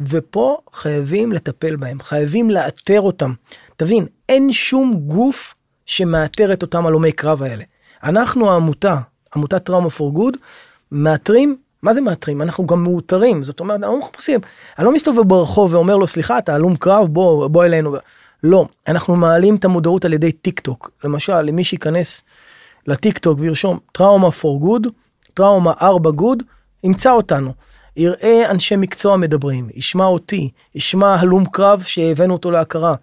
ופה 0.00 0.58
חייבים 0.72 1.32
לטפל 1.32 1.76
בהם, 1.76 2.02
חייבים 2.02 2.50
לאתר 2.50 3.00
אותם. 3.00 3.32
תבין, 3.76 4.06
אין 4.28 4.52
שום 4.52 4.94
גוף 4.94 5.54
שמאתר 5.86 6.52
את 6.52 6.62
אותם 6.62 6.86
הלומי 6.86 7.12
קרב 7.12 7.42
האלה. 7.42 7.64
אנחנו 8.04 8.50
העמותה, 8.50 8.98
עמותת 9.36 9.64
Trauma 9.64 9.90
for 9.90 10.12
Good, 10.12 10.36
מאתרים, 10.92 11.56
מה 11.82 11.94
זה 11.94 12.00
מאתרים? 12.00 12.42
אנחנו 12.42 12.66
גם 12.66 12.82
מאותרים, 12.82 13.44
זאת 13.44 13.60
אומרת, 13.60 13.82
אנחנו 13.82 13.98
מחפשים, 13.98 14.40
אני 14.78 14.86
לא 14.86 14.92
מסתובב 14.92 15.28
ברחוב 15.28 15.74
ואומר 15.74 15.96
לו, 15.96 16.06
סליחה, 16.06 16.38
אתה 16.38 16.54
הלום 16.54 16.76
קרב, 16.76 17.06
בוא, 17.06 17.48
בוא 17.48 17.64
אלינו. 17.64 17.96
לא, 18.42 18.66
אנחנו 18.88 19.16
מעלים 19.16 19.56
את 19.56 19.64
המודעות 19.64 20.04
על 20.04 20.12
ידי 20.12 20.32
טיק 20.32 20.60
טוק. 20.60 20.90
למשל, 21.04 21.40
למי 21.40 21.64
שייכנס 21.64 22.22
לטיק 22.86 23.18
טוק 23.18 23.38
וירשום 23.40 23.78
Trauma 23.92 24.30
for 24.30 24.60
Good, 24.60 24.86
טראומה 25.34 25.72
4 25.82 26.10
גוד, 26.10 26.42
ימצא 26.84 27.10
אותנו. 27.10 27.52
יראה 27.96 28.50
אנשי 28.50 28.76
מקצוע 28.76 29.16
מדברים, 29.16 29.68
ישמע 29.74 30.04
אותי, 30.04 30.50
ישמע 30.74 31.14
הלום 31.14 31.44
קרב 31.46 31.82
שהבאנו 31.86 32.32
אותו 32.32 32.50
להכרה. 32.50 32.94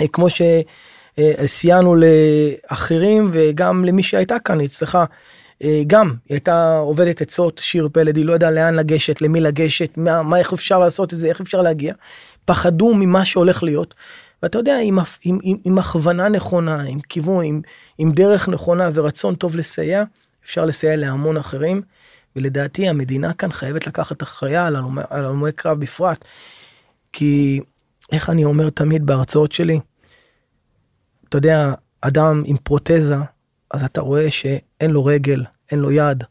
אה, 0.00 0.06
כמו 0.08 0.26
שסייענו 0.30 1.96
לאחרים 1.96 3.30
וגם 3.32 3.84
למי 3.84 4.02
שהייתה 4.02 4.38
כאן 4.38 4.60
אצלך, 4.60 4.96
אה, 4.96 5.04
גם 5.86 6.08
היא 6.08 6.34
הייתה 6.34 6.78
עובדת 6.78 7.20
עצות, 7.20 7.58
שיר 7.58 7.88
פלד, 7.92 8.16
היא 8.16 8.24
לא 8.24 8.32
ידעה 8.32 8.50
לאן 8.50 8.74
לגשת, 8.74 9.20
למי 9.20 9.40
לגשת, 9.40 9.90
מה, 9.96 10.22
מה 10.22 10.38
איך 10.38 10.52
אפשר 10.52 10.78
לעשות 10.78 11.12
את 11.12 11.18
זה, 11.18 11.28
איך 11.28 11.40
אפשר 11.40 11.62
להגיע. 11.62 11.94
פחדו 12.44 12.94
ממה 12.94 13.24
שהולך 13.24 13.62
להיות. 13.62 13.94
ואתה 14.42 14.58
יודע, 14.58 14.78
עם, 14.78 14.98
עם, 15.22 15.38
עם, 15.42 15.56
עם 15.64 15.78
הכוונה 15.78 16.28
נכונה, 16.28 16.82
עם 16.82 17.00
כיוון, 17.00 17.44
עם, 17.44 17.60
עם 17.98 18.12
דרך 18.12 18.48
נכונה 18.48 18.90
ורצון 18.94 19.34
טוב 19.34 19.56
לסייע, 19.56 20.04
אפשר 20.44 20.64
לסייע 20.64 20.96
להמון 20.96 21.36
אחרים. 21.36 21.82
ולדעתי 22.36 22.88
המדינה 22.88 23.32
כאן 23.32 23.52
חייבת 23.52 23.86
לקחת 23.86 24.22
אחריה 24.22 24.66
על 24.66 24.76
הלומי 25.10 25.52
קרב 25.52 25.80
בפרט. 25.80 26.24
כי 27.12 27.60
איך 28.12 28.30
אני 28.30 28.44
אומר 28.44 28.70
תמיד 28.70 29.06
בהרצאות 29.06 29.52
שלי, 29.52 29.80
אתה 31.28 31.38
יודע, 31.38 31.72
אדם 32.00 32.42
עם 32.46 32.56
פרוטזה, 32.56 33.16
אז 33.70 33.84
אתה 33.84 34.00
רואה 34.00 34.30
שאין 34.30 34.90
לו 34.90 35.04
רגל, 35.04 35.44
אין 35.70 35.78
לו 35.78 35.90
יד, 35.90 36.24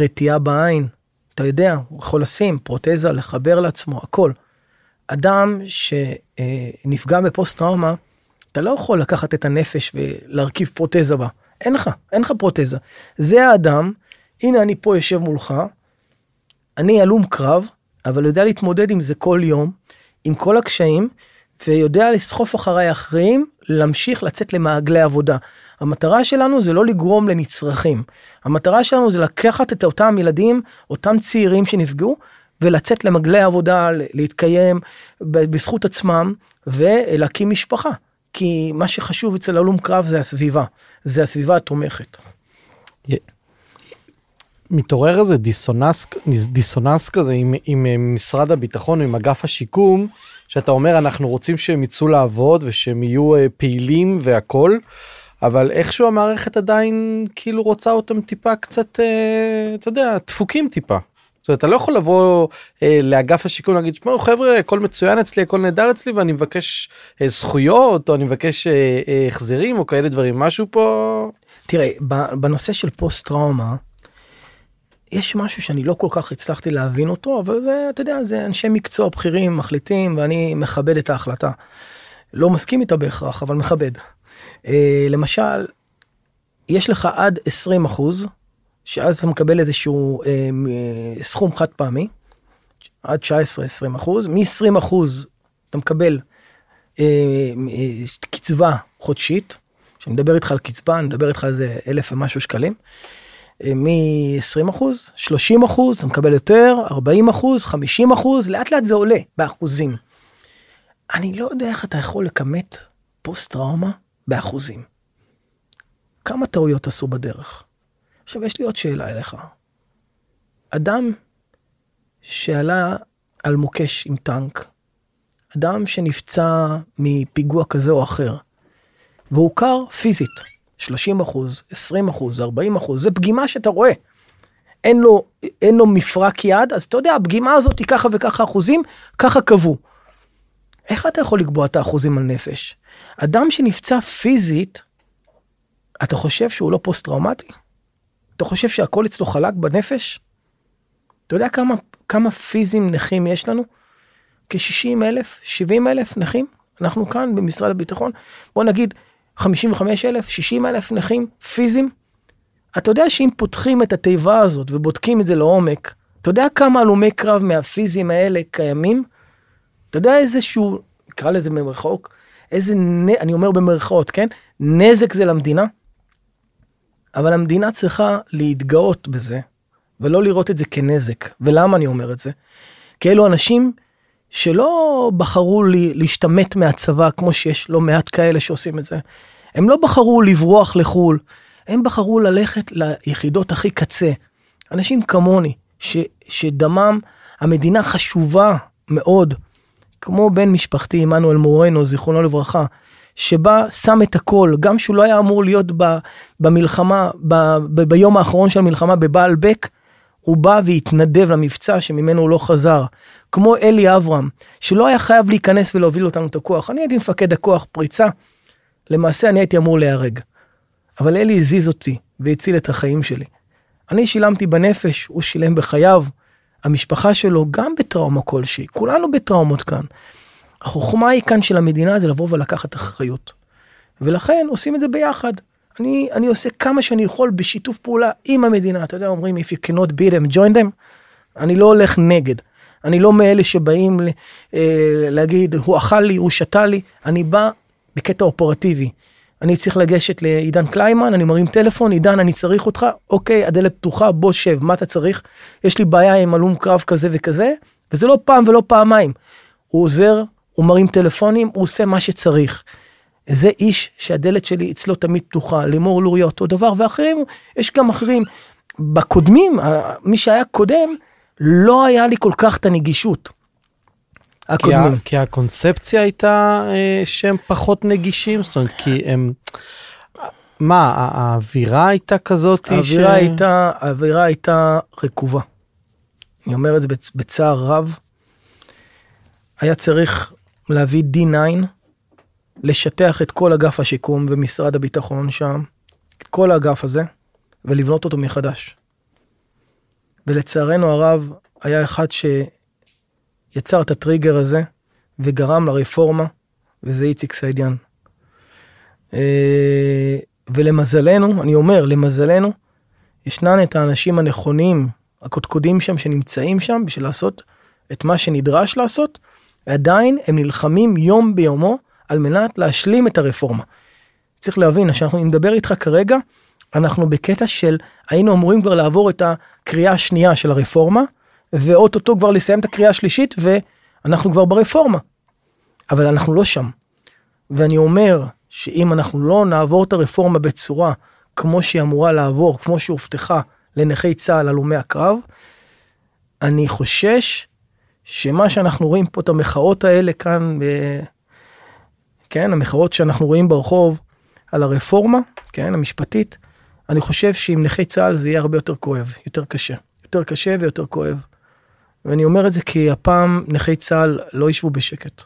רתיעה 0.00 0.38
בעין, 0.38 0.86
אתה 1.34 1.46
יודע, 1.46 1.76
הוא 1.88 1.98
יכול 1.98 2.22
לשים 2.22 2.58
פרוטזה, 2.58 3.12
לחבר 3.12 3.60
לעצמו, 3.60 3.98
הכל. 4.02 4.32
אדם 5.06 5.60
שנפגע 5.66 7.20
בפוסט 7.20 7.58
טראומה, 7.58 7.94
אתה 8.52 8.60
לא 8.60 8.70
יכול 8.70 9.00
לקחת 9.00 9.34
את 9.34 9.44
הנפש 9.44 9.92
ולהרכיב 9.94 10.70
פרוטזה 10.74 11.16
בה. 11.16 11.28
אין 11.60 11.74
לך, 11.74 11.90
אין 12.12 12.22
לך 12.22 12.32
פרוטזה. 12.38 12.78
זה 13.16 13.48
האדם, 13.48 13.92
הנה 14.42 14.62
אני 14.62 14.74
פה 14.80 14.96
יושב 14.96 15.18
מולך, 15.18 15.54
אני 16.78 17.02
הלום 17.02 17.26
קרב, 17.26 17.68
אבל 18.06 18.26
יודע 18.26 18.44
להתמודד 18.44 18.90
עם 18.90 19.02
זה 19.02 19.14
כל 19.14 19.40
יום, 19.44 19.70
עם 20.24 20.34
כל 20.34 20.56
הקשיים, 20.56 21.08
ויודע 21.66 22.10
לסחוף 22.10 22.54
אחריי 22.54 22.90
אחרים, 22.90 23.46
להמשיך 23.68 24.22
לצאת 24.22 24.52
למעגלי 24.52 25.00
עבודה. 25.00 25.36
המטרה 25.80 26.24
שלנו 26.24 26.62
זה 26.62 26.72
לא 26.72 26.86
לגרום 26.86 27.28
לנצרכים. 27.28 28.02
המטרה 28.44 28.84
שלנו 28.84 29.10
זה 29.10 29.18
לקחת 29.18 29.72
את 29.72 29.84
אותם 29.84 30.16
ילדים, 30.18 30.62
אותם 30.90 31.18
צעירים 31.18 31.66
שנפגעו, 31.66 32.16
ולצאת 32.60 33.04
למגלי 33.04 33.40
עבודה, 33.40 33.90
להתקיים 33.92 34.80
בזכות 35.20 35.84
עצמם 35.84 36.34
ולהקים 36.66 37.50
משפחה. 37.50 37.90
כי 38.32 38.72
מה 38.72 38.88
שחשוב 38.88 39.34
אצל 39.34 39.56
הלום 39.56 39.78
קרב 39.78 40.06
זה 40.06 40.20
הסביבה, 40.20 40.64
זה 41.04 41.22
הסביבה 41.22 41.56
התומכת. 41.56 42.16
מתעורר 44.70 45.20
איזה 45.20 45.36
דיסוננס 46.48 47.08
כזה 47.08 47.32
עם, 47.32 47.54
עם 47.64 48.14
משרד 48.14 48.52
הביטחון, 48.52 49.00
עם 49.00 49.14
אגף 49.14 49.44
השיקום, 49.44 50.08
שאתה 50.48 50.70
אומר 50.70 50.98
אנחנו 50.98 51.28
רוצים 51.28 51.58
שהם 51.58 51.82
יצאו 51.82 52.08
לעבוד 52.08 52.64
ושהם 52.66 53.02
יהיו 53.02 53.32
פעילים 53.56 54.18
והכל, 54.20 54.78
אבל 55.42 55.70
איכשהו 55.70 56.06
המערכת 56.06 56.56
עדיין 56.56 57.26
כאילו 57.36 57.62
רוצה 57.62 57.90
אותם 57.90 58.20
טיפה 58.20 58.56
קצת, 58.56 59.00
אתה 59.74 59.88
יודע, 59.88 60.16
דפוקים 60.26 60.68
טיפה. 60.68 60.98
זאת 61.46 61.48
אומרת, 61.48 61.58
אתה 61.58 61.66
לא 61.66 61.76
יכול 61.76 61.94
לבוא 61.94 62.48
אה, 62.82 63.00
לאגף 63.02 63.46
השיקום 63.46 63.74
ולהגיד, 63.74 63.94
תשמעו 63.94 64.18
חבר'ה, 64.18 64.58
הכל 64.58 64.80
מצוין 64.80 65.18
אצלי, 65.18 65.42
הכל 65.42 65.58
נהדר 65.58 65.90
אצלי 65.90 66.12
ואני 66.12 66.32
מבקש 66.32 66.88
אה, 67.22 67.28
זכויות 67.28 68.08
או 68.08 68.14
אני 68.14 68.24
מבקש 68.24 68.66
אה, 68.66 69.00
אה, 69.08 69.26
החזרים 69.28 69.78
או 69.78 69.86
כאלה 69.86 70.08
דברים, 70.08 70.38
משהו 70.38 70.66
פה... 70.70 71.30
תראה, 71.66 71.88
בנושא 72.40 72.72
של 72.72 72.90
פוסט 72.90 73.26
טראומה, 73.26 73.74
יש 75.18 75.36
משהו 75.36 75.62
שאני 75.62 75.84
לא 75.84 75.94
כל 75.94 76.08
כך 76.10 76.32
הצלחתי 76.32 76.70
להבין 76.70 77.08
אותו, 77.08 77.40
אבל 77.40 77.60
זה, 77.60 77.86
אתה 77.90 78.00
יודע, 78.00 78.24
זה 78.24 78.46
אנשי 78.46 78.68
מקצוע 78.68 79.08
בכירים 79.08 79.56
מחליטים 79.56 80.16
ואני 80.18 80.54
מכבד 80.54 80.96
את 80.98 81.10
ההחלטה. 81.10 81.50
לא 82.32 82.50
מסכים 82.50 82.80
איתה 82.80 82.96
בהכרח, 82.96 83.42
אבל 83.42 83.56
מכבד. 83.56 83.90
אה, 84.66 85.06
למשל, 85.10 85.66
יש 86.68 86.90
לך 86.90 87.08
עד 87.14 87.38
20 87.46 87.84
אחוז 87.84 88.26
שאז 88.84 89.18
אתה 89.18 89.26
מקבל 89.26 89.60
איזשהו 89.60 90.22
אה, 90.22 90.50
סכום 91.22 91.56
חד 91.56 91.68
פעמי, 91.68 92.08
עד 93.02 93.20
19-20 93.22 93.96
אחוז, 93.96 94.26
מ-20 94.26 94.78
אחוז 94.78 95.26
אתה 95.70 95.78
מקבל 95.78 96.20
אה, 96.98 97.04
אה, 97.70 98.04
קצבה 98.30 98.76
חודשית, 98.98 99.56
כשאני 99.98 100.14
מדבר 100.14 100.34
איתך 100.34 100.52
על 100.52 100.58
קצבה, 100.58 100.98
אני 100.98 101.06
מדבר 101.06 101.28
איתך 101.28 101.44
על 101.44 101.50
איזה 101.50 101.78
אלף 101.86 102.12
ומשהו 102.12 102.40
שקלים, 102.40 102.74
מ-20 103.64 104.70
אחוז, 104.70 105.06
30 105.16 105.62
אחוז, 105.62 105.98
אתה 105.98 106.06
מקבל 106.06 106.32
יותר, 106.32 106.76
40 106.90 107.28
אחוז, 107.28 107.64
50 107.64 108.12
אחוז, 108.12 108.48
לאט 108.48 108.72
לאט 108.72 108.84
זה 108.84 108.94
עולה 108.94 109.18
באחוזים. 109.38 109.96
אני 111.14 111.38
לא 111.38 111.48
יודע 111.50 111.68
איך 111.68 111.84
אתה 111.84 111.98
יכול 111.98 112.26
לכמת 112.26 112.76
פוסט 113.22 113.52
טראומה 113.52 113.90
באחוזים. 114.28 114.82
כמה 116.24 116.46
טעויות 116.46 116.86
עשו 116.86 117.06
בדרך? 117.06 117.62
עכשיו 118.24 118.44
יש 118.44 118.58
לי 118.58 118.64
עוד 118.64 118.76
שאלה 118.76 119.10
אליך. 119.10 119.36
אדם 120.70 121.12
שעלה 122.20 122.96
על 123.44 123.56
מוקש 123.56 124.06
עם 124.06 124.16
טנק, 124.16 124.66
אדם 125.56 125.86
שנפצע 125.86 126.76
מפיגוע 126.98 127.64
כזה 127.64 127.90
או 127.90 128.02
אחר, 128.02 128.36
והוכר 129.30 129.86
פיזית, 129.86 130.55
30 130.78 131.20
אחוז, 131.20 131.62
20 131.70 132.08
אחוז, 132.08 132.40
40 132.40 132.76
אחוז, 132.76 133.02
זה 133.02 133.10
פגימה 133.10 133.48
שאתה 133.48 133.70
רואה. 133.70 133.92
אין 134.84 135.00
לו, 135.00 135.24
אין 135.62 135.76
לו 135.76 135.86
מפרק 135.86 136.44
יד, 136.44 136.72
אז 136.74 136.84
אתה 136.84 136.96
יודע, 136.96 137.14
הפגימה 137.14 137.52
הזאת 137.52 137.78
היא 137.78 137.86
ככה 137.86 138.08
וככה 138.12 138.44
אחוזים, 138.44 138.82
ככה 139.18 139.40
קבעו. 139.40 139.76
איך 140.88 141.06
אתה 141.06 141.20
יכול 141.20 141.40
לקבוע 141.40 141.66
את 141.66 141.76
האחוזים 141.76 142.18
על 142.18 142.24
נפש? 142.24 142.76
אדם 143.16 143.50
שנפצע 143.50 144.00
פיזית, 144.00 144.82
אתה 146.02 146.16
חושב 146.16 146.50
שהוא 146.50 146.72
לא 146.72 146.80
פוסט-טראומטי? 146.82 147.48
אתה 148.36 148.44
חושב 148.44 148.68
שהכל 148.68 149.06
אצלו 149.06 149.26
חלק 149.26 149.54
בנפש? 149.54 150.20
אתה 151.26 151.36
יודע 151.36 151.48
כמה, 151.48 151.74
כמה 152.08 152.30
פיזיים 152.30 152.90
נכים 152.90 153.26
יש 153.26 153.48
לנו? 153.48 153.62
כ-60 154.50 155.04
אלף, 155.04 155.38
70 155.42 155.88
אלף 155.88 156.16
נכים? 156.16 156.46
אנחנו 156.80 157.10
כאן 157.10 157.34
במשרד 157.34 157.70
הביטחון, 157.70 158.10
בוא 158.54 158.64
נגיד 158.64 158.94
55 159.36 160.04
אלף, 160.04 160.28
60 160.28 160.66
אלף 160.66 160.92
נכים 160.92 161.26
פיזיים. 161.54 161.90
אתה 162.78 162.90
יודע 162.90 163.10
שאם 163.10 163.28
פותחים 163.36 163.82
את 163.82 163.92
התיבה 163.92 164.38
הזאת 164.38 164.70
ובודקים 164.70 165.20
את 165.20 165.26
זה 165.26 165.34
לעומק, 165.34 165.94
אתה 166.22 166.30
יודע 166.30 166.46
כמה 166.54 166.80
הלומי 166.80 167.10
קרב 167.10 167.44
מהפיזיים 167.44 168.10
האלה 168.10 168.40
קיימים? 168.50 169.04
אתה 169.90 169.98
יודע 169.98 170.18
איזשהו, 170.18 170.78
נקרא 171.08 171.30
לזה 171.30 171.50
במרחוק, 171.50 172.14
איזה, 172.52 172.74
אני 173.20 173.32
אומר 173.32 173.50
במרכאות, 173.50 174.10
כן? 174.10 174.26
נזק 174.60 175.12
זה 175.12 175.24
למדינה? 175.24 175.64
אבל 177.14 177.32
המדינה 177.32 177.72
צריכה 177.72 178.18
להתגאות 178.32 179.08
בזה, 179.08 179.40
ולא 180.00 180.22
לראות 180.22 180.50
את 180.50 180.56
זה 180.56 180.64
כנזק. 180.64 181.30
ולמה 181.40 181.76
אני 181.76 181.86
אומר 181.86 182.12
את 182.12 182.20
זה? 182.20 182.30
כי 183.00 183.10
אלו 183.10 183.26
אנשים 183.26 183.72
שלא 184.30 185.10
בחרו 185.16 185.62
לי, 185.62 185.94
להשתמט 185.94 186.56
מהצבא, 186.56 187.08
כמו 187.16 187.32
שיש 187.32 187.66
לא 187.70 187.80
מעט 187.80 188.08
כאלה 188.12 188.40
שעושים 188.40 188.78
את 188.78 188.84
זה. 188.84 188.98
הם 189.54 189.68
לא 189.68 189.76
בחרו 189.82 190.22
לברוח 190.22 190.76
לחו"ל, 190.76 191.18
הם 191.68 191.82
בחרו 191.82 192.20
ללכת 192.20 192.72
ליחידות 192.72 193.52
הכי 193.52 193.70
קצה. 193.70 194.12
אנשים 194.72 195.02
כמוני, 195.02 195.52
ש, 195.78 195.96
שדמם, 196.28 196.98
המדינה 197.40 197.82
חשובה 197.82 198.56
מאוד, 198.90 199.34
כמו 200.00 200.30
בן 200.30 200.48
משפחתי, 200.48 201.02
עמנואל 201.02 201.36
מורנו, 201.36 201.84
זיכרונו 201.84 202.22
לברכה, 202.22 202.64
שבה 203.16 203.70
שם 203.70 204.02
את 204.02 204.16
הכל, 204.16 204.54
גם 204.60 204.78
שהוא 204.78 204.96
לא 204.96 205.02
היה 205.02 205.18
אמור 205.18 205.44
להיות 205.44 205.66
ב, 205.76 205.84
במלחמה, 206.40 207.10
ב, 207.28 207.34
ב, 207.74 207.82
ביום 207.82 208.16
האחרון 208.16 208.48
של 208.48 208.58
המלחמה 208.58 208.96
בבעלבק, 208.96 209.68
הוא 210.26 210.36
בא 210.36 210.60
והתנדב 210.64 211.30
למבצע 211.32 211.80
שממנו 211.80 212.22
הוא 212.22 212.30
לא 212.30 212.38
חזר. 212.38 212.84
כמו 213.32 213.56
אלי 213.56 213.96
אברהם, 213.96 214.28
שלא 214.60 214.86
היה 214.86 214.98
חייב 214.98 215.30
להיכנס 215.30 215.74
ולהוביל 215.74 216.06
אותנו 216.06 216.26
את 216.26 216.36
הכוח. 216.36 216.70
אני 216.70 216.80
הייתי 216.80 216.96
מפקד 216.96 217.32
הכוח 217.32 217.66
פריצה, 217.72 218.06
למעשה 218.90 219.28
אני 219.28 219.40
הייתי 219.40 219.56
אמור 219.56 219.78
להיהרג. 219.78 220.20
אבל 221.00 221.16
אלי 221.16 221.38
הזיז 221.38 221.68
אותי 221.68 221.98
והציל 222.20 222.56
את 222.56 222.68
החיים 222.68 223.02
שלי. 223.02 223.24
אני 223.90 224.06
שילמתי 224.06 224.46
בנפש, 224.46 225.06
הוא 225.06 225.22
שילם 225.22 225.54
בחייו. 225.54 226.04
המשפחה 226.64 227.14
שלו 227.14 227.46
גם 227.50 227.74
בטראומה 227.78 228.22
כלשהי, 228.22 228.66
כולנו 228.66 229.10
בטראומות 229.10 229.62
כאן. 229.62 229.84
החוכמה 230.62 231.08
היא 231.08 231.22
כאן 231.22 231.42
של 231.42 231.56
המדינה 231.56 231.98
זה 231.98 232.08
לבוא 232.08 232.28
ולקחת 232.30 232.74
אחריות. 232.74 233.32
ולכן 234.00 234.46
עושים 234.50 234.74
את 234.74 234.80
זה 234.80 234.88
ביחד. 234.88 235.32
אני, 235.80 236.08
אני 236.12 236.26
עושה 236.26 236.50
כמה 236.50 236.82
שאני 236.82 237.04
יכול 237.04 237.30
בשיתוף 237.30 237.78
פעולה 237.78 238.10
עם 238.24 238.44
המדינה. 238.44 238.84
אתה 238.84 238.96
יודע, 238.96 239.06
אומרים, 239.06 239.36
if 239.36 239.52
you 239.52 239.70
cannot 239.70 239.88
beat 239.88 240.12
them, 240.12 240.34
join 240.34 240.54
them. 240.56 240.70
אני 241.36 241.56
לא 241.56 241.66
הולך 241.66 241.98
נגד. 241.98 242.34
אני 242.84 242.98
לא 242.98 243.12
מאלה 243.12 243.44
שבאים 243.44 244.00
אה, 244.54 244.60
להגיד, 245.10 245.54
הוא 245.54 245.76
אכל 245.76 246.00
לי, 246.00 246.16
הוא 246.16 246.30
שתה 246.30 246.66
לי. 246.66 246.80
אני 247.06 247.24
בא 247.24 247.50
בקטע 247.96 248.24
אופרטיבי. 248.24 248.90
אני 249.42 249.56
צריך 249.56 249.76
לגשת 249.76 250.22
לעידן 250.22 250.66
קליימן, 250.66 251.14
אני 251.14 251.24
מרים 251.24 251.46
טלפון, 251.46 251.92
עידן, 251.92 252.20
אני 252.20 252.32
צריך 252.32 252.66
אותך, 252.66 252.86
אוקיי, 253.10 253.44
הדלת 253.44 253.74
פתוחה, 253.74 254.12
בוא 254.12 254.32
שב, 254.32 254.58
מה 254.64 254.74
אתה 254.74 254.86
צריך? 254.86 255.22
יש 255.64 255.78
לי 255.78 255.84
בעיה 255.84 256.14
עם 256.14 256.34
הלום 256.34 256.56
קרב 256.56 256.84
כזה 256.86 257.08
וכזה, 257.12 257.52
וזה 257.92 258.06
לא 258.06 258.18
פעם 258.24 258.48
ולא 258.48 258.62
פעמיים. 258.66 259.12
הוא 259.68 259.84
עוזר, 259.84 260.22
הוא 260.52 260.64
מרים 260.64 260.86
טלפונים, 260.86 261.50
הוא 261.54 261.62
עושה 261.62 261.86
מה 261.86 262.00
שצריך. 262.00 262.62
זה 263.28 263.50
איש 263.60 263.90
שהדלת 263.98 264.44
שלי 264.44 264.72
אצלו 264.72 264.94
תמיד 264.94 265.22
פתוחה, 265.28 265.66
לימור 265.66 266.02
לוריה 266.02 266.24
אותו 266.24 266.46
דבר, 266.46 266.72
ואחרים, 266.76 267.24
יש 267.56 267.72
גם 267.76 267.88
אחרים. 267.88 268.22
בקודמים, 268.78 269.58
מי 270.02 270.16
שהיה 270.16 270.44
קודם, 270.44 270.88
לא 271.40 271.84
היה 271.84 272.06
לי 272.06 272.16
כל 272.18 272.32
כך 272.36 272.56
את 272.56 272.66
הנגישות. 272.66 273.28
כי, 274.58 274.74
ה, 274.74 274.88
כי 275.04 275.16
הקונספציה 275.16 276.00
הייתה 276.00 276.64
אה, 276.68 277.02
שהם 277.04 277.36
פחות 277.46 277.84
נגישים, 277.84 278.42
זאת 278.42 278.56
אומרת, 278.56 278.72
כי 278.78 279.02
הם... 279.04 279.32
מה, 280.60 280.94
האווירה 280.96 281.88
הייתה 281.88 282.18
כזאת 282.18 282.70
האווירה 282.70 283.10
ש... 283.10 283.14
הייתה, 283.14 283.72
האווירה 283.78 284.22
הייתה 284.24 284.78
רקובה. 285.04 285.40
אני 286.46 286.54
אומר 286.54 286.76
את 286.76 286.82
זה 286.82 286.88
בצער 287.14 287.58
רב. 287.58 287.98
היה 289.60 289.74
צריך 289.74 290.32
להביא 290.70 291.02
D9, 291.16 291.66
לשטח 292.62 293.22
את 293.22 293.30
כל 293.30 293.52
אגף 293.52 293.80
השיקום 293.80 294.26
ומשרד 294.28 294.76
הביטחון 294.76 295.30
שם, 295.30 295.62
את 296.18 296.26
כל 296.26 296.50
האגף 296.50 296.84
הזה, 296.84 297.02
ולבנות 297.64 298.04
אותו 298.04 298.16
מחדש. 298.16 298.76
ולצערנו 300.26 300.86
הרב, 300.86 301.32
היה 301.62 301.84
אחד 301.84 302.06
שיצר 302.10 303.82
את 303.82 303.90
הטריגר 303.90 304.36
הזה 304.36 304.62
וגרם 305.18 305.66
לרפורמה, 305.66 306.26
וזה 306.82 307.04
איציק 307.04 307.32
סעידיאן. 307.32 307.74
אה, 309.14 310.16
ולמזלנו, 310.54 311.42
אני 311.42 311.54
אומר, 311.54 311.84
למזלנו, 311.84 312.52
ישנן 313.26 313.62
את 313.62 313.76
האנשים 313.76 314.18
הנכונים, 314.18 314.88
הקודקודים 315.22 315.80
שם, 315.80 315.98
שנמצאים 315.98 316.60
שם 316.60 316.82
בשביל 316.86 317.04
לעשות 317.04 317.42
את 317.92 318.04
מה 318.04 318.18
שנדרש 318.18 318.76
לעשות, 318.76 319.18
ועדיין 319.66 320.18
הם 320.26 320.38
נלחמים 320.38 320.96
יום 320.96 321.34
ביומו 321.34 321.78
על 322.08 322.18
מנת 322.18 322.58
להשלים 322.58 323.06
את 323.06 323.18
הרפורמה. 323.18 323.62
צריך 324.40 324.58
להבין, 324.58 324.92
כשאנחנו 324.92 325.24
נדבר 325.24 325.52
איתך 325.52 325.74
כרגע, 325.80 326.16
אנחנו 326.74 327.10
בקטע 327.10 327.46
של 327.46 327.78
היינו 328.10 328.32
אמורים 328.34 328.62
כבר 328.62 328.74
לעבור 328.74 329.10
את 329.10 329.22
הקריאה 329.22 329.92
השנייה 329.92 330.36
של 330.36 330.50
הרפורמה, 330.50 331.02
ואו-טו-טו 331.52 332.18
כבר 332.18 332.30
לסיים 332.30 332.60
את 332.60 332.64
הקריאה 332.64 332.90
השלישית, 332.90 333.34
ואנחנו 333.38 334.32
כבר 334.32 334.44
ברפורמה. 334.44 334.98
אבל 335.90 336.06
אנחנו 336.06 336.34
לא 336.34 336.44
שם. 336.44 336.70
ואני 337.50 337.76
אומר 337.76 338.24
שאם 338.48 338.92
אנחנו 338.92 339.20
לא 339.20 339.46
נעבור 339.46 339.84
את 339.84 339.92
הרפורמה 339.92 340.38
בצורה 340.38 340.92
כמו 341.36 341.62
שהיא 341.62 341.82
אמורה 341.82 342.12
לעבור, 342.12 342.58
כמו 342.58 342.78
שהובטחה 342.78 343.40
לנכי 343.76 344.14
צה"ל 344.14 344.48
הלומי 344.48 344.76
הקרב, 344.76 345.18
אני 346.42 346.68
חושש 346.68 347.48
שמה 348.04 348.48
שאנחנו 348.48 348.88
רואים 348.88 349.06
פה, 349.06 349.20
את 349.20 349.28
המחאות 349.28 349.84
האלה 349.84 350.12
כאן, 350.12 350.58
ב... 350.60 350.64
כן, 352.30 352.52
המחאות 352.52 352.92
שאנחנו 352.92 353.26
רואים 353.26 353.48
ברחוב 353.48 354.00
על 354.52 354.62
הרפורמה, 354.62 355.18
כן, 355.52 355.74
המשפטית, 355.74 356.38
אני 356.88 357.00
חושב 357.00 357.34
שעם 357.34 357.62
נכי 357.62 357.84
צה"ל 357.84 358.16
זה 358.16 358.28
יהיה 358.28 358.40
הרבה 358.40 358.58
יותר 358.58 358.74
כואב, 358.74 359.14
יותר 359.26 359.44
קשה. 359.44 359.74
יותר 360.04 360.24
קשה 360.24 360.56
ויותר 360.60 360.86
כואב. 360.86 361.16
ואני 362.04 362.24
אומר 362.24 362.46
את 362.46 362.52
זה 362.52 362.62
כי 362.62 362.90
הפעם 362.90 363.44
נכי 363.48 363.76
צה"ל 363.76 364.20
לא 364.32 364.50
ישבו 364.50 364.70
בשקט. 364.70 365.22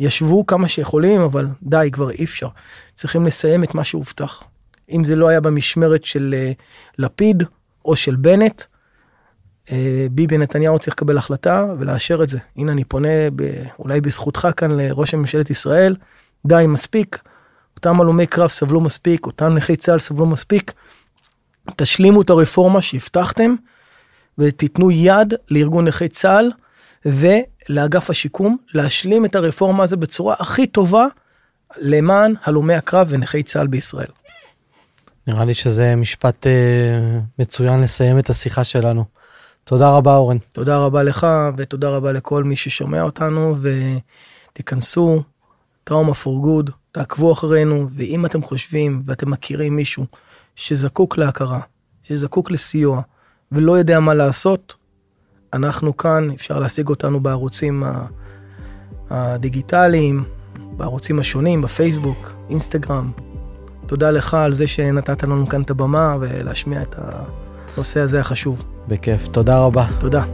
ישבו 0.00 0.46
כמה 0.46 0.68
שיכולים, 0.68 1.20
אבל 1.20 1.46
די, 1.62 1.88
כבר 1.92 2.10
אי 2.10 2.24
אפשר. 2.24 2.48
צריכים 2.94 3.26
לסיים 3.26 3.64
את 3.64 3.74
מה 3.74 3.84
שהובטח. 3.84 4.44
אם 4.90 5.04
זה 5.04 5.16
לא 5.16 5.28
היה 5.28 5.40
במשמרת 5.40 6.04
של 6.04 6.34
uh, 6.34 6.62
לפיד 6.98 7.42
או 7.84 7.96
של 7.96 8.16
בנט, 8.16 8.62
ביבי 10.10 10.38
נתניהו 10.38 10.78
צריך 10.78 10.96
לקבל 10.96 11.18
החלטה 11.18 11.66
ולאשר 11.78 12.22
את 12.22 12.28
זה. 12.28 12.38
הנה, 12.56 12.72
אני 12.72 12.84
פונה 12.84 13.30
ב, 13.36 13.62
אולי 13.78 14.00
בזכותך 14.00 14.48
כאן 14.56 14.70
לראש 14.70 15.14
ממשלת 15.14 15.50
ישראל, 15.50 15.96
די, 16.46 16.64
מספיק. 16.68 17.18
אותם 17.76 18.00
הלומי 18.00 18.26
קרב 18.26 18.48
סבלו 18.48 18.80
מספיק, 18.80 19.26
אותם 19.26 19.54
נכי 19.54 19.76
צה"ל 19.76 19.98
סבלו 19.98 20.26
מספיק. 20.26 20.72
תשלימו 21.76 22.22
את 22.22 22.30
הרפורמה 22.30 22.80
שהבטחתם, 22.80 23.54
ותיתנו 24.38 24.90
יד 24.90 25.34
לארגון 25.50 25.88
נכי 25.88 26.08
צה"ל 26.08 26.50
ולאגף 27.06 28.10
השיקום 28.10 28.56
להשלים 28.74 29.24
את 29.24 29.34
הרפורמה 29.34 29.84
הזו 29.84 29.96
בצורה 29.96 30.34
הכי 30.38 30.66
טובה 30.66 31.06
למען 31.78 32.34
הלומי 32.44 32.74
הקרב 32.74 33.06
ונכי 33.10 33.42
צה"ל 33.42 33.66
בישראל. 33.66 34.08
נראה 35.26 35.44
לי 35.44 35.54
שזה 35.54 35.96
משפט 35.96 36.46
אה, 36.46 37.20
מצוין 37.38 37.80
לסיים 37.80 38.18
את 38.18 38.30
השיחה 38.30 38.64
שלנו. 38.64 39.04
תודה 39.64 39.90
רבה 39.90 40.16
אורן. 40.16 40.36
תודה 40.52 40.78
רבה 40.78 41.02
לך 41.02 41.26
ותודה 41.56 41.88
רבה 41.88 42.12
לכל 42.12 42.44
מי 42.44 42.56
ששומע 42.56 43.02
אותנו 43.02 43.56
ותיכנסו 44.52 45.22
טראומה 45.84 46.14
פור 46.14 46.42
גוד, 46.42 46.70
תעקבו 46.92 47.32
אחרינו 47.32 47.88
ואם 47.92 48.26
אתם 48.26 48.42
חושבים 48.42 49.02
ואתם 49.06 49.30
מכירים 49.30 49.76
מישהו 49.76 50.06
שזקוק 50.56 51.18
להכרה, 51.18 51.60
שזקוק 52.02 52.50
לסיוע 52.50 53.02
ולא 53.52 53.78
יודע 53.78 54.00
מה 54.00 54.14
לעשות, 54.14 54.74
אנחנו 55.52 55.96
כאן, 55.96 56.30
אפשר 56.30 56.58
להשיג 56.58 56.88
אותנו 56.88 57.20
בערוצים 57.20 57.84
הדיגיטליים, 59.10 60.24
בערוצים 60.76 61.18
השונים, 61.18 61.62
בפייסבוק, 61.62 62.32
אינסטגרם. 62.50 63.12
תודה 63.86 64.10
לך 64.10 64.34
על 64.34 64.52
זה 64.52 64.66
שנתת 64.66 65.22
לנו 65.22 65.48
כאן 65.48 65.62
את 65.62 65.70
הבמה 65.70 66.16
ולהשמיע 66.20 66.82
את 66.82 66.94
הנושא 67.74 68.00
הזה 68.00 68.20
החשוב. 68.20 68.62
בכיף, 68.88 69.28
תודה 69.28 69.58
רבה. 69.58 69.86
תודה. 70.00 70.24